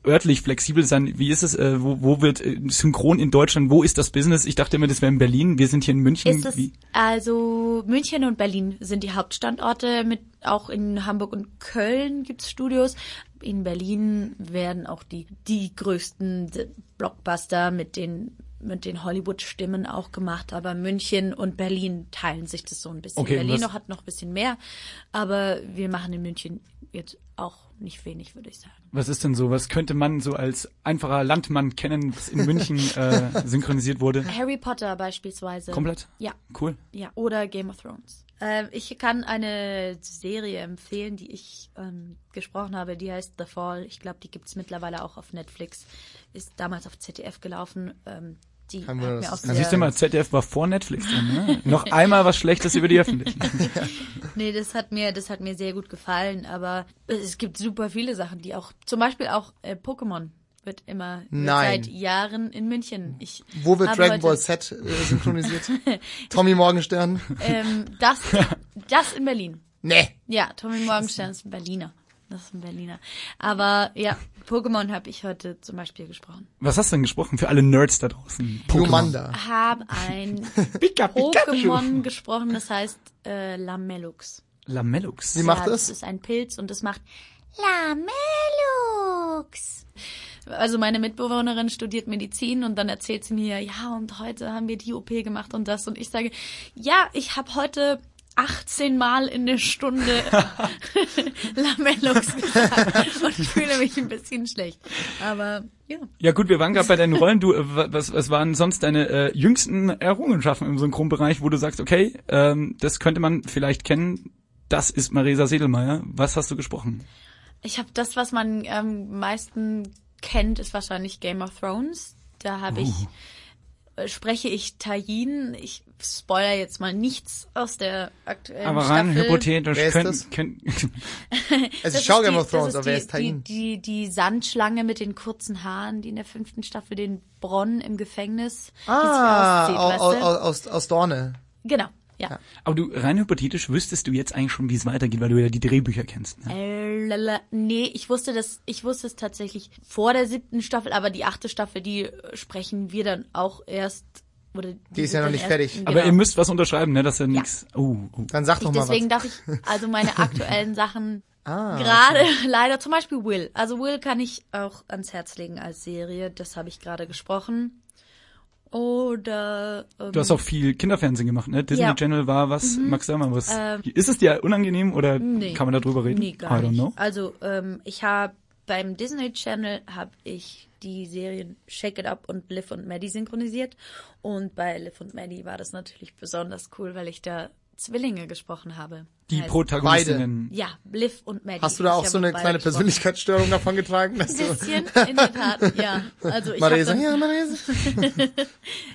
örtlich 0.07 0.43
flexibel 0.43 0.85
sein. 0.85 1.19
Wie 1.19 1.31
ist 1.31 1.43
es, 1.43 1.55
äh, 1.55 1.83
wo, 1.83 2.03
wo 2.03 2.21
wird 2.21 2.45
äh, 2.45 2.61
synchron 2.69 3.19
in 3.19 3.31
Deutschland, 3.31 3.71
wo 3.71 3.83
ist 3.83 3.99
das 3.99 4.11
Business? 4.11 4.45
Ich 4.45 4.55
dachte 4.55 4.77
immer, 4.77 4.87
das 4.87 5.01
wäre 5.01 5.11
in 5.11 5.19
Berlin, 5.19 5.59
wir 5.59 5.69
sind 5.69 5.85
hier 5.85 5.95
in 5.95 6.01
München. 6.01 6.39
ist 6.39 6.45
es, 6.45 6.57
Wie? 6.57 6.73
also 6.93 7.85
München 7.87 8.25
und 8.25 8.37
Berlin 8.37 8.77
sind 8.81 9.03
die 9.03 9.13
Hauptstandorte, 9.13 10.05
mit 10.05 10.21
auch 10.43 10.69
in 10.69 11.07
Hamburg 11.07 11.33
und 11.33 11.59
Köln 11.59 12.23
gibt's 12.23 12.51
Studios. 12.51 12.97
In 13.41 13.65
Berlin 13.65 14.35
werden 14.39 14.87
auch 14.87 15.03
die, 15.05 15.27
die 15.47 15.75
größten 15.75 16.51
Blockbuster 16.99 17.71
mit 17.71 17.97
den 17.97 18.37
mit 18.61 18.85
den 18.85 19.05
Hollywood-Stimmen 19.05 19.87
auch 19.87 20.13
gemacht, 20.13 20.53
aber 20.53 20.75
München 20.75 21.33
und 21.33 21.57
Berlin 21.57 22.07
teilen 22.11 22.47
sich 22.47 22.65
das 22.65 22.83
so 22.83 22.91
ein 22.91 23.01
bisschen. 23.01 23.21
Okay, 23.21 23.37
Berlin 23.37 23.61
noch 23.61 23.73
hat 23.73 23.89
noch 23.89 23.99
ein 23.99 24.05
bisschen 24.05 24.33
mehr, 24.33 24.59
aber 25.13 25.61
wir 25.75 25.89
machen 25.89 26.13
in 26.13 26.23
München 26.23 26.61
jetzt 26.93 27.19
auch 27.37 27.57
nicht 27.79 28.05
wenig, 28.05 28.35
würde 28.35 28.51
ich 28.51 28.59
sagen. 28.59 28.73
Was 28.91 29.09
ist 29.09 29.23
denn 29.23 29.35
so? 29.35 29.51
Was 29.51 29.69
könnte 29.69 29.95
man 29.95 30.21
so 30.21 30.33
als 30.33 30.69
einfacher 30.83 31.23
Landmann 31.23 31.77
kennen, 31.77 32.15
was 32.17 32.29
in 32.29 32.45
München 32.45 32.79
äh, 32.97 33.47
synchronisiert 33.47 34.01
wurde? 34.01 34.25
Harry 34.37 34.57
Potter 34.57 34.97
beispielsweise. 34.97 35.71
Komplett? 35.73 36.09
Ja. 36.19 36.33
Cool. 36.59 36.77
Ja, 36.93 37.11
oder 37.15 37.47
Game 37.47 37.71
of 37.71 37.77
Thrones. 37.77 38.25
Ähm, 38.41 38.69
ich 38.71 38.97
kann 38.99 39.25
eine 39.25 39.99
Serie 40.01 40.61
empfehlen, 40.61 41.17
die 41.17 41.33
ich 41.33 41.71
ähm, 41.77 42.17
gesprochen 42.33 42.77
habe, 42.77 42.97
die 42.97 43.11
heißt 43.11 43.35
The 43.39 43.47
Fall. 43.47 43.85
Ich 43.85 44.01
glaube, 44.01 44.19
die 44.23 44.31
gibt's 44.31 44.55
mittlerweile 44.57 45.03
auch 45.05 45.17
auf 45.17 45.33
Netflix. 45.33 45.87
Ist 46.33 46.53
damals 46.57 46.87
auf 46.87 46.99
ZDF 46.99 47.41
gelaufen. 47.41 47.95
Ähm, 48.07 48.37
Die 48.71 48.83
Kein 48.83 49.01
hat 49.01 49.23
Wunder, 49.23 49.47
mir 49.47 49.55
siehst 49.55 49.73
du 49.73 49.79
mal, 49.79 49.93
ZDF 49.93 50.33
war 50.33 50.43
vor 50.43 50.67
Netflix 50.67 51.07
drin, 51.07 51.27
ne? 51.35 51.61
Noch 51.65 51.91
einmal 51.91 52.25
was 52.25 52.37
Schlechtes 52.37 52.75
über 52.75 52.89
die 52.89 53.01
Öffentlichen. 53.01 53.41
Nee, 54.35 54.53
das 54.53 54.75
hat 54.75 54.93
mir, 54.93 55.11
das 55.11 55.31
hat 55.31 55.41
mir 55.41 55.57
sehr 55.57 55.73
gut 55.73 55.89
gefallen, 55.89 56.47
aber 56.47 56.87
es 57.09 57.39
gibt 57.39 57.57
super 57.59 57.91
viele 57.91 58.15
Sachen, 58.15 58.41
die 58.41 58.55
auch, 58.55 58.73
zum 58.87 59.01
Beispiel 59.01 59.27
auch 59.27 59.53
äh, 59.63 59.75
Pokémon 59.75 60.29
wird 60.69 60.83
immer 60.87 61.23
wird 61.31 61.31
Nein. 61.31 61.83
seit 61.83 61.93
Jahren 61.93 62.51
in 62.51 62.69
München. 62.69 63.17
Ich 63.19 63.43
Wo 63.63 63.79
wird 63.79 63.97
Dragon 63.97 64.21
Ball 64.21 64.39
Z 64.39 64.71
äh, 64.71 65.05
synchronisiert? 65.05 65.71
Tommy 66.29 66.55
Morgenstern? 66.55 67.21
Ähm, 67.41 67.87
das, 67.99 68.21
das 68.89 69.15
in 69.15 69.25
Berlin. 69.25 69.61
Nee. 69.81 70.11
Ja, 70.27 70.53
Tommy 70.55 70.81
Morgenstern 70.81 71.31
ist 71.31 71.47
ein 71.47 71.51
Berliner. 71.51 71.95
Das 72.29 72.43
ist 72.43 72.55
ein 72.55 72.61
Berliner. 72.61 73.01
Aber 73.39 73.91
ja, 73.95 74.19
Pokémon 74.47 74.91
habe 74.91 75.09
ich 75.09 75.25
heute 75.25 75.59
zum 75.63 75.77
Beispiel 75.77 76.07
gesprochen. 76.07 76.47
Was 76.61 76.77
hast 76.77 76.93
du 76.93 76.97
denn 76.97 77.03
gesprochen 77.03 77.39
für 77.39 77.49
alle 77.49 77.63
Nerds 77.63 77.99
da 77.99 78.09
draußen? 78.09 78.65
Pokémon. 78.69 78.73
Glumanda. 78.73 79.33
Habe 79.49 79.87
ein. 80.09 80.45
Pokémon 80.45 82.03
gesprochen, 82.03 82.53
das 82.53 82.69
heißt 82.69 82.99
äh, 83.25 83.57
Lamellux. 83.57 84.43
Lamellux. 84.67 85.37
Wie 85.37 85.45
macht 85.45 85.67
ja, 85.67 85.73
es? 85.73 85.87
Das 85.87 85.97
ist 85.97 86.05
ein 86.05 86.21
Pilz 86.21 86.59
und 86.59 86.71
das 86.71 86.83
macht 86.83 87.01
Lamellux. 87.57 89.87
Also 90.51 90.79
meine 90.79 90.99
Mitbewohnerin 90.99 91.69
studiert 91.71 92.07
Medizin 92.07 92.65
und 92.65 92.77
dann 92.77 92.89
erzählt 92.89 93.25
sie 93.25 93.35
mir, 93.35 93.61
ja, 93.61 93.95
und 93.97 94.19
heute 94.19 94.53
haben 94.53 94.69
wir 94.69 94.77
die 94.79 94.93
OP 94.95 95.09
gemacht 95.09 95.55
und 95.55 95.69
das. 95.69 95.87
Und 95.89 95.99
ich 95.99 96.11
sage, 96.11 96.31
ja, 96.75 97.09
ich 97.13 97.37
habe 97.37 97.55
heute 97.55 98.01
18 98.37 98.97
Mal 98.99 99.27
in 99.27 99.47
der 99.47 99.59
Stunde 99.59 100.05
Lamellux 101.57 102.35
gesagt 102.37 103.23
und 103.25 103.35
fühle 103.35 103.79
mich 103.79 103.97
ein 103.97 104.09
bisschen 104.09 104.47
schlecht. 104.47 104.79
Aber 105.25 105.65
ja. 105.89 105.99
Ja 106.21 106.33
gut, 106.33 106.49
wir 106.49 106.59
waren 106.59 106.73
gerade 106.75 106.89
bei 106.89 106.97
deinen 106.97 107.15
Rollen. 107.15 107.41
Du, 107.41 107.53
äh, 107.55 107.75
wa- 107.77 107.89
was, 107.91 108.13
was 108.13 108.31
waren 108.31 108.55
sonst 108.55 108.83
deine 108.83 109.09
äh, 109.09 109.37
jüngsten 109.37 109.89
Errungenschaften 109.91 110.67
im 110.67 110.79
Synchronbereich, 110.79 111.41
wo 111.41 111.49
du 111.49 111.57
sagst, 111.57 111.81
okay, 111.81 112.15
ähm, 112.29 112.77
das 112.81 113.01
könnte 113.01 113.21
man 113.21 113.43
vielleicht 113.43 113.85
kennen. 113.85 114.33
Das 114.69 114.91
ist 114.91 115.13
Marisa 115.13 115.47
Sedelmeier. 115.47 116.03
Was 116.05 116.37
hast 116.37 116.51
du 116.51 116.57
gesprochen? 116.57 117.05
Ich 117.63 117.79
habe 117.79 117.89
das, 117.95 118.15
was 118.17 118.33
man 118.33 118.67
am 118.69 119.19
meisten 119.19 119.95
kennt, 120.23 120.59
ist 120.59 120.75
wahrscheinlich 120.75 121.21
Game 121.21 121.43
of 121.43 121.59
Thrones. 121.59 122.15
Da 122.41 122.61
habe 122.61 122.81
ich 122.83 122.93
äh, 123.97 124.09
spreche 124.09 124.49
ich 124.49 124.77
Tayin. 124.79 125.55
Ich 125.55 125.83
spoiler 126.01 126.55
jetzt 126.55 126.79
mal 126.79 126.95
nichts 126.95 127.49
aus 127.55 127.77
der 127.77 128.13
aktuellen 128.25 128.67
Aber 128.67 128.83
Staffel. 128.85 128.97
rein 128.97 129.15
hypothetisch 129.15 129.77
Wer 129.77 129.87
ist 129.89 129.93
können, 129.93 130.05
das? 130.07 130.31
können, 130.31 130.61
Also 131.83 131.99
ich 131.99 132.05
schau 132.05 132.19
ist 132.21 132.25
Game 132.25 132.35
die- 132.35 132.41
of 132.41 132.51
Thrones, 132.51 132.75
aber 132.77 132.85
wer 132.85 132.97
ist 132.99 133.13
ist 133.13 133.19
die, 133.19 133.33
die, 133.43 133.79
die, 133.83 134.07
Sandschlange 134.07 134.85
mit 134.85 135.01
den 135.01 135.17
kurzen 135.17 135.65
Haaren, 135.65 136.01
die 136.03 136.11
in 136.11 136.17
der 136.17 136.25
fünften 136.25 136.63
Staffel 136.63 136.95
den 136.95 137.21
Bronn 137.41 137.81
im 137.81 137.97
Gefängnis 137.97 138.73
Ah, 138.87 139.65
aussieht, 139.65 139.77
aus, 139.77 139.93
weißt 139.93 140.01
du? 140.23 140.27
aus, 140.27 140.37
aus, 140.39 140.67
aus 140.69 140.89
Dorne. 140.89 141.33
Genau, 141.65 141.87
ja. 142.19 142.39
aber 142.65 142.75
du 142.75 142.91
rein 142.93 143.19
hypothetisch 143.19 143.69
wüsstest 143.71 144.07
du 144.07 144.13
jetzt 144.13 144.35
eigentlich 144.35 144.53
schon, 144.53 144.69
wie 144.71 144.75
es 144.75 144.87
weitergeht, 144.87 145.21
weil 145.21 145.29
du 145.29 145.41
ja 145.41 145.49
die 145.49 145.61
Drehbücher 145.61 146.05
kennst. 146.05 146.45
Ne? 146.47 146.55
Äh, 146.55 147.07
lala, 147.07 147.41
nee, 147.51 147.91
ich 147.95 148.11
wusste 148.11 148.33
das, 148.33 148.61
ich 148.67 148.85
wusste 148.85 149.07
es 149.07 149.17
tatsächlich 149.17 149.71
vor 149.87 150.13
der 150.13 150.27
siebten 150.27 150.63
Staffel, 150.63 150.93
aber 150.93 151.11
die 151.11 151.25
achte 151.25 151.49
Staffel, 151.49 151.81
die 151.81 152.05
äh, 152.05 152.37
sprechen 152.37 152.93
wir 152.93 153.05
dann 153.05 153.25
auch 153.33 153.63
erst, 153.67 154.05
oder 154.55 154.75
Die 154.91 155.03
ist 155.03 155.13
ja 155.13 155.23
noch 155.23 155.31
nicht 155.31 155.45
fertig. 155.45 155.75
Genau. 155.75 155.91
Aber 155.91 156.05
ihr 156.05 156.13
müsst 156.13 156.37
was 156.37 156.49
unterschreiben, 156.49 156.93
ne? 156.93 157.03
Dass 157.03 157.21
er 157.21 157.27
nix. 157.27 157.67
Oh, 157.75 157.97
oh. 158.13 158.25
Dann 158.31 158.45
sag 158.45 158.61
doch 158.61 158.71
ich, 158.71 158.77
mal 158.77 158.83
deswegen 158.83 159.11
was. 159.11 159.23
darf 159.23 159.25
ich 159.25 159.61
also 159.67 159.89
meine 159.89 160.19
aktuellen 160.19 160.75
Sachen 160.75 161.23
Ah, 161.49 161.79
gerade 161.79 162.21
leider 162.47 162.79
zum 162.79 162.93
Beispiel 162.93 163.25
Will. 163.25 163.51
Also 163.55 163.79
Will 163.79 163.99
kann 163.99 164.21
ich 164.21 164.43
auch 164.53 164.85
ans 164.89 165.13
Herz 165.13 165.37
legen 165.39 165.59
als 165.59 165.83
Serie. 165.83 166.31
Das 166.31 166.57
habe 166.57 166.69
ich 166.69 166.79
gerade 166.79 167.07
gesprochen. 167.07 167.83
Oder 168.71 169.87
ähm, 169.99 170.13
Du 170.13 170.21
hast 170.21 170.31
auch 170.31 170.41
viel 170.41 170.75
Kinderfernsehen 170.75 171.27
gemacht, 171.27 171.49
ne? 171.49 171.65
Disney 171.65 171.85
Ja. 171.85 171.95
Channel 171.95 172.27
war 172.27 172.51
was, 172.51 172.77
Max 172.79 173.07
sag 173.07 173.19
mal 173.19 173.33
was. 173.33 173.49
Ähm, 173.57 173.83
ist 173.95 174.09
es 174.09 174.19
dir 174.19 174.41
unangenehm 174.43 174.93
oder 174.95 175.19
Nee. 175.19 175.55
kann 175.55 175.67
man 175.67 175.73
da 175.75 175.81
drüber 175.81 176.05
reden? 176.05 176.21
Nee, 176.21 176.33
gar 176.33 176.51
I 176.61 176.65
don't 176.65 176.69
nicht. 176.71 176.79
know. 176.79 176.93
Also 176.97 177.35
ähm, 177.43 177.81
ich 177.85 178.03
habe 178.05 178.35
beim 178.67 178.97
Disney 178.97 179.33
Channel 179.33 179.81
habe 179.87 180.11
ich 180.25 180.69
die 180.83 181.07
Serien 181.07 181.57
Shake 181.67 181.99
It 181.99 182.07
Up 182.07 182.25
und 182.29 182.51
Liv 182.51 182.71
und 182.71 182.87
Maddie 182.87 183.09
synchronisiert 183.09 183.77
und 184.23 184.55
bei 184.55 184.79
Liv 184.79 185.01
und 185.01 185.15
Maddie 185.15 185.45
war 185.45 185.57
das 185.57 185.73
natürlich 185.73 186.15
besonders 186.17 186.71
cool, 186.79 186.95
weil 186.95 187.09
ich 187.09 187.23
da 187.23 187.51
Zwillinge 187.79 188.27
gesprochen 188.27 188.77
habe. 188.77 189.07
Die 189.31 189.43
Heißt- 189.43 189.47
Protagonistinnen. 189.47 190.49
Ja, 190.53 190.69
Liv 190.91 191.21
und 191.25 191.45
Maddie. 191.47 191.61
Hast 191.63 191.79
du 191.79 191.85
da 191.85 191.93
auch 191.93 192.05
so 192.07 192.19
eine 192.19 192.33
beide 192.33 192.41
kleine. 192.43 192.59
Persönlichkeitsstörung 192.59 193.51
davon 193.51 193.77
getragen? 193.77 194.21
Ein 194.21 194.27
bisschen, 194.27 194.85
in 195.09 195.15
der 195.17 195.33
Tat, 195.33 195.77
ja. 195.77 196.03
Also 196.23 196.55
ich 196.55 196.61
Marisa, 196.61 196.93
dann, 196.95 197.01
ja, 197.03 197.17
Marisa. 197.17 197.57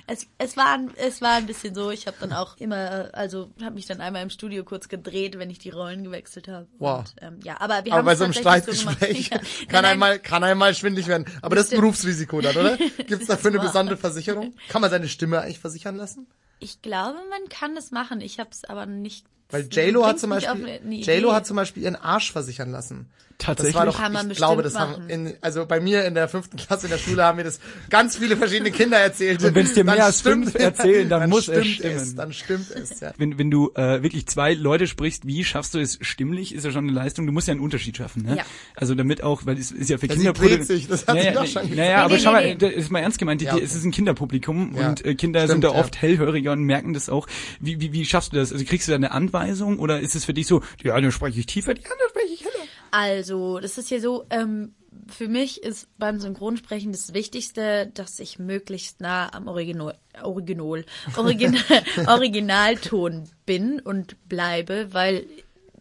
es, 0.06 0.26
es 0.36 0.56
war 0.56 0.74
ein- 0.74 0.90
es 0.96 1.22
war 1.22 1.34
ein 1.36 1.46
bisschen 1.46 1.74
so. 1.74 1.90
Ich 1.90 2.06
habe 2.06 2.16
dann 2.20 2.32
auch 2.32 2.56
immer, 2.58 3.08
also 3.12 3.50
habe 3.62 3.74
mich 3.76 3.86
dann 3.86 4.00
einmal 4.00 4.22
im 4.22 4.30
Studio 4.30 4.64
kurz 4.64 4.88
gedreht, 4.88 5.38
wenn 5.38 5.48
ich 5.50 5.60
die 5.60 5.70
Rollen 5.70 6.04
gewechselt 6.04 6.48
habe. 6.48 6.66
Wow. 6.78 6.98
Und, 7.00 7.14
ähm, 7.22 7.40
ja, 7.42 7.60
aber 7.60 7.84
wir 7.84 7.92
Aber 7.92 7.98
haben 8.00 8.04
bei 8.06 8.12
es 8.12 8.18
so 8.18 8.24
einem 8.24 8.32
so 8.34 8.40
Streitgespräch 8.40 9.30
gemacht. 9.30 9.44
Ja. 9.60 9.66
kann 9.68 9.84
einmal, 9.84 10.18
kann 10.18 10.44
einmal 10.44 10.74
schwindlig 10.74 11.06
werden. 11.06 11.24
Aber 11.40 11.56
das 11.56 11.66
ist. 11.66 11.74
Berufsrisiko 11.78 12.40
dann, 12.40 12.56
oder? 12.56 12.76
Gibt's 12.76 13.26
dafür 13.26 13.50
eine 13.50 13.60
besondere 13.60 13.96
Versicherung? 13.96 14.54
Kann 14.68 14.82
man 14.82 14.90
seine 14.90 15.08
Stimme 15.08 15.40
eigentlich 15.40 15.58
versichern 15.60 15.96
lassen? 15.96 16.26
Ich 16.64 16.80
glaube, 16.80 17.18
man 17.28 17.50
kann 17.50 17.74
das 17.74 17.90
machen. 17.90 18.22
Ich 18.22 18.40
habe 18.40 18.48
es 18.50 18.64
aber 18.64 18.86
nicht. 18.86 19.26
Weil 19.50 19.64
das 19.64 19.76
JLo 19.76 20.06
hat 20.06 20.18
zum 20.18 20.30
Beispiel, 20.30 20.80
JLo 20.88 21.32
hat 21.32 21.46
zum 21.46 21.56
Beispiel 21.56 21.82
ihren 21.84 21.96
Arsch 21.96 22.32
versichern 22.32 22.70
lassen. 22.70 23.06
Tatsächlich. 23.36 23.74
Das 23.74 23.80
war 23.80 23.86
doch, 23.86 23.98
Kann 23.98 24.12
man 24.12 24.30
ich 24.30 24.36
glaube, 24.36 24.62
das 24.62 24.76
haben 24.78 24.92
machen. 24.92 25.10
in, 25.10 25.34
also 25.40 25.66
bei 25.66 25.80
mir 25.80 26.04
in 26.04 26.14
der 26.14 26.28
fünften 26.28 26.56
Klasse 26.56 26.86
in 26.86 26.92
der 26.92 26.98
Schule 26.98 27.24
haben 27.24 27.34
mir 27.36 27.42
das 27.42 27.58
ganz 27.90 28.16
viele 28.16 28.36
verschiedene 28.36 28.70
Kinder 28.70 28.96
erzählt. 28.96 29.42
Und 29.42 29.56
wenn's 29.56 29.74
dir 29.74 29.84
Dann 29.84 29.96
mehr 29.96 30.04
als 30.04 30.20
stimmt- 30.20 30.44
fünf 30.52 30.54
erzählen, 30.54 31.08
dann 31.08 31.28
muss 31.28 31.48
es 31.48 31.66
stimmt 31.66 31.66
stimmen. 31.66 31.96
Es, 31.96 32.14
dann 32.14 32.32
stimmt 32.32 32.70
es, 32.70 33.00
ja. 33.00 33.12
wenn, 33.18 33.36
wenn 33.36 33.50
du 33.50 33.72
äh, 33.74 34.04
wirklich 34.04 34.28
zwei 34.28 34.54
Leute 34.54 34.86
sprichst, 34.86 35.26
wie 35.26 35.42
schaffst 35.42 35.74
du 35.74 35.80
es 35.80 35.98
stimmlich, 36.00 36.54
ist 36.54 36.64
ja 36.64 36.70
schon 36.70 36.84
eine 36.84 36.92
Leistung. 36.92 37.26
Du 37.26 37.32
musst 37.32 37.48
ja 37.48 37.52
einen 37.52 37.60
Unterschied 37.60 37.96
schaffen. 37.96 38.22
Ne? 38.22 38.36
Ja. 38.36 38.44
Also 38.76 38.94
damit 38.94 39.24
auch, 39.24 39.44
weil 39.46 39.58
es 39.58 39.72
ist 39.72 39.90
ja 39.90 39.98
für 39.98 40.06
Ja, 40.06 40.14
Kinder 40.14 40.32
sie 40.36 40.40
dreht 40.48 40.64
sich, 40.64 40.86
das 40.86 41.04
hat 41.08 41.20
sie 41.20 41.32
doch 41.32 41.44
schon 41.44 41.62
gesagt. 41.62 41.74
Naja, 41.76 42.04
aber 42.04 42.14
Nee, 42.14 42.20
schau 42.20 42.30
mal, 42.32 42.44
nee. 42.46 42.54
das 42.54 42.70
ist 42.72 42.90
mal 42.92 43.00
ernst 43.00 43.18
gemeint, 43.18 43.40
die, 43.40 43.46
Ja, 43.46 43.58
es 43.58 43.74
ist 43.74 43.82
ein 43.84 43.90
Kinderpublikum 43.90 44.76
Ja. 44.78 44.90
und 44.90 45.04
äh, 45.04 45.16
Kinder 45.16 45.40
Stimmt, 45.40 45.50
sind 45.50 45.64
da 45.64 45.72
ja. 45.72 45.80
oft 45.80 46.00
hellhöriger 46.00 46.52
und 46.52 46.62
merken 46.62 46.94
das 46.94 47.08
auch. 47.10 47.26
Wie, 47.58 47.80
wie, 47.80 47.92
wie 47.92 48.04
schaffst 48.04 48.32
du 48.32 48.36
das? 48.36 48.52
Also 48.52 48.64
kriegst 48.64 48.86
du 48.86 48.92
da 48.92 48.96
eine 48.96 49.10
Anweisung 49.34 49.78
oder 49.78 50.00
ist 50.00 50.14
es 50.14 50.24
für 50.24 50.34
dich 50.34 50.46
so, 50.46 50.62
ja, 50.82 51.00
dann 51.00 51.12
spreche 51.12 51.40
ich 51.40 51.46
tiefer, 51.46 51.74
die 51.74 51.84
andere 51.84 52.08
spreche 52.08 52.32
ich 52.32 52.40
heller? 52.44 52.68
Also, 52.90 53.58
das 53.58 53.78
ist 53.78 53.90
ja 53.90 54.00
so, 54.00 54.24
ähm, 54.30 54.74
für 55.08 55.28
mich 55.28 55.62
ist 55.62 55.88
beim 55.98 56.20
Synchronsprechen 56.20 56.92
das 56.92 57.12
Wichtigste, 57.12 57.90
dass 57.92 58.20
ich 58.20 58.38
möglichst 58.38 59.00
nah 59.00 59.32
am 59.32 59.48
Original, 59.48 59.98
Original, 60.22 60.84
Original, 61.16 61.62
Originalton 62.06 63.28
bin 63.44 63.80
und 63.80 64.16
bleibe, 64.28 64.92
weil 64.92 65.26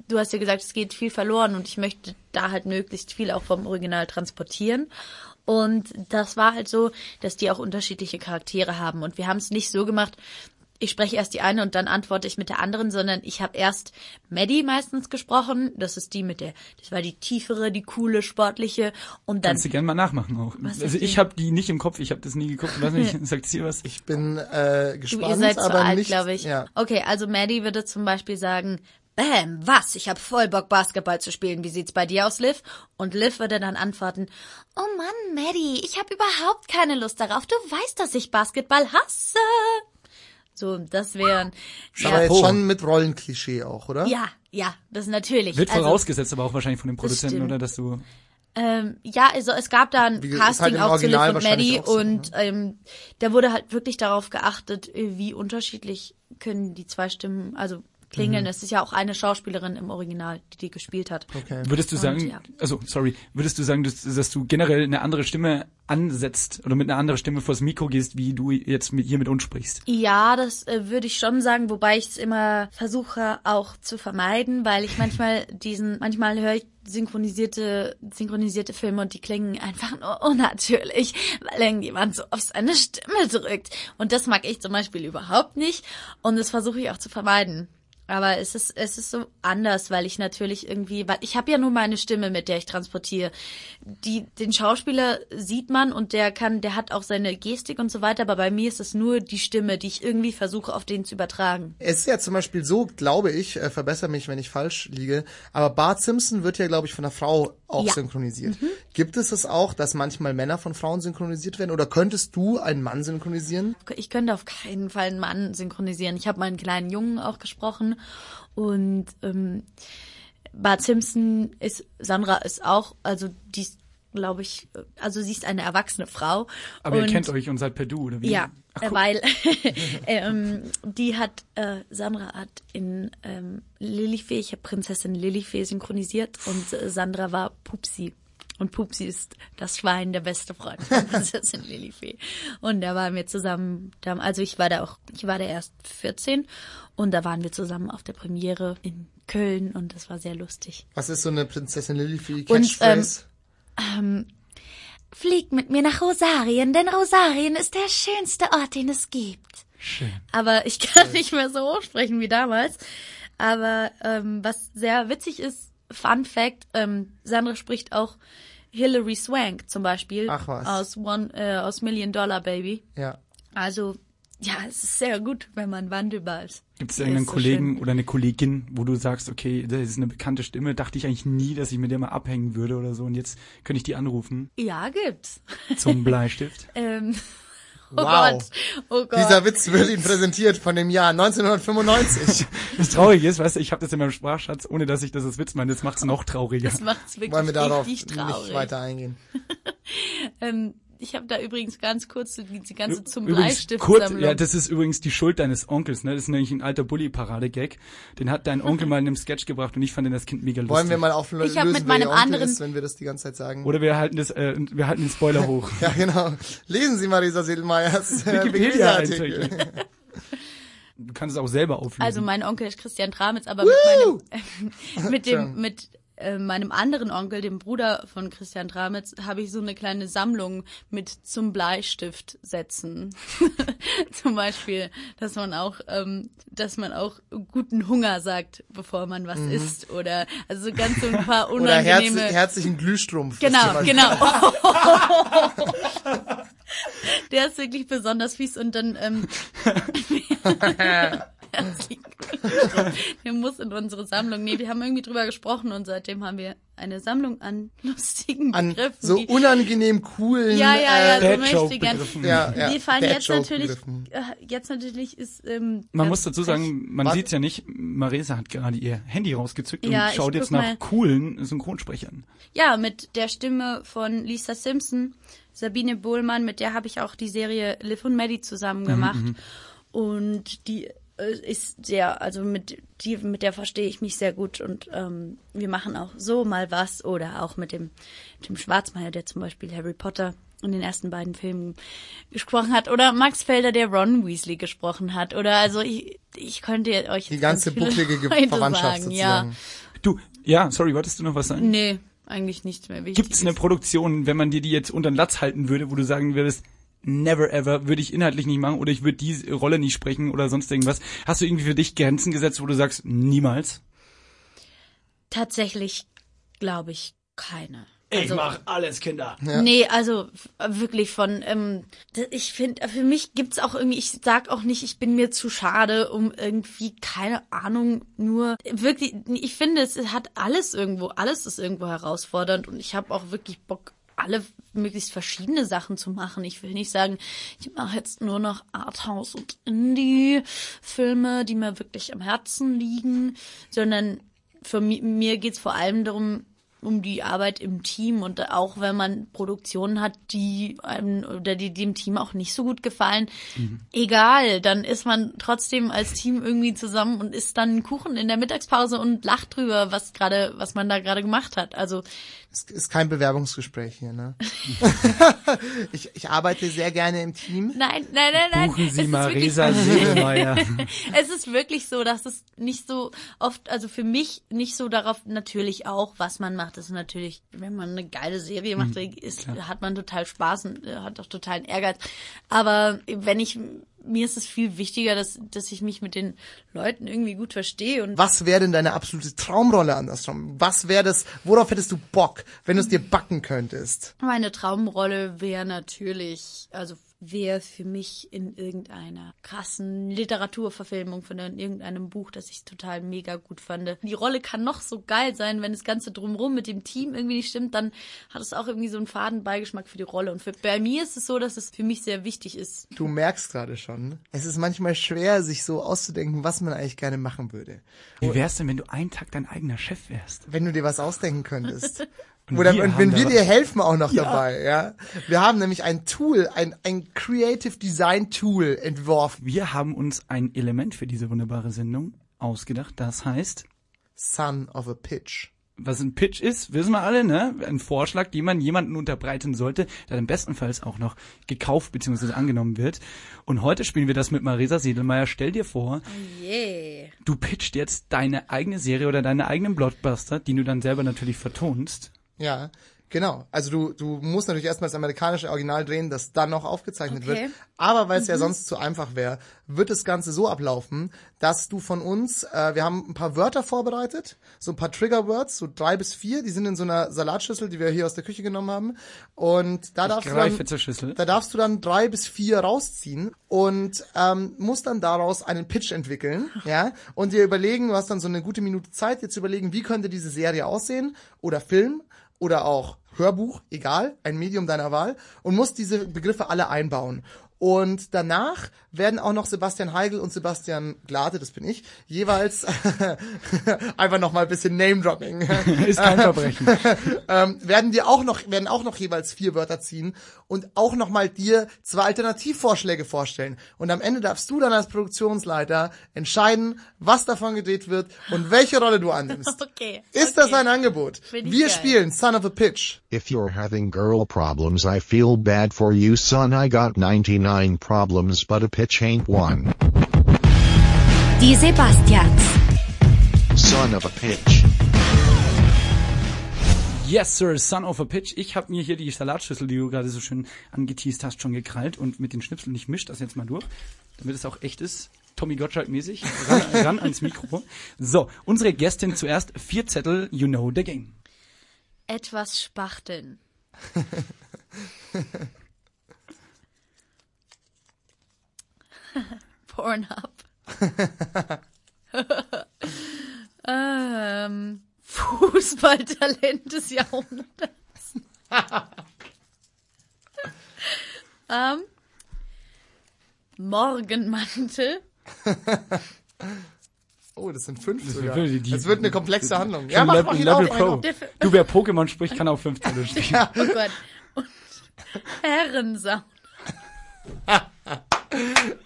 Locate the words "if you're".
513.11-513.55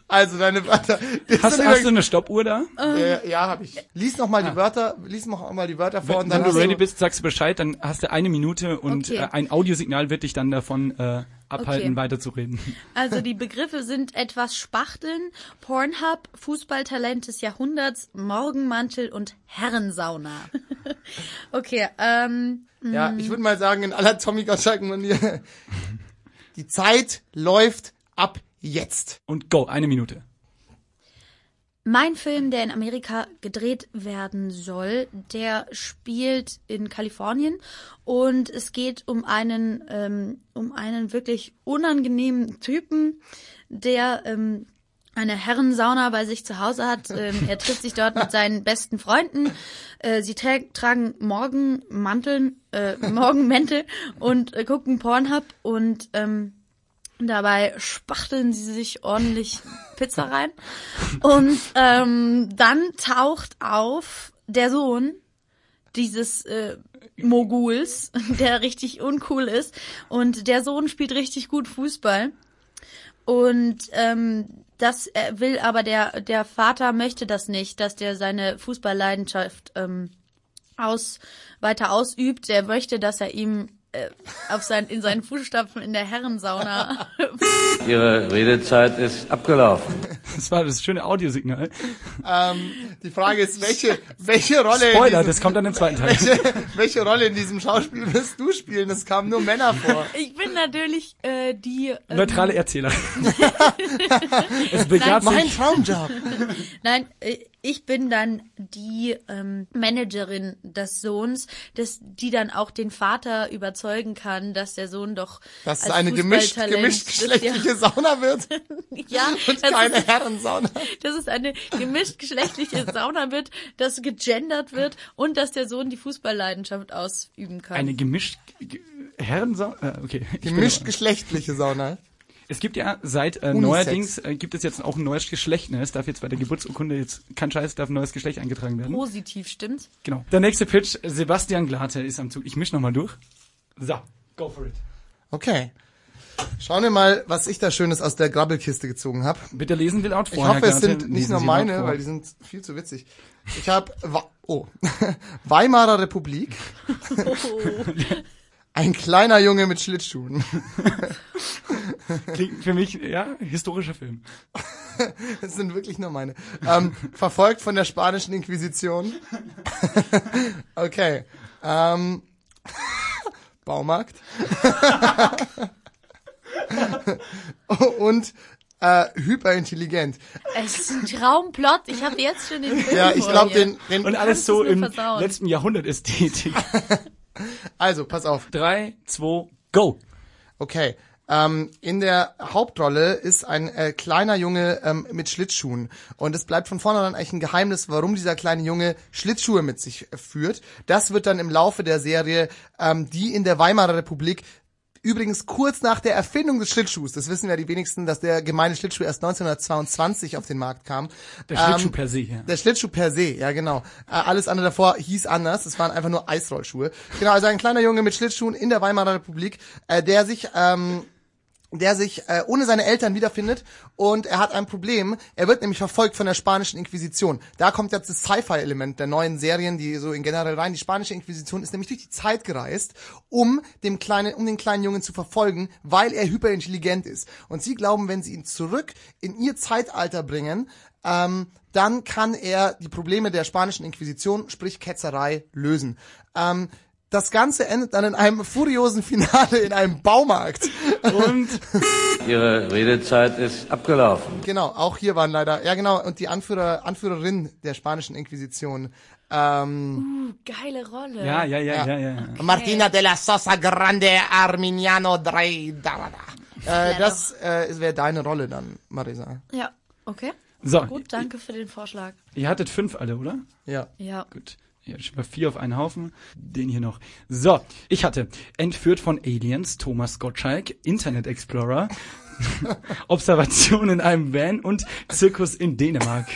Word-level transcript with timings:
Also 0.10 0.38
deine 0.38 0.66
Wörter. 0.66 1.00
Hast, 1.42 1.66
hast 1.66 1.84
du 1.84 1.90
eine 1.90 2.02
Stoppuhr 2.02 2.44
da? 2.46 2.64
ja, 2.78 3.24
ja, 3.26 3.42
habe 3.48 3.66
ich. 3.66 3.76
Lies 3.94 4.18
noch 4.18 4.30
mal 4.30 4.42
die 4.42 4.56
Wörter, 4.56 4.96
lies 5.06 5.26
noch 5.26 5.52
mal 5.52 5.68
die 5.68 5.78
Wörter 5.78 6.02
vor 6.02 6.18
und 6.20 6.24
Wenn, 6.24 6.30
dann 6.30 6.46
wenn 6.46 6.52
du 6.54 6.58
ready 6.58 6.76
bist, 6.76 6.98
sagst 6.98 7.20
du 7.20 7.24
Bescheid, 7.24 7.60
dann 7.60 7.78
hast 7.82 8.04
du 8.04 8.12
eine 8.12 8.30
Minute 8.30 8.80
und 8.80 9.10
Okay. 9.10 9.18
äh, 9.18 9.28
ein 9.32 9.52
Audiosignal 9.52 10.10
wird 10.10 10.24
dich 10.24 10.32
dann 10.32 10.50
davon 10.50 10.92
äh, 10.98 11.24
abhalten, 11.50 11.88
Okay. 11.90 11.96
weiterzureden. 11.98 12.58
Also 12.94 13.20
die 13.20 13.34
Begriffe 13.46 13.84
sind 13.84 14.16
etwas 14.16 14.56
Spachteln, 14.56 15.20
Pornhub, 15.60 16.30
Fußballtalent 16.36 17.28
des 17.28 17.42
Jahrhunderts, 17.42 18.10
Morgenmantel 18.14 19.10
und 19.12 19.36
Herrensauna. 19.46 20.32
okay, 21.52 21.88
ähm, 21.98 22.68
Ja, 22.82 23.14
ich 23.18 23.28
würde 23.28 23.42
mal 23.42 23.58
sagen, 23.58 23.84
in 23.84 23.92
aller 23.92 24.18
Tommy 24.18 24.46
Gottschalk-Manier, 24.46 25.42
die 26.56 26.68
Zeit 26.68 27.24
läuft 27.34 27.94
ab 28.16 28.40
jetzt. 28.60 29.22
Und 29.26 29.50
go, 29.50 29.66
eine 29.66 29.88
Minute. 29.88 30.24
mein 31.84 32.16
Film, 32.16 32.52
der 32.52 32.64
in 32.64 32.72
Amerika 32.72 33.28
gedreht 33.40 33.88
werden 33.94 34.52
soll, 34.52 35.08
der 35.32 35.68
spielt 35.72 36.60
in 36.68 36.90
Kalifornien 36.90 37.60
und 38.04 38.50
es 38.50 38.74
geht 38.74 39.04
um 39.08 39.24
einen, 39.24 39.84
ähm, 39.90 40.42
um 40.54 40.74
einen 40.74 41.14
wirklich 41.14 41.54
unangenehmen 41.64 42.60
Typen, 42.60 43.22
der 43.70 44.24
ähm, 44.26 44.68
eine 45.18 45.36
Herrensauna 45.36 46.10
bei 46.10 46.26
sich 46.26 46.46
zu 46.46 46.60
Hause 46.60 46.86
hat. 46.86 47.10
Ähm, 47.18 47.48
er 47.48 47.58
trifft 47.58 47.82
sich 47.82 47.94
dort 47.94 48.16
mit 48.16 48.32
seinen 48.32 48.64
besten 48.64 49.00
Freunden. 49.00 49.52
Äh, 50.00 50.22
sie 50.22 50.36
tra 50.36 50.60
tragen 50.74 51.16
Morgenmanteln, 51.20 52.62
äh, 52.72 52.96
Morgenmäntel 52.98 53.86
und 54.20 54.54
äh, 54.56 54.66
gucken 54.66 55.00
Pornhub 55.00 55.46
und 55.64 56.10
ähm, 56.14 56.54
Dabei 57.20 57.74
spachteln 57.78 58.54
sie 58.54 58.74
sich 58.74 59.04
ordentlich 59.04 59.60
Pizza 59.96 60.26
rein. 60.26 60.52
Und 61.22 61.60
ähm, 61.76 62.50
dann 62.56 62.92
taucht 62.98 63.58
auf 63.60 64.32
der 64.46 64.70
Sohn, 64.70 65.14
dieses 65.96 66.46
äh, 66.46 66.78
Moguls, 67.18 68.12
der 68.40 68.62
richtig 68.62 69.02
uncool 69.02 69.48
ist. 69.48 69.74
Und 70.10 70.48
der 70.48 70.64
Sohn 70.64 70.88
spielt 70.88 71.12
richtig 71.12 71.48
gut 71.48 71.68
Fußball. 71.68 72.32
Und 73.26 73.90
ähm, 73.92 74.64
das 74.78 75.08
äh, 75.08 75.34
will 75.36 75.60
aber 75.60 75.84
der, 75.84 76.22
der 76.22 76.46
Vater 76.46 76.94
möchte 76.94 77.26
das 77.26 77.48
nicht, 77.48 77.80
dass 77.80 77.96
der 77.96 78.16
seine 78.16 78.60
Fußballleidenschaft 78.60 79.72
ähm, 79.76 80.12
aus, 80.78 81.20
weiter 81.60 81.92
ausübt. 81.92 82.50
Er 82.50 82.64
möchte, 82.64 83.00
dass 83.00 83.20
er 83.20 83.34
ihm 83.34 83.68
äh, 83.98 84.10
auf 84.50 84.64
sein, 84.64 84.88
in 84.88 85.02
seinen 85.02 85.24
Fußstapfen 85.24 85.82
in 85.82 85.94
der 85.94 86.06
Herrensauna 86.06 87.08
Ihre 87.88 88.32
Redezeit 88.32 89.00
ist 89.00 89.32
abgelaufen. 89.32 89.96
Das 90.36 90.52
war 90.52 90.64
das 90.64 90.84
schöne 90.84 91.04
Audiosignal. 91.04 91.70
Ähm, 92.26 92.72
die 93.02 93.10
Frage 93.10 93.42
ist, 93.42 93.62
welche, 93.62 93.98
welche 94.20 94.62
Rolle 94.62 94.92
Spoiler, 94.92 95.06
in 95.06 95.10
diesem, 95.10 95.26
das 95.26 95.42
kommt 95.42 95.56
dann 95.56 95.66
im 95.66 95.74
zweiten 95.74 95.98
Teil. 95.98 96.10
welche, 96.10 96.40
welche 96.76 97.02
Rolle 97.04 97.26
in 97.26 97.36
diesem 97.36 97.60
Schauspiel 97.60 98.14
wirst 98.14 98.40
du 98.40 98.52
spielen? 98.52 98.90
Es 98.90 99.06
kamen 99.06 99.30
nur 99.30 99.42
Männer 99.42 99.74
vor. 99.74 100.06
Ich 100.14 100.36
bin 100.36 100.54
natürlich 100.54 101.16
äh, 101.24 101.54
die. 101.54 101.96
Ähm, 102.10 102.18
Neutrale 102.18 102.54
Erzähler. 102.54 102.92
es 104.72 104.86
begab 104.86 105.24
Mein 105.24 105.44
sich. 105.44 105.56
Traumjob. 105.56 106.10
Nein, 106.84 107.08
äh, 107.20 107.38
ich 107.62 107.86
bin 107.86 108.10
dann 108.10 108.44
die 108.58 109.18
ähm, 109.28 109.68
Managerin 109.74 110.58
des 110.62 111.02
Sohns, 111.02 111.48
dass 111.76 112.00
die 112.02 112.30
dann 112.30 112.50
auch 112.50 112.72
den 112.72 112.92
Vater 112.92 113.52
überzeugen 113.52 114.14
kann, 114.14 114.54
dass 114.54 114.76
der 114.76 114.88
Sohn 114.88 115.16
doch 115.16 115.42
Dass 115.66 115.80
es 115.80 115.86
als 115.86 115.94
eine 115.94 116.12
gemischt, 116.12 116.56
gemischtgeschlechtliche 116.56 117.76
Sauna 117.78 118.22
wird 118.22 118.48
ja, 119.10 119.28
und 119.48 119.62
keine 119.62 119.96
es, 119.96 120.08
Herrensauna. 120.08 120.70
dass 121.02 121.16
es 121.16 121.28
eine 121.28 121.54
gemischtgeschlechtliche 121.78 122.86
Sauna 122.92 123.32
wird, 123.32 123.50
dass 123.78 124.02
gegendert 124.02 124.74
wird 124.74 124.96
und 125.16 125.38
dass 125.38 125.52
der 125.52 125.68
Sohn 125.68 125.90
die 125.90 125.98
Fußballleidenschaft 125.98 126.94
ausüben 126.94 127.62
kann. 127.62 127.78
Eine 127.78 127.94
gemischt 127.96 128.40
Herrensau. 129.18 129.76
Äh, 129.82 129.94
okay. 130.04 130.26
Gemischtgeschlechtliche 130.42 131.56
Sauna. 131.56 131.98
Es 132.50 132.60
gibt 132.62 132.78
ja 132.78 132.98
seit 133.04 133.44
äh, 133.44 133.54
neuerdings 133.54 134.20
äh, 134.20 134.36
gibt 134.36 134.56
es 134.56 134.64
jetzt 134.64 134.84
auch 134.84 134.96
ein 134.96 135.04
neues 135.04 135.30
Geschlecht. 135.30 135.70
Ne? 135.70 135.82
Es 135.82 135.92
darf 135.92 136.08
jetzt 136.08 136.22
bei 136.22 136.30
der 136.30 136.40
Geburtsurkunde 136.40 136.96
jetzt 136.96 137.24
kein 137.36 137.52
Scheiß, 137.52 137.76
darf 137.76 137.90
ein 137.90 137.94
neues 137.94 138.14
Geschlecht 138.14 138.40
eingetragen 138.40 138.78
werden. 138.80 138.94
Positiv, 138.94 139.50
stimmt's? 139.50 139.90
Genau. 140.04 140.24
Der 140.32 140.40
nächste 140.40 140.66
Pitch, 140.66 140.98
Sebastian 141.04 141.68
Glate 141.68 142.02
ist 142.02 142.20
am 142.20 142.32
Zug. 142.32 142.46
Ich 142.46 142.56
misch 142.56 142.72
nochmal 142.72 142.94
durch. 142.94 143.14
So, 143.78 144.00
go 144.38 144.50
for 144.50 144.66
it. 144.66 144.74
Okay. 145.30 145.72
Schauen 146.60 146.84
wir 146.84 146.90
mal, 146.90 147.24
was 147.28 147.48
ich 147.48 147.60
da 147.60 147.70
Schönes 147.70 148.02
aus 148.02 148.16
der 148.16 148.30
Grabbelkiste 148.30 148.88
gezogen 148.88 149.26
habe. 149.26 149.40
Bitte 149.52 149.76
lesen 149.76 150.04
wir 150.04 150.12
laut 150.12 150.30
Ich 150.30 150.36
vor. 150.36 150.46
Herr 150.46 150.56
hoffe, 150.56 150.68
es 150.68 150.80
Glate. 150.80 151.00
sind 151.00 151.10
nicht 151.10 151.22
Lesen 151.22 151.32
nur 151.34 151.42
meine, 151.42 151.84
weil 151.84 151.98
die 151.98 152.04
sind 152.04 152.26
viel 152.44 152.62
zu 152.62 152.76
witzig. 152.76 153.06
Ich 153.60 153.68
habe 153.68 153.92
oh 154.44 154.68
Weimarer 155.44 156.00
Republik. 156.00 156.56
Ein 158.78 158.94
kleiner 158.94 159.40
Junge 159.40 159.66
mit 159.66 159.80
Schlittschuhen. 159.82 160.44
Klingt 162.36 162.64
für 162.64 162.76
mich, 162.76 162.94
ja, 162.94 163.26
historischer 163.40 163.96
Film. 163.96 164.22
Das 165.42 165.56
sind 165.56 165.74
wirklich 165.74 165.98
nur 165.98 166.12
meine. 166.12 166.36
Ähm, 166.64 166.96
verfolgt 167.12 167.62
von 167.62 167.74
der 167.74 167.86
spanischen 167.86 168.36
Inquisition. 168.36 169.14
okay. 170.76 171.24
Ähm, 171.64 172.22
Baumarkt. 173.66 174.16
Und 177.98 178.32
äh, 178.80 179.06
hyperintelligent. 179.16 180.20
Es 180.56 180.78
ist 180.78 180.92
ein 180.92 181.06
Traumplot. 181.08 181.82
Ich 181.88 182.04
habe 182.04 182.22
jetzt 182.22 182.48
schon 182.48 182.62
den 182.62 182.78
Film 182.78 182.96
Ja, 182.96 183.12
ich 183.12 183.28
glaube, 183.28 183.56
den, 183.56 183.78
den 183.90 184.06
Und 184.06 184.16
alles 184.16 184.46
so 184.46 184.62
im 184.64 184.80
versauen. 184.80 185.20
letzten 185.20 185.48
Jahrhundert 185.48 185.88
Ästhetik. 185.88 186.54
Also, 187.78 188.06
pass 188.06 188.26
auf. 188.26 188.50
Drei, 188.52 188.96
zwei, 189.06 189.48
go. 189.72 190.00
Okay. 190.60 190.96
Ähm, 191.30 191.72
in 191.82 192.00
der 192.00 192.36
Hauptrolle 192.42 193.14
ist 193.14 193.44
ein 193.44 193.68
äh, 193.68 193.92
kleiner 193.92 194.36
Junge 194.36 194.80
ähm, 194.84 195.08
mit 195.12 195.30
Schlittschuhen. 195.30 195.90
Und 196.16 196.34
es 196.36 196.46
bleibt 196.46 196.70
von 196.70 196.80
vornherein 196.80 197.16
eigentlich 197.16 197.34
ein 197.34 197.42
Geheimnis, 197.42 197.90
warum 197.90 198.16
dieser 198.16 198.36
kleine 198.36 198.64
Junge 198.64 198.96
Schlittschuhe 199.12 199.62
mit 199.62 199.80
sich 199.80 200.08
äh, 200.14 200.18
führt. 200.18 200.62
Das 200.86 201.12
wird 201.12 201.26
dann 201.26 201.40
im 201.40 201.50
Laufe 201.50 201.84
der 201.84 202.00
Serie, 202.00 202.48
ähm, 202.80 203.10
die 203.10 203.36
in 203.36 203.44
der 203.44 203.60
Weimarer 203.60 203.96
Republik 203.96 204.44
Übrigens 205.08 205.46
kurz 205.46 205.82
nach 205.82 206.02
der 206.02 206.16
Erfindung 206.16 206.60
des 206.60 206.70
Schlittschuhs, 206.70 207.14
das 207.14 207.30
wissen 207.30 207.48
ja 207.50 207.56
die 207.56 207.70
wenigsten, 207.70 208.06
dass 208.06 208.20
der 208.20 208.42
gemeine 208.42 208.76
Schlittschuh 208.76 209.06
erst 209.06 209.24
1922 209.24 210.36
auf 210.36 210.46
den 210.46 210.58
Markt 210.58 210.84
kam. 210.84 211.08
Der 211.48 211.56
Schlittschuh 211.56 211.86
Ähm, 211.86 211.92
per 211.94 212.08
se, 212.10 212.20
ja. 212.20 212.42
Der 212.42 212.58
Schlittschuh 212.58 212.90
per 212.90 213.10
se, 213.10 213.32
ja 213.32 213.54
genau. 213.54 213.84
Äh, 214.12 214.16
alles 214.16 214.50
andere 214.50 214.66
davor 214.66 214.98
hieß 214.98 215.26
anders. 215.26 215.66
Es 215.66 215.80
waren 215.80 215.92
einfach 215.92 216.10
nur 216.10 216.28
Eisrollschuhe. 216.28 216.92
Genau, 217.20 217.32
also 217.32 217.48
ein 217.48 217.58
kleiner 217.58 217.80
Junge 217.80 218.02
mit 218.02 218.16
Schlittschuhen 218.16 218.54
in 218.54 218.70
der 218.70 218.82
Weimarer 218.82 219.14
Republik, 219.14 219.60
äh, 219.88 220.04
der 220.04 220.26
sich 220.26 220.50
ähm, 220.54 221.06
der 221.72 221.96
sich 221.96 222.28
äh, 222.28 222.44
ohne 222.48 222.66
seine 222.66 222.86
Eltern 222.86 223.14
wiederfindet 223.14 223.64
und 223.96 224.26
er 224.26 224.40
hat 224.40 224.54
ein 224.54 224.66
Problem. 224.66 225.18
Er 225.36 225.48
wird 225.48 225.62
nämlich 225.62 225.78
verfolgt 225.78 226.16
von 226.16 226.26
der 226.26 226.34
spanischen 226.34 226.78
Inquisition. 226.78 227.40
Da 227.58 227.72
kommt 227.72 227.92
jetzt 227.92 228.10
das 228.10 228.20
Sci-Fi-Element 228.20 229.00
der 229.00 229.08
neuen 229.08 229.38
Serien, 229.38 229.78
die 229.78 229.96
so 229.96 230.14
in 230.14 230.24
generell 230.24 230.56
rein. 230.56 230.74
Die 230.74 230.80
spanische 230.80 231.14
Inquisition 231.14 231.64
ist 231.64 231.74
nämlich 231.74 231.90
durch 231.90 232.02
die 232.02 232.10
Zeit 232.10 232.46
gereist, 232.46 232.94
um 233.30 233.62
dem 233.84 234.00
kleinen, 234.00 234.34
um 234.34 234.46
den 234.46 234.58
kleinen 234.58 234.84
Jungen 234.84 235.02
zu 235.02 235.12
verfolgen, 235.12 235.70
weil 235.84 236.14
er 236.14 236.28
hyperintelligent 236.28 237.06
ist. 237.06 237.28
Und 237.50 237.62
sie 237.62 237.76
glauben, 237.76 238.08
wenn 238.08 238.24
sie 238.24 238.34
ihn 238.34 238.46
zurück 238.46 238.94
in 239.20 239.38
ihr 239.38 239.56
Zeitalter 239.58 240.24
bringen, 240.24 240.70
ähm, 241.04 241.48
dann 241.74 242.04
kann 242.04 242.34
er 242.34 242.74
die 242.80 242.90
Probleme 242.90 243.30
der 243.30 243.44
spanischen 243.44 243.86
Inquisition, 243.86 244.50
sprich 244.50 244.80
Ketzerei, 244.80 245.44
lösen. 245.54 245.98
Ähm, 246.36 246.70
das 247.10 247.32
Ganze 247.32 247.68
endet 247.68 247.94
dann 247.94 248.04
in 248.04 248.16
einem 248.16 248.44
furiosen 248.44 249.02
Finale 249.04 249.58
in 249.60 249.72
einem 249.74 250.02
Baumarkt. 250.02 250.70
Und 251.04 251.48
Ihre 252.28 252.72
Redezeit 252.72 253.40
ist 253.40 253.72
abgelaufen. 253.72 254.42
Genau, 254.44 254.68
auch 254.68 254.98
hier 254.98 255.16
waren 255.16 255.32
leider, 255.32 255.64
ja 255.64 255.74
genau, 255.76 256.04
und 256.04 256.20
die 256.20 256.28
Anführer, 256.28 256.86
Anführerin 256.86 257.50
der 257.64 257.74
spanischen 257.74 258.16
Inquisition, 258.16 258.94
ähm, 259.30 260.30
Uh, 260.30 260.34
geile 260.46 260.88
Rolle. 260.88 261.26
ja, 261.26 261.44
ja, 261.44 261.58
ja, 261.60 261.86
Ja. 261.86 261.86
ja, 261.86 261.98
ja. 261.98 262.44
Martina 262.44 262.90
de 262.90 263.02
la 263.02 263.16
Sosa 263.16 263.56
Grande 263.56 264.10
Arminiano 264.32 265.18
Drei. 265.18 265.74
Da, 265.82 266.10
da. 266.66 266.90
Äh, 266.92 266.98
das 266.98 267.34
äh, 267.42 267.68
wäre 267.80 267.94
deine 267.94 268.22
Rolle 268.24 268.48
dann, 268.48 268.78
Marisa. 268.90 269.42
Ja, 269.52 269.70
okay. 270.06 270.32
So, 270.64 270.82
Gut, 270.86 271.14
danke 271.14 271.38
für 271.38 271.54
den 271.54 271.68
Vorschlag. 271.68 272.14
ihr 272.36 272.50
hattet 272.50 272.70
fünf 272.70 272.96
alle, 272.96 273.16
oder? 273.18 273.38
Ja. 273.66 273.88
Ja. 273.98 274.26
Gut. 274.34 274.58
Ja, 274.88 274.98
schon 275.00 275.18
mal 275.18 275.24
vier 275.24 275.50
auf 275.50 275.58
einen 275.58 275.76
Haufen. 275.76 276.14
Den 276.36 276.70
hier 276.70 276.80
noch. 276.80 277.00
So, 277.28 277.60
ich 277.90 278.06
hatte 278.06 278.30
entführt 278.58 279.02
von 279.02 279.20
Aliens, 279.20 279.78
Thomas 279.78 280.18
Gottschalk, 280.18 280.74
Internet 280.86 281.28
Explorer, 281.28 281.90
Observation 283.10 283.90
in 283.90 284.00
einem 284.00 284.34
Van 284.34 284.62
und 284.62 284.86
Zirkus 285.10 285.56
in 285.56 285.76
Dänemark. 285.76 286.28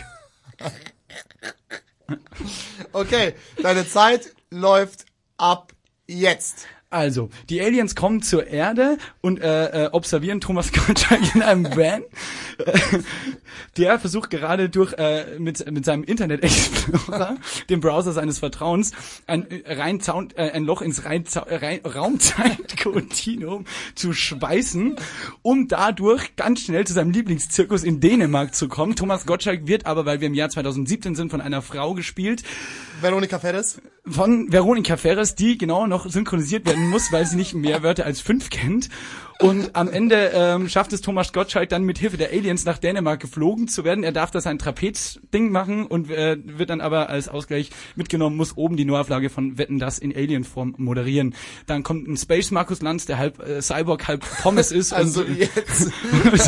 Okay, 2.91 3.36
deine 3.62 3.88
Zeit 3.88 4.36
läuft 4.49 5.06
ab 5.38 5.72
jetzt. 6.08 6.68
Also, 6.92 7.30
die 7.50 7.62
Aliens 7.62 7.96
kommen 7.96 8.22
zur 8.22 8.48
Erde 8.48 8.98
und 9.22 9.39
äh, 9.39 9.86
äh, 9.86 9.89
observieren 9.94 10.42
Thomas 10.42 10.74
Gottschalk 10.74 11.34
in 11.34 11.42
einem 11.42 11.64
Van. 11.64 12.04
Der 13.78 13.98
versucht 13.98 14.30
gerade 14.30 14.68
durch 14.68 14.92
äh, 14.98 15.39
mit 15.39 15.72
mit 15.72 15.86
seinem 15.86 16.04
Internet 16.04 16.44
Explorer, 16.44 17.38
dem 17.70 17.80
Browser 17.80 18.12
seines 18.12 18.39
Vertrauens, 18.39 18.92
ein 19.26 19.50
äh, 19.50 19.74
rein 19.74 20.02
Zaun, 20.02 20.32
äh, 20.36 20.52
ein 20.52 20.66
Loch 20.66 20.82
ins 20.82 21.06
rein, 21.06 21.24
rein, 21.34 21.80
Raumzeitkontinuum 21.86 23.64
zu 23.96 24.12
schweißen, 24.12 24.98
um 25.44 25.70
dadurch 25.70 26.36
ganz 26.36 26.60
schnell 26.60 26.86
zu 26.86 26.92
seinem 26.92 27.12
Lieblingszirkus 27.12 27.84
in 27.84 28.02
Dänemark 28.02 28.54
zu 28.54 28.68
kommen. 28.68 28.98
Thomas 28.98 29.26
Gottschalk 29.26 29.66
wird 29.66 29.86
aber, 29.86 30.06
weil 30.06 30.20
wir 30.20 30.28
im 30.28 30.34
Jahr 30.34 30.50
2017 30.50 31.16
sind, 31.16 31.32
von 31.32 31.39
einer 31.39 31.62
Frau 31.62 31.94
gespielt, 31.94 32.44
Veronika 33.02 33.39
Ferres. 33.39 33.82
von 34.06 34.52
Veronika 34.52 34.97
Ferres, 34.97 35.36
die 35.36 35.58
genau 35.58 35.88
noch 35.88 36.10
synchronisiert 36.10 36.66
werden 36.66 36.89
muss, 36.89 37.12
weil 37.12 37.26
sie 37.26 37.36
nicht 37.36 37.54
mehr 37.54 37.84
Wörter 37.84 38.06
als 38.06 38.22
fünf 38.22 38.49
kennt. 38.49 38.89
Und 39.39 39.76
am 39.76 39.89
Ende 39.89 40.32
ähm, 40.36 40.70
schafft 40.70 40.93
es 40.93 41.02
Thomas 41.02 41.34
Gottschalk 41.34 41.68
dann 41.70 41.84
mit 41.84 41.97
Hilfe 41.97 42.18
der 42.18 42.30
Aliens 42.30 42.64
nach 42.64 42.78
Dänemark 42.78 43.20
geflogen 43.20 43.68
zu 43.68 43.84
werden. 43.84 44.04
Er 44.04 44.12
darf 44.12 44.30
das 44.30 44.45
ein 44.45 44.60
Trapezding 44.60 45.52
machen 45.52 45.88
und 45.88 46.12
äh, 46.12 46.38
wird 46.45 46.70
dann 46.70 46.80
aber 46.80 47.10
als 47.10 47.28
Ausgleich 47.28 47.72
mitgenommen, 47.95 48.38
muss 48.38 48.56
oben 48.56 48.78
die 48.78 48.86
Neuauflage 48.86 49.32
von 49.32 49.58
Wetten 49.58 49.80
das 49.80 49.97
in 49.97 50.16
Alienform 50.16 50.76
moderieren. 50.78 51.34
Dann 51.66 51.82
kommt 51.82 52.08
ein 52.08 52.18
Space 52.18 52.52
Markus 52.52 52.84
Lanz, 52.84 53.08
der 53.08 53.18
halb 53.18 53.39
äh, 53.39 53.62
Cyborg, 53.64 54.08
halb 54.08 54.24
Pommes 54.43 54.72
ist 54.72 54.93
Also 55.02 55.22
und 55.22 55.36
jetzt. 55.36 55.91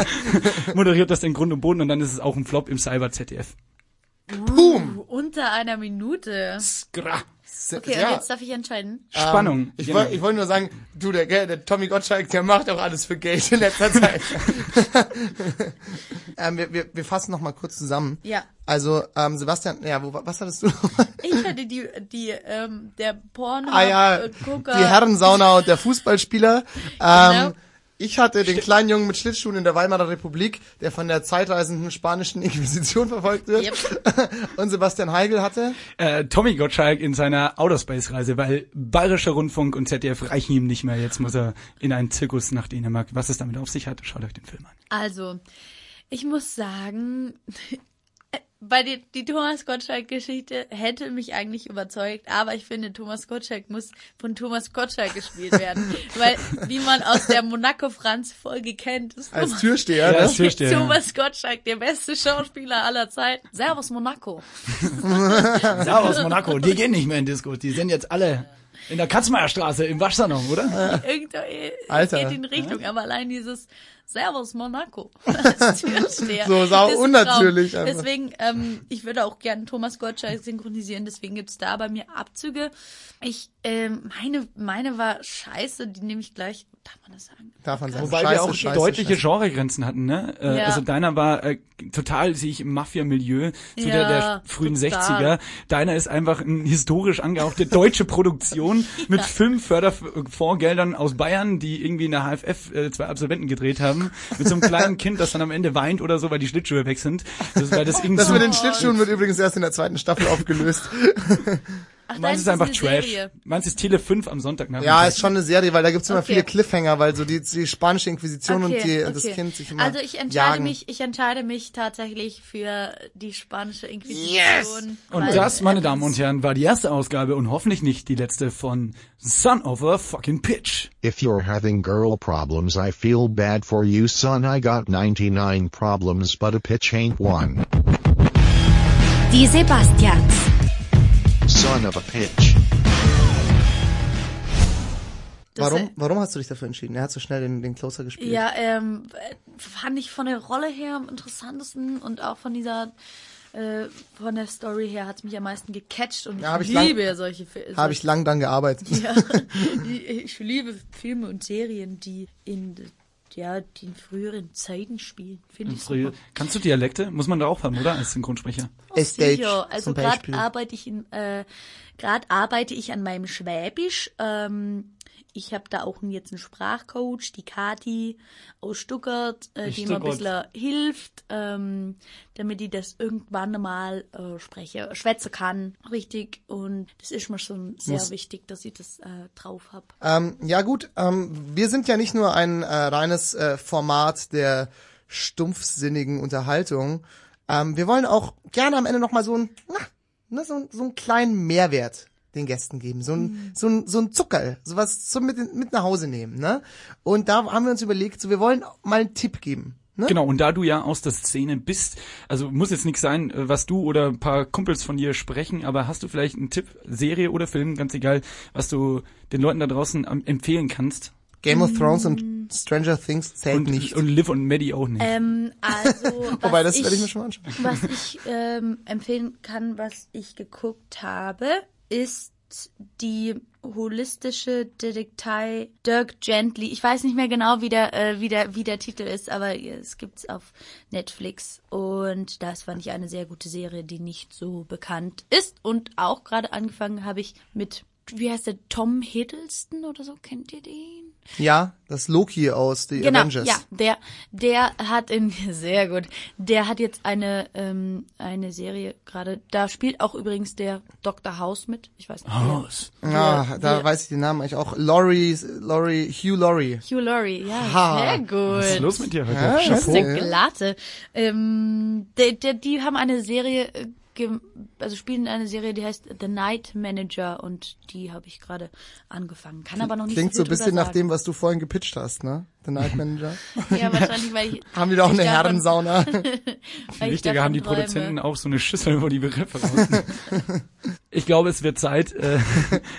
moderiert 0.76 1.10
das 1.10 1.24
in 1.24 1.34
Grund 1.34 1.52
und 1.52 1.62
Boden 1.62 1.82
und 1.82 1.88
dann 1.88 2.00
ist 2.00 2.14
es 2.14 2.20
auch 2.20 2.36
ein 2.36 2.46
Flop 2.46 2.70
im 2.70 2.78
Cyber 2.78 3.10
ZDF. 3.10 3.56
Boom! 4.46 4.93
Unter 5.14 5.52
einer 5.52 5.78
Minute. 5.78 6.58
Skra. 6.60 7.22
Okay, 7.72 8.00
ja. 8.00 8.08
und 8.08 8.14
jetzt 8.16 8.32
darf 8.32 8.42
ich 8.42 8.50
entscheiden. 8.50 9.08
Spannung. 9.12 9.60
Ähm, 9.60 9.74
ich 9.78 9.86
Genau. 9.86 10.00
wollte 10.00 10.16
ich 10.16 10.22
wollte 10.22 10.38
nur 10.38 10.48
sagen, 10.48 10.72
du, 10.96 11.12
der, 11.12 11.28
Gell, 11.28 11.46
der 11.46 11.66
Tommy 11.66 11.88
Gottschalk, 11.88 12.30
der 12.30 12.42
macht 12.42 12.68
auch 12.68 12.82
alles 12.82 13.06
für 13.06 13.16
Geld 13.16 13.52
in 13.52 13.60
letzter 13.60 13.94
Zeit. 13.94 14.22
ähm, 16.38 16.58
wir, 16.58 16.74
wir, 16.74 16.86
wir 16.92 17.06
fassen 17.06 17.30
noch 17.30 17.42
mal 17.42 17.52
kurz 17.52 17.78
zusammen. 17.78 18.18
Ja. 18.24 18.44
Also, 18.66 19.04
ähm, 19.16 19.38
Sebastian, 19.38 19.84
ja, 19.84 20.02
wo, 20.02 20.20
was 20.26 20.42
hattest 20.42 20.64
du? 20.64 20.72
Ich 21.22 21.46
hatte 21.46 21.68
die, 21.68 21.88
die, 22.12 22.32
ähm, 22.32 22.94
der 22.98 23.14
Porno, 23.34 23.70
ah 23.72 23.84
ja, 23.84 24.28
die 24.28 24.86
Herrensauna 24.86 25.58
und 25.58 25.68
der 25.68 25.78
Fußballspieler. 25.78 26.64
Ähm, 27.00 27.32
Genau. 27.32 27.54
Ich 27.98 28.20
hatte 28.20 28.44
den 28.44 28.58
kleinen 28.58 28.90
Jungen 28.90 29.08
mit 29.08 29.18
Schlittschuhen 29.18 29.56
in 29.56 29.64
der 29.64 29.76
Weimarer 29.76 30.10
Republik, 30.10 30.60
der 30.82 30.92
von 30.92 31.08
der 31.08 31.24
zeitreisenden 31.24 31.92
spanischen 31.92 32.42
Inquisition 32.44 33.08
verfolgt 33.08 33.48
wird. 33.48 33.72
Und 34.58 34.70
Sebastian 34.70 35.12
Heigl 35.12 35.42
hatte 35.42 35.74
Äh, 35.98 36.26
Tommy 36.26 36.56
Gottschalk 36.56 37.00
in 37.00 37.14
seiner 37.14 37.60
Outer 37.60 37.78
Space 37.78 38.12
Reise, 38.12 38.38
weil 38.38 38.68
Bayerischer 38.74 39.32
Rundfunk 39.32 39.76
und 39.76 39.88
ZDF 39.88 40.30
reichen 40.30 40.54
ihm 40.54 40.68
nicht 40.68 40.84
mehr. 40.84 41.00
Jetzt 41.00 41.20
muss 41.20 41.36
er 41.36 41.54
in 41.80 41.94
einen 41.94 42.12
Zirkus 42.12 42.52
nach 42.52 42.68
Dänemark. 42.68 43.10
Was 43.14 43.30
es 43.30 43.38
damit 43.38 43.58
auf 43.58 43.70
sich 43.70 43.88
hat, 43.88 44.02
schaut 44.04 44.24
euch 44.24 44.34
den 44.34 44.46
Film 44.46 44.66
an. 44.66 44.72
Also, 44.90 45.40
ich 46.10 46.26
muss 46.26 46.56
sagen, 46.56 47.34
bei 48.70 48.84
die, 48.84 49.04
die 49.14 49.26
Thomas 49.26 49.66
Gottschalk-Geschichte 49.66 50.68
hätte 50.70 51.12
mich 51.12 51.34
eigentlich 51.34 51.70
überzeugt, 51.70 52.28
aber 52.30 52.56
ich 52.56 52.66
finde, 52.66 52.94
Thomas 52.94 53.28
Gottschalk 53.28 53.70
muss 53.70 53.92
von 54.18 54.36
Thomas 54.36 54.74
Gottschalk 54.74 55.14
gespielt 55.14 55.52
werden. 55.60 55.94
weil, 56.16 56.36
wie 56.68 56.80
man 56.80 57.02
aus 57.04 57.28
der 57.28 57.44
Monaco-Franz-Folge 57.44 58.76
kennt, 58.76 59.14
ist 59.16 59.34
als 59.34 59.50
Thomas, 59.50 59.62
Türsteher, 59.62 60.06
Ja, 60.08 60.12
ne? 60.12 60.18
als 60.20 60.34
Türsteher. 60.36 60.72
ja. 60.72 60.80
Thomas 60.80 61.14
Gottschalk 61.14 61.64
der 61.66 61.76
beste 61.78 62.16
Schauspieler 62.16 62.84
aller 62.84 63.10
Zeiten. 63.10 63.48
Servus 63.52 63.90
Monaco. 63.90 64.42
Aus 65.88 66.22
Monaco. 66.22 66.60
Die 66.60 66.76
gehen 66.76 66.92
nicht 66.92 67.08
mehr 67.08 67.18
in 67.18 67.26
Disco. 67.26 67.56
Die 67.56 67.72
sind 67.72 67.90
jetzt 67.90 68.12
alle 68.12 68.46
in 68.90 68.98
der 68.98 69.08
Katzmeierstraße 69.08 69.86
im 69.86 70.00
Waschsalon, 70.00 70.46
oder? 70.50 71.02
Irgendwo, 71.08 71.38
Alter. 71.88 72.18
Es 72.22 72.30
geht 72.30 72.38
in 72.38 72.46
Richtung, 72.46 72.84
aber 72.84 73.02
allein 73.02 73.30
dieses 73.30 73.68
Servus 74.14 74.54
Monaco 74.54 75.12
als 75.26 75.82
Türsteher. 75.82 76.46
So 76.48 76.64
ist 76.64 76.72
ein 76.72 76.96
unnatürlich 76.96 77.72
Traum. 77.74 77.86
einfach. 77.88 77.96
Deswegen, 78.04 78.32
ähm, 78.40 78.82
ich 78.90 79.04
würde 79.04 79.26
auch 79.26 79.40
gerne 79.40 79.66
Thomas 79.66 80.00
Gottschalk 80.00 80.44
synchronisieren, 80.44 81.06
deswegen 81.06 81.36
gibt's 81.36 81.58
da 81.58 81.76
bei 81.78 81.90
mir 81.90 82.06
Abzüge. 82.16 82.72
Ich, 83.22 83.50
ähm, 83.64 84.10
meine, 84.22 84.48
meine 84.56 84.98
war 84.98 85.24
scheiße, 85.24 85.88
die 85.88 86.02
nehme 86.02 86.22
ich 86.22 86.34
gleich, 86.36 86.66
darf 86.84 86.98
man 87.04 87.14
das 87.14 87.26
sagen? 87.28 87.54
Darf 87.64 87.82
man 87.82 87.92
sagen. 87.92 88.06
Wobei 88.08 88.22
scheiße, 88.22 88.34
wir 88.34 88.44
auch 88.44 88.54
scheiße, 88.54 88.76
deutliche 88.76 89.16
scheiße. 89.16 89.22
Genregrenzen 89.22 89.86
hatten, 89.86 90.06
ne? 90.06 90.36
Äh, 90.42 90.58
Ja. 90.60 90.66
Also 90.66 90.82
deiner 90.82 91.16
war 91.16 91.44
äh, 91.44 91.58
total, 91.92 92.36
sehe 92.36 92.50
ich, 92.52 92.60
im 92.62 92.74
Mafia-Milieu, 92.74 93.52
so 93.78 93.88
Ja, 93.88 93.96
der, 93.96 94.08
der 94.08 94.42
frühen 94.46 94.76
total. 94.76 95.36
60er. 95.38 95.40
Deiner 95.70 95.96
ist 95.96 96.08
einfach 96.08 96.42
eine 96.42 96.64
historisch 96.64 97.22
angehauchte 97.22 97.66
deutsche 97.66 98.04
Produktion 98.06 98.86
mit 99.08 99.22
fünf 99.22 99.66
Förderfondsgeldern 99.66 100.94
aus 100.96 101.16
Bayern, 101.16 101.60
die 101.60 101.84
irgendwie 101.84 102.06
in 102.06 102.12
der 102.12 102.24
HFF 102.24 102.74
äh, 102.74 102.92
zwei 102.92 103.06
Absolventen 103.08 103.48
gedreht 103.48 103.80
haben, 103.80 104.03
mit 104.38 104.48
so 104.48 104.54
einem 104.54 104.62
kleinen 104.62 104.98
Kind, 104.98 105.20
das 105.20 105.32
dann 105.32 105.42
am 105.42 105.52
Ende 105.52 105.76
weint 105.76 106.02
oder 106.02 106.20
so, 106.20 106.32
weil 106.32 106.40
die 106.40 106.48
Schlittschuhe 106.48 106.86
weg 106.86 107.00
sind. 107.00 107.24
Das, 107.56 107.72
weil 107.72 107.86
das 107.86 108.00
irgendwie 108.04 108.18
Das 108.18 108.28
so, 108.28 108.34
mit 108.34 108.42
den 108.42 108.54
Schlittschuhen 108.54 108.98
wird 108.98 109.10
übrigens 109.10 109.40
erst 109.40 109.56
in 109.56 109.62
der 109.62 109.72
zweiten 109.72 109.98
Staffel 109.98 110.28
aufgelöst. 110.28 110.90
Ach, 112.08 112.18
meins 112.20 112.40
ist 112.40 112.48
das 112.48 112.54
einfach 112.54 112.68
Trash. 112.70 113.06
Serie. 113.06 113.32
Meins 113.46 113.66
ist 113.66 113.80
Tele 113.80 113.98
5 113.98 114.28
am 114.28 114.40
Sonntag 114.40 114.70
Ja, 114.82 115.06
ist 115.08 115.20
schon 115.20 115.34
eine 115.34 115.42
Serie, 115.42 115.74
weil 115.74 115.84
da 115.84 115.92
gibt's 115.92 116.10
immer 116.10 116.20
Okay. 116.20 116.34
viele 116.34 116.44
Cliffhanger, 116.44 117.00
weil 117.00 117.16
so 117.16 117.26
die, 117.26 117.42
die 117.42 117.66
spanische 117.66 118.10
Inquisition 118.10 118.64
und, 118.64 118.72
die, 118.84 119.04
und 119.04 119.16
das 119.16 119.26
okay. 119.26 119.34
Kind 119.34 119.56
sich 119.56 119.72
immer 119.72 119.84
Also 119.84 120.00
ich 120.00 120.20
entscheide 120.20 120.34
jagen. 120.52 120.64
mich, 120.64 120.90
ich 120.90 121.02
entscheide 121.02 121.44
mich 121.44 121.72
tatsächlich 121.72 122.42
für 122.42 122.94
die 123.14 123.34
spanische 123.34 123.88
Inquisition. 123.88 124.98
Und 125.12 125.26
weil, 125.28 125.34
das, 125.34 125.62
meine 125.62 125.82
Damen 125.82 126.04
und 126.04 126.18
Herren, 126.18 126.44
war 126.44 126.54
die 126.54 126.64
erste 126.64 126.92
Ausgabe 126.92 127.36
und 127.36 127.50
hoffentlich 127.50 127.82
nicht 127.82 128.08
die 128.10 128.16
letzte 128.16 128.52
von 128.52 128.94
Son 129.18 129.62
of 129.62 129.82
a 129.84 129.98
fucking 129.98 130.42
Pitch. 130.42 130.90
If 131.06 131.20
you're 131.20 131.46
having 131.46 131.82
girl 131.82 132.18
problems 132.18 132.76
I 132.76 132.92
feel 132.92 133.28
bad 133.30 133.66
for 133.66 133.84
you 133.86 134.08
son 134.08 134.44
I 134.44 134.60
got 134.60 134.90
99 134.90 135.70
problems 135.70 136.36
but 136.38 136.54
a 136.54 136.60
pitch 136.60 136.94
ain't 136.94 137.20
one. 137.20 137.66
Die 139.32 139.48
Sebastians. 139.48 140.34
Son 141.62 141.86
of 141.86 141.96
a 141.98 142.00
pitch. 142.02 142.56
das- 145.56 145.72
Warum, 145.72 145.90
warum 145.96 146.20
hast 146.20 146.34
du 146.36 146.40
dich 146.40 146.48
dafür 146.48 146.66
entschieden? 146.68 146.96
Er 146.96 147.04
hat 147.04 147.12
so 147.12 147.20
schnell 147.20 147.42
den, 147.42 147.62
den 147.62 147.76
Closer 147.76 148.04
gespielt. 148.04 148.32
Ja, 148.32 148.52
ähm, 148.56 149.04
fand 149.58 150.00
ich 150.00 150.10
von 150.12 150.26
der 150.26 150.40
Rolle 150.40 150.68
her 150.68 150.96
am 150.96 151.10
interessantesten 151.10 152.00
und 152.00 152.22
auch 152.24 152.38
von 152.38 152.54
dieser, 152.54 152.92
äh, 153.54 153.86
von 154.18 154.36
der 154.36 154.48
Story 154.48 154.90
her 154.90 155.06
hat's 155.06 155.24
mich 155.24 155.38
am 155.38 155.44
meisten 155.44 155.72
gecatcht 155.74 156.28
und 156.28 156.40
Ja, 156.40 156.60
ich, 156.60 156.68
ich 156.70 156.74
lang- 156.74 156.88
liebe 156.88 157.04
ja 157.04 157.16
solche 157.16 157.46
Filme. 157.46 157.78
Habe 157.78 157.94
ich 157.94 158.04
lang 158.04 158.26
dran 158.26 158.40
gearbeitet. 158.40 158.88
ja, 158.90 159.14
ich 160.08 160.40
liebe 160.40 160.76
Filme 160.92 161.28
und 161.28 161.44
Serien, 161.44 162.00
die 162.00 162.28
in 162.46 162.76
ja, 163.36 163.62
die 163.62 163.86
in 163.88 163.96
früheren 163.96 164.54
Zeiten 164.54 165.00
spielen. 165.00 165.42
Finde 165.50 165.74
ich 165.74 165.82
Früher- 165.82 166.12
super. 166.12 166.18
Kannst 166.34 166.56
du 166.56 166.60
Dialekte? 166.60 167.12
Muss 167.12 167.28
man 167.28 167.40
da 167.40 167.48
auch 167.48 167.64
haben, 167.64 167.78
oder? 167.78 167.94
Als 167.94 168.14
Synchronsprecher. 168.14 168.70
Estate 168.96 169.36
Sicher. 169.38 169.68
Also 169.72 169.94
gerade 169.94 170.34
arbeite 170.34 170.76
ich 170.76 170.88
in, 170.88 171.12
äh, 171.12 171.46
gerade 171.98 172.30
arbeite 172.30 172.74
ich 172.74 172.92
an 172.92 173.04
meinem 173.04 173.28
Schwäbisch. 173.28 174.12
Ähm, 174.20 174.93
ich 175.34 175.54
habe 175.54 175.66
da 175.70 175.84
auch 175.84 176.02
jetzt 176.04 176.32
einen 176.32 176.40
Sprachcoach, 176.40 177.32
die 177.36 177.44
Kati 177.44 178.18
aus 178.62 178.78
Stuttgart, 178.78 179.50
äh, 179.56 179.72
die 179.72 179.86
mir 179.86 179.96
ein 179.96 180.04
bisschen 180.04 180.44
hilft, 180.56 181.26
ähm, 181.30 181.96
damit 182.36 182.62
ich 182.62 182.70
das 182.70 182.96
irgendwann 183.00 183.52
mal 183.60 184.06
äh, 184.12 184.40
spreche, 184.40 184.90
schwätze 184.94 185.30
kann, 185.30 185.76
richtig. 185.92 186.42
Und 186.48 186.88
das 187.00 187.12
ist 187.12 187.30
mir 187.30 187.40
schon 187.40 187.76
sehr 187.80 187.96
Muss- 187.96 188.12
wichtig, 188.12 188.48
dass 188.48 188.64
ich 188.64 188.74
das 188.74 189.00
äh, 189.00 189.30
drauf 189.36 189.72
habe. 189.72 189.88
Ähm, 190.02 190.38
ja 190.44 190.62
gut, 190.62 190.92
ähm, 190.96 191.32
wir 191.56 191.70
sind 191.70 191.88
ja 191.88 191.98
nicht 191.98 192.14
nur 192.14 192.34
ein 192.34 192.62
äh, 192.62 192.66
reines 192.66 193.34
äh, 193.34 193.58
Format 193.58 194.34
der 194.34 194.70
stumpfsinnigen 195.08 196.20
Unterhaltung. 196.20 197.06
Ähm, 197.48 197.76
wir 197.76 197.88
wollen 197.88 198.06
auch 198.06 198.34
gerne 198.52 198.78
am 198.78 198.86
Ende 198.86 199.00
noch 199.00 199.12
mal 199.12 199.24
so 199.24 199.36
ein, 199.36 199.50
na, 199.68 199.76
ne, 200.30 200.46
so, 200.46 200.68
so 200.72 200.84
einen 200.84 200.96
kleinen 200.96 201.36
Mehrwert 201.48 202.08
den 202.36 202.46
Gästen 202.46 202.80
geben, 202.80 203.02
so 203.02 203.14
ein, 203.14 203.52
so 203.54 203.68
ein, 203.68 203.88
so 203.88 204.00
ein 204.00 204.12
Zuckerl, 204.12 204.58
sowas 204.64 205.10
zum 205.10 205.26
mit, 205.26 205.38
mit 205.54 205.72
nach 205.72 205.84
Hause 205.84 206.08
nehmen, 206.08 206.36
ne? 206.36 206.62
Und 207.04 207.30
da 207.30 207.46
haben 207.46 207.66
wir 207.66 207.72
uns 207.72 207.82
überlegt, 207.82 208.22
so 208.22 208.30
wir 208.30 208.40
wollen 208.40 208.64
mal 208.84 209.02
einen 209.02 209.14
Tipp 209.14 209.42
geben, 209.42 209.76
ne? 209.96 210.08
Genau, 210.08 210.26
und 210.26 210.40
da 210.40 210.52
du 210.52 210.64
ja 210.64 210.82
aus 210.82 211.02
der 211.02 211.12
Szene 211.12 211.58
bist, 211.58 211.98
also 212.28 212.50
muss 212.52 212.72
jetzt 212.72 212.86
nichts 212.86 213.02
sein, 213.02 213.32
äh, 213.32 213.48
was 213.50 213.66
du 213.66 213.82
oder 213.82 214.08
ein 214.08 214.20
paar 214.20 214.46
Kumpels 214.46 214.84
von 214.84 214.98
dir 214.98 215.14
sprechen, 215.14 215.64
aber 215.66 215.88
hast 215.88 216.04
du 216.04 216.08
vielleicht 216.08 216.36
einen 216.38 216.50
Tipp, 216.50 216.68
Serie 216.86 217.32
oder 217.32 217.48
Film, 217.48 217.76
ganz 217.76 217.94
egal, 217.94 218.22
was 218.54 218.68
du 218.70 219.02
den 219.32 219.42
Leuten 219.42 219.60
da 219.60 219.68
draußen 219.68 220.06
empfehlen 220.26 220.68
kannst? 220.68 221.14
Game 221.44 221.62
of 221.62 221.74
Thrones 221.78 222.06
und 222.06 222.24
Stranger 222.54 222.98
Things 222.98 223.36
zählt 223.36 223.58
Und, 223.58 223.70
nicht. 223.70 223.96
und 223.96 224.08
Liv 224.08 224.30
und 224.30 224.48
Maddie 224.48 224.74
auch 224.74 224.88
nicht. 224.88 225.04
Ähm, 225.06 225.52
also, 225.60 226.32
Wobei, 226.42 226.64
was 226.64 226.76
das 226.78 226.84
werde 226.84 226.96
ich 226.96 227.02
mir 227.02 227.08
schon 227.10 227.22
mal 227.22 227.26
anschauen. 227.26 227.54
Was 227.62 227.84
ich 227.84 228.20
ähm, 228.26 228.78
empfehlen 228.86 229.38
kann, 229.42 229.78
was 229.78 230.08
ich 230.14 230.36
geguckt 230.38 231.04
habe, 231.04 231.48
ist 231.90 232.34
die 233.02 233.36
holistische 233.64 234.66
Detektei 234.66 235.70
Dirk 235.86 236.20
Gently. 236.22 236.68
Ich 236.68 236.84
weiß 236.84 237.04
nicht 237.04 237.16
mehr 237.16 237.28
genau, 237.28 237.62
wie 237.62 237.70
der, 237.70 237.94
äh, 237.94 238.20
wie 238.20 238.30
der, 238.30 238.56
wie 238.56 238.64
der 238.64 238.80
Titel 238.80 239.04
ist, 239.04 239.30
aber 239.30 239.60
es 239.60 239.98
gibt's 239.98 240.28
auf 240.30 240.54
Netflix 240.92 241.62
und 241.70 242.44
das 242.44 242.64
fand 242.64 242.82
ich 242.82 242.92
eine 242.92 243.10
sehr 243.10 243.26
gute 243.26 243.50
Serie, 243.50 243.84
die 243.84 244.00
nicht 244.00 244.34
so 244.34 244.66
bekannt 244.66 245.26
ist 245.30 245.58
und 245.62 245.92
auch 245.96 246.24
gerade 246.24 246.54
angefangen 246.54 247.06
habe 247.06 247.22
ich 247.22 247.34
mit, 247.54 247.86
wie 248.12 248.30
heißt 248.30 248.48
der, 248.48 248.58
Tom 248.70 249.02
Hiddleston 249.02 249.86
oder 249.86 250.04
so, 250.04 250.16
kennt 250.22 250.54
ihr 250.54 250.62
den? 250.62 251.03
Ja, 251.38 251.74
das 251.88 252.08
Loki 252.08 252.52
aus 252.52 252.88
The 252.90 253.02
Genau, 253.02 253.20
Avengers. 253.22 253.48
ja, 253.48 253.56
der, 253.72 253.98
der 254.32 254.72
hat 254.78 255.10
in, 255.10 255.32
sehr 255.52 255.88
gut, 255.88 256.04
der 256.38 256.68
hat 256.68 256.80
jetzt 256.80 257.02
eine, 257.04 257.48
ähm, 257.54 258.06
eine 258.18 258.52
Serie 258.52 258.96
gerade, 259.06 259.40
da 259.52 259.68
spielt 259.70 260.00
auch 260.02 260.16
übrigens 260.16 260.56
der 260.56 260.82
Dr. 261.02 261.40
House 261.40 261.68
mit, 261.68 261.90
ich 261.98 262.10
weiß 262.10 262.24
nicht. 262.26 262.34
Haus. 262.34 262.92
Ah, 263.02 263.46
Wir- 263.48 263.60
da 263.60 263.78
wir- 263.78 263.84
weiß 263.84 264.04
ich 264.04 264.10
den 264.10 264.20
Namen 264.20 264.42
eigentlich 264.42 264.56
auch. 264.56 264.74
Laurie, 264.78 265.38
Laurie, 265.60 266.12
Hugh 266.12 266.36
Laurie. 266.36 266.80
Hugh 266.80 267.00
Laurie, 267.02 267.44
ja, 267.48 267.74
Ha. 267.74 268.00
sehr 268.00 268.20
gut. 268.20 268.30
Was 268.60 268.72
ist 268.72 268.80
los 268.80 269.00
mit 269.00 269.14
dir 269.14 269.26
heute? 269.26 269.34
Ja, 269.36 269.58
Chapeau. 269.60 269.72
weiß 269.72 269.86
Der 269.94 270.16
Ja. 270.18 270.24
Glatte. 270.24 270.76
Ähm, 271.14 272.08
der, 272.18 272.34
der, 272.34 272.54
die 272.54 272.82
haben 272.82 272.96
eine 272.96 273.22
Serie, 273.24 273.74
äh, 273.74 273.88
also 274.80 274.96
spielen 274.96 275.28
eine 275.28 275.48
Serie, 275.48 275.74
die 275.74 275.84
heißt 275.84 276.16
The 276.20 276.28
Night 276.28 276.76
Manager 276.76 277.44
und 277.44 277.78
die 277.92 278.12
habe 278.12 278.28
ich 278.28 278.40
gerade 278.40 278.70
angefangen. 279.10 279.64
Kann 279.64 279.82
aber 279.82 279.96
noch 279.96 280.06
nicht 280.06 280.16
Klingt 280.16 280.34
so 280.34 280.44
so 280.44 280.44
ein 280.44 280.50
bisschen 280.50 280.76
nach 280.76 280.92
dem, 280.92 281.10
was 281.10 281.24
du 281.24 281.34
vorhin 281.34 281.60
gepitcht 281.60 281.96
hast, 281.96 282.24
ne? 282.24 282.46
Der 282.66 282.74
Night 282.74 282.96
Manager. 282.96 283.34
Ja, 283.70 283.92
wahrscheinlich, 283.94 284.34
weil 284.34 284.56
ich. 284.56 284.62
Haben 284.76 284.90
die 284.92 284.96
da 284.96 285.06
auch 285.06 285.12
eine 285.12 285.24
Herrensauna? 285.24 286.06
Wichtiger 287.00 287.44
haben 287.44 287.54
die 287.54 287.62
träume. 287.62 287.78
Produzenten 287.78 288.20
auch 288.20 288.36
so 288.36 288.50
eine 288.50 288.60
Schüssel, 288.60 289.02
wo 289.02 289.10
die 289.10 289.20
Begriffe 289.20 289.60
raus 289.60 289.88
Ich 291.12 291.26
glaube, 291.26 291.50
es 291.50 291.62
wird 291.62 291.78
Zeit, 291.78 292.12
äh, 292.14 292.40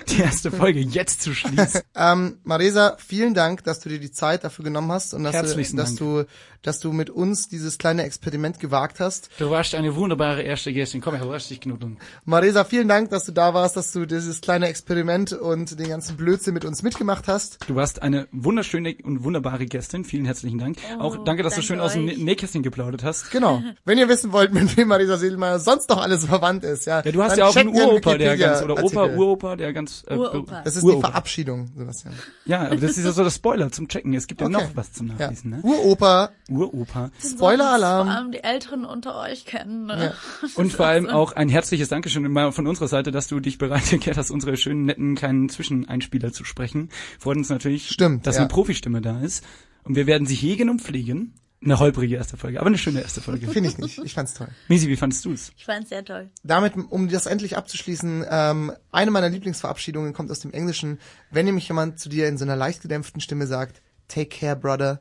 die 0.08 0.20
erste 0.20 0.50
Folge 0.50 0.80
jetzt 0.80 1.22
zu 1.22 1.34
schließen. 1.34 1.80
ähm, 1.96 2.38
Maresa, 2.44 2.96
vielen 2.98 3.34
Dank, 3.34 3.64
dass 3.64 3.80
du 3.80 3.88
dir 3.88 3.98
die 3.98 4.12
Zeit 4.12 4.44
dafür 4.44 4.64
genommen 4.64 4.92
hast 4.92 5.14
und 5.14 5.24
dass, 5.24 5.54
du, 5.54 5.76
dass 5.76 5.94
du, 5.96 6.24
dass 6.62 6.80
du 6.80 6.92
mit 6.92 7.10
uns 7.10 7.48
dieses 7.48 7.76
kleine 7.76 8.04
Experiment 8.04 8.60
gewagt 8.60 9.00
hast. 9.00 9.30
Du 9.38 9.50
warst 9.50 9.74
eine 9.74 9.96
wunderbare 9.96 10.42
erste 10.42 10.72
Gästin. 10.72 11.00
Komm 11.00 11.16
her, 11.16 11.26
lass 11.26 11.48
dich 11.48 11.60
knuddeln. 11.60 11.98
Maresa, 12.24 12.64
vielen 12.64 12.88
Dank, 12.88 13.10
dass 13.10 13.24
du 13.24 13.32
da 13.32 13.52
warst, 13.52 13.76
dass 13.76 13.92
du 13.92 14.06
dieses 14.06 14.40
kleine 14.40 14.68
Experiment 14.68 15.32
und 15.32 15.78
den 15.78 15.88
ganzen 15.88 16.16
Blödsinn 16.16 16.54
mit 16.54 16.64
uns 16.64 16.82
mitgemacht 16.82 17.28
hast. 17.28 17.58
Du 17.66 17.74
warst 17.74 18.00
eine 18.00 18.28
wunderschöne 18.32 18.96
und 19.02 19.24
wunderbare 19.24 19.53
Gästin. 19.58 20.04
Vielen 20.04 20.24
herzlichen 20.24 20.58
Dank. 20.58 20.76
auch 20.98 21.24
danke, 21.24 21.42
dass 21.42 21.54
du 21.54 21.60
danke 21.60 21.66
schön 21.66 21.80
aus 21.80 21.92
dem 21.94 22.06
euch. 22.06 22.16
Nä- 22.16 22.24
Nähkästchen 22.24 22.62
geplaudert 22.62 23.04
hast. 23.04 23.30
Genau. 23.30 23.62
Wenn 23.84 23.98
ihr 23.98 24.08
wissen 24.08 24.32
wollt, 24.32 24.52
mit 24.52 24.76
wem 24.76 24.88
Marisa 24.88 25.16
Sedelmeier 25.16 25.58
sonst 25.58 25.88
noch 25.90 25.98
alles 26.02 26.24
verwandt 26.26 26.64
ist, 26.64 26.86
ja. 26.86 27.00
Ja, 27.04 27.12
du 27.12 27.22
hast 27.22 27.32
dann 27.32 27.38
ja 27.38 27.46
auch 27.46 27.56
einen 27.56 27.68
Uropa, 27.70 28.16
der 28.18 28.36
ganz, 28.36 28.62
oder 28.62 28.82
Opa. 28.82 29.06
Uropa, 29.06 29.56
der 29.56 29.72
ganz, 29.72 30.04
äh, 30.08 30.14
Uropa. 30.16 30.62
Das 30.64 30.76
ist 30.76 30.82
die 30.82 30.86
Uropa. 30.88 31.08
Verabschiedung, 31.08 31.70
Sebastian. 31.76 32.14
Ja, 32.44 32.62
aber 32.66 32.76
das 32.76 32.96
ist 32.98 33.04
ja 33.04 33.12
so 33.12 33.24
das 33.24 33.36
Spoiler 33.36 33.70
zum 33.72 33.88
Checken. 33.88 34.12
Es 34.14 34.26
gibt 34.26 34.40
ja 34.40 34.46
Okay. 34.48 34.54
noch 34.56 34.76
was 34.76 34.92
zum 34.92 35.08
Ja. 35.08 35.14
Nachlesen, 35.14 35.50
ne? 35.50 35.60
Uropa, 35.62 36.30
Uropa. 36.48 37.10
Vor 37.18 37.30
Spoiler-Alarm. 37.30 38.08
allem 38.08 38.32
die 38.32 38.42
Älteren 38.42 38.84
unter 38.84 39.18
euch 39.20 39.44
kennen. 39.46 39.86
Ne? 39.86 40.12
Und 40.56 40.72
vor 40.72 40.86
allem 40.86 41.08
auch 41.08 41.32
ein 41.32 41.48
herzliches 41.48 41.88
Dankeschön 41.88 42.30
mal 42.30 42.52
von 42.52 42.66
unserer 42.66 42.88
Seite, 42.88 43.10
dass 43.10 43.28
du 43.28 43.40
dich 43.40 43.58
bereit 43.58 43.92
erklärt 43.92 44.16
hast, 44.16 44.30
unsere 44.30 44.56
schönen, 44.56 44.84
netten, 44.86 45.14
kleinen 45.14 45.48
Zwischeneinspieler 45.48 46.32
zu 46.32 46.44
sprechen. 46.44 46.88
Freut 47.18 47.36
uns 47.36 47.48
natürlich, 47.48 47.88
Stimmt, 47.88 48.26
dass 48.26 48.36
ja. 48.36 48.42
eine 48.42 48.48
Profistimme 48.48 49.00
da 49.00 49.20
ist. 49.20 49.43
Und 49.84 49.96
wir 49.96 50.06
werden 50.06 50.26
sie 50.26 50.34
hegen 50.34 50.70
und 50.70 50.80
pflegen. 50.80 51.34
Eine 51.62 51.78
holprige 51.78 52.16
erste 52.16 52.36
Folge, 52.36 52.60
aber 52.60 52.66
eine 52.66 52.76
schöne 52.76 53.00
erste 53.00 53.22
Folge. 53.22 53.46
Finde 53.48 53.70
ich 53.70 53.78
nicht. 53.78 53.98
Ich 53.98 54.12
fand's 54.12 54.34
toll. 54.34 54.48
Misi, 54.68 54.86
wie 54.88 54.96
fandest 54.96 55.24
du's? 55.24 55.50
Ich 55.56 55.64
fand's 55.64 55.88
sehr 55.88 56.04
toll. 56.04 56.28
Damit, 56.42 56.74
um 56.90 57.08
das 57.08 57.24
endlich 57.24 57.56
abzuschließen, 57.56 58.24
ähm, 58.28 58.72
eine 58.92 59.10
meiner 59.10 59.30
Lieblingsverabschiedungen 59.30 60.12
kommt 60.12 60.30
aus 60.30 60.40
dem 60.40 60.52
Englischen. 60.52 60.98
Wenn 61.30 61.46
nämlich 61.46 61.66
jemand 61.68 61.98
zu 61.98 62.10
dir 62.10 62.28
in 62.28 62.36
so 62.36 62.44
einer 62.44 62.56
leicht 62.56 62.82
gedämpften 62.82 63.22
Stimme 63.22 63.46
sagt, 63.46 63.80
take 64.08 64.28
care, 64.28 64.56
brother. 64.56 65.00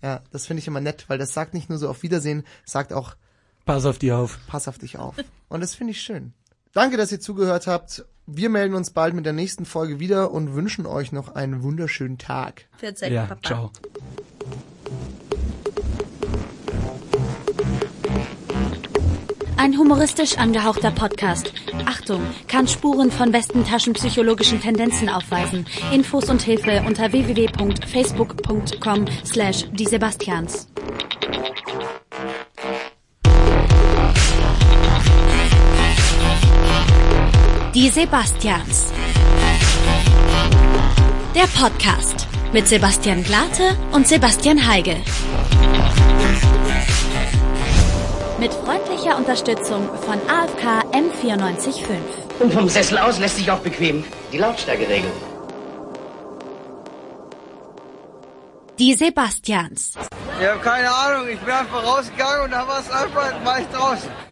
Ja, 0.00 0.22
das 0.30 0.46
finde 0.46 0.60
ich 0.60 0.68
immer 0.68 0.80
nett, 0.80 1.06
weil 1.08 1.18
das 1.18 1.34
sagt 1.34 1.54
nicht 1.54 1.68
nur 1.70 1.78
so 1.78 1.88
auf 1.88 2.04
Wiedersehen, 2.04 2.44
sagt 2.64 2.92
auch, 2.92 3.16
Pass 3.64 3.84
auf 3.84 3.98
die 3.98 4.12
auf. 4.12 4.38
pass 4.46 4.68
auf 4.68 4.78
dich 4.78 4.98
auf. 4.98 5.16
Und 5.48 5.60
das 5.60 5.74
finde 5.74 5.90
ich 5.90 6.00
schön. 6.00 6.34
Danke, 6.72 6.96
dass 6.96 7.10
ihr 7.10 7.18
zugehört 7.18 7.66
habt. 7.66 8.04
Wir 8.26 8.48
melden 8.50 8.74
uns 8.74 8.90
bald 8.90 9.14
mit 9.14 9.24
der 9.24 9.32
nächsten 9.32 9.64
Folge 9.64 10.00
wieder 10.00 10.32
und 10.32 10.54
wünschen 10.54 10.84
euch 10.86 11.12
noch 11.12 11.34
einen 11.34 11.62
wunderschönen 11.62 12.18
Tag. 12.18 12.66
Für 12.76 12.92
Zeit, 12.94 13.12
Ja, 13.12 13.26
Papa. 13.26 13.40
ciao. 13.46 13.70
Ein 19.56 19.78
humoristisch 19.78 20.36
angehauchter 20.38 20.90
Podcast. 20.90 21.52
Achtung, 21.86 22.22
kann 22.46 22.68
Spuren 22.68 23.10
von 23.10 23.32
westentaschenpsychologischen 23.32 24.60
Tendenzen 24.60 25.08
aufweisen. 25.08 25.66
Infos 25.92 26.28
und 26.28 26.42
Hilfe 26.42 26.84
unter 26.86 27.10
www.facebook.com 27.10 29.06
slash 29.24 29.66
die 29.72 29.86
Sebastians. 29.86 30.68
Die 37.76 37.90
Sebastians. 37.90 38.90
Der 41.34 41.46
Podcast 41.60 42.26
mit 42.50 42.66
Sebastian 42.66 43.22
Glate 43.22 43.76
und 43.92 44.08
Sebastian 44.08 44.66
Heigel. 44.66 44.96
Mit 48.40 48.54
freundlicher 48.54 49.18
Unterstützung 49.18 49.90
von 50.06 50.18
AFK 50.26 50.86
M945. 50.94 52.40
Und 52.40 52.54
vom 52.54 52.66
Sessel 52.70 52.96
aus 52.96 53.18
lässt 53.18 53.36
sich 53.36 53.50
auch 53.50 53.60
bequem 53.60 54.04
die 54.32 54.38
Lautstärke 54.38 54.88
regeln. 54.88 55.12
Die 58.78 58.94
Sebastians. 58.94 59.92
Ich 60.40 60.48
habe 60.48 60.60
keine 60.60 60.90
Ahnung, 60.90 61.28
ich 61.28 61.38
bin 61.40 61.52
einfach 61.52 61.84
rausgegangen 61.84 62.44
und 62.44 62.52
da 62.52 62.66
war 62.66 62.80
es 62.80 62.90
einfach, 62.90 63.44
war 63.44 63.60
ich 63.60 63.66
draußen. 63.66 64.26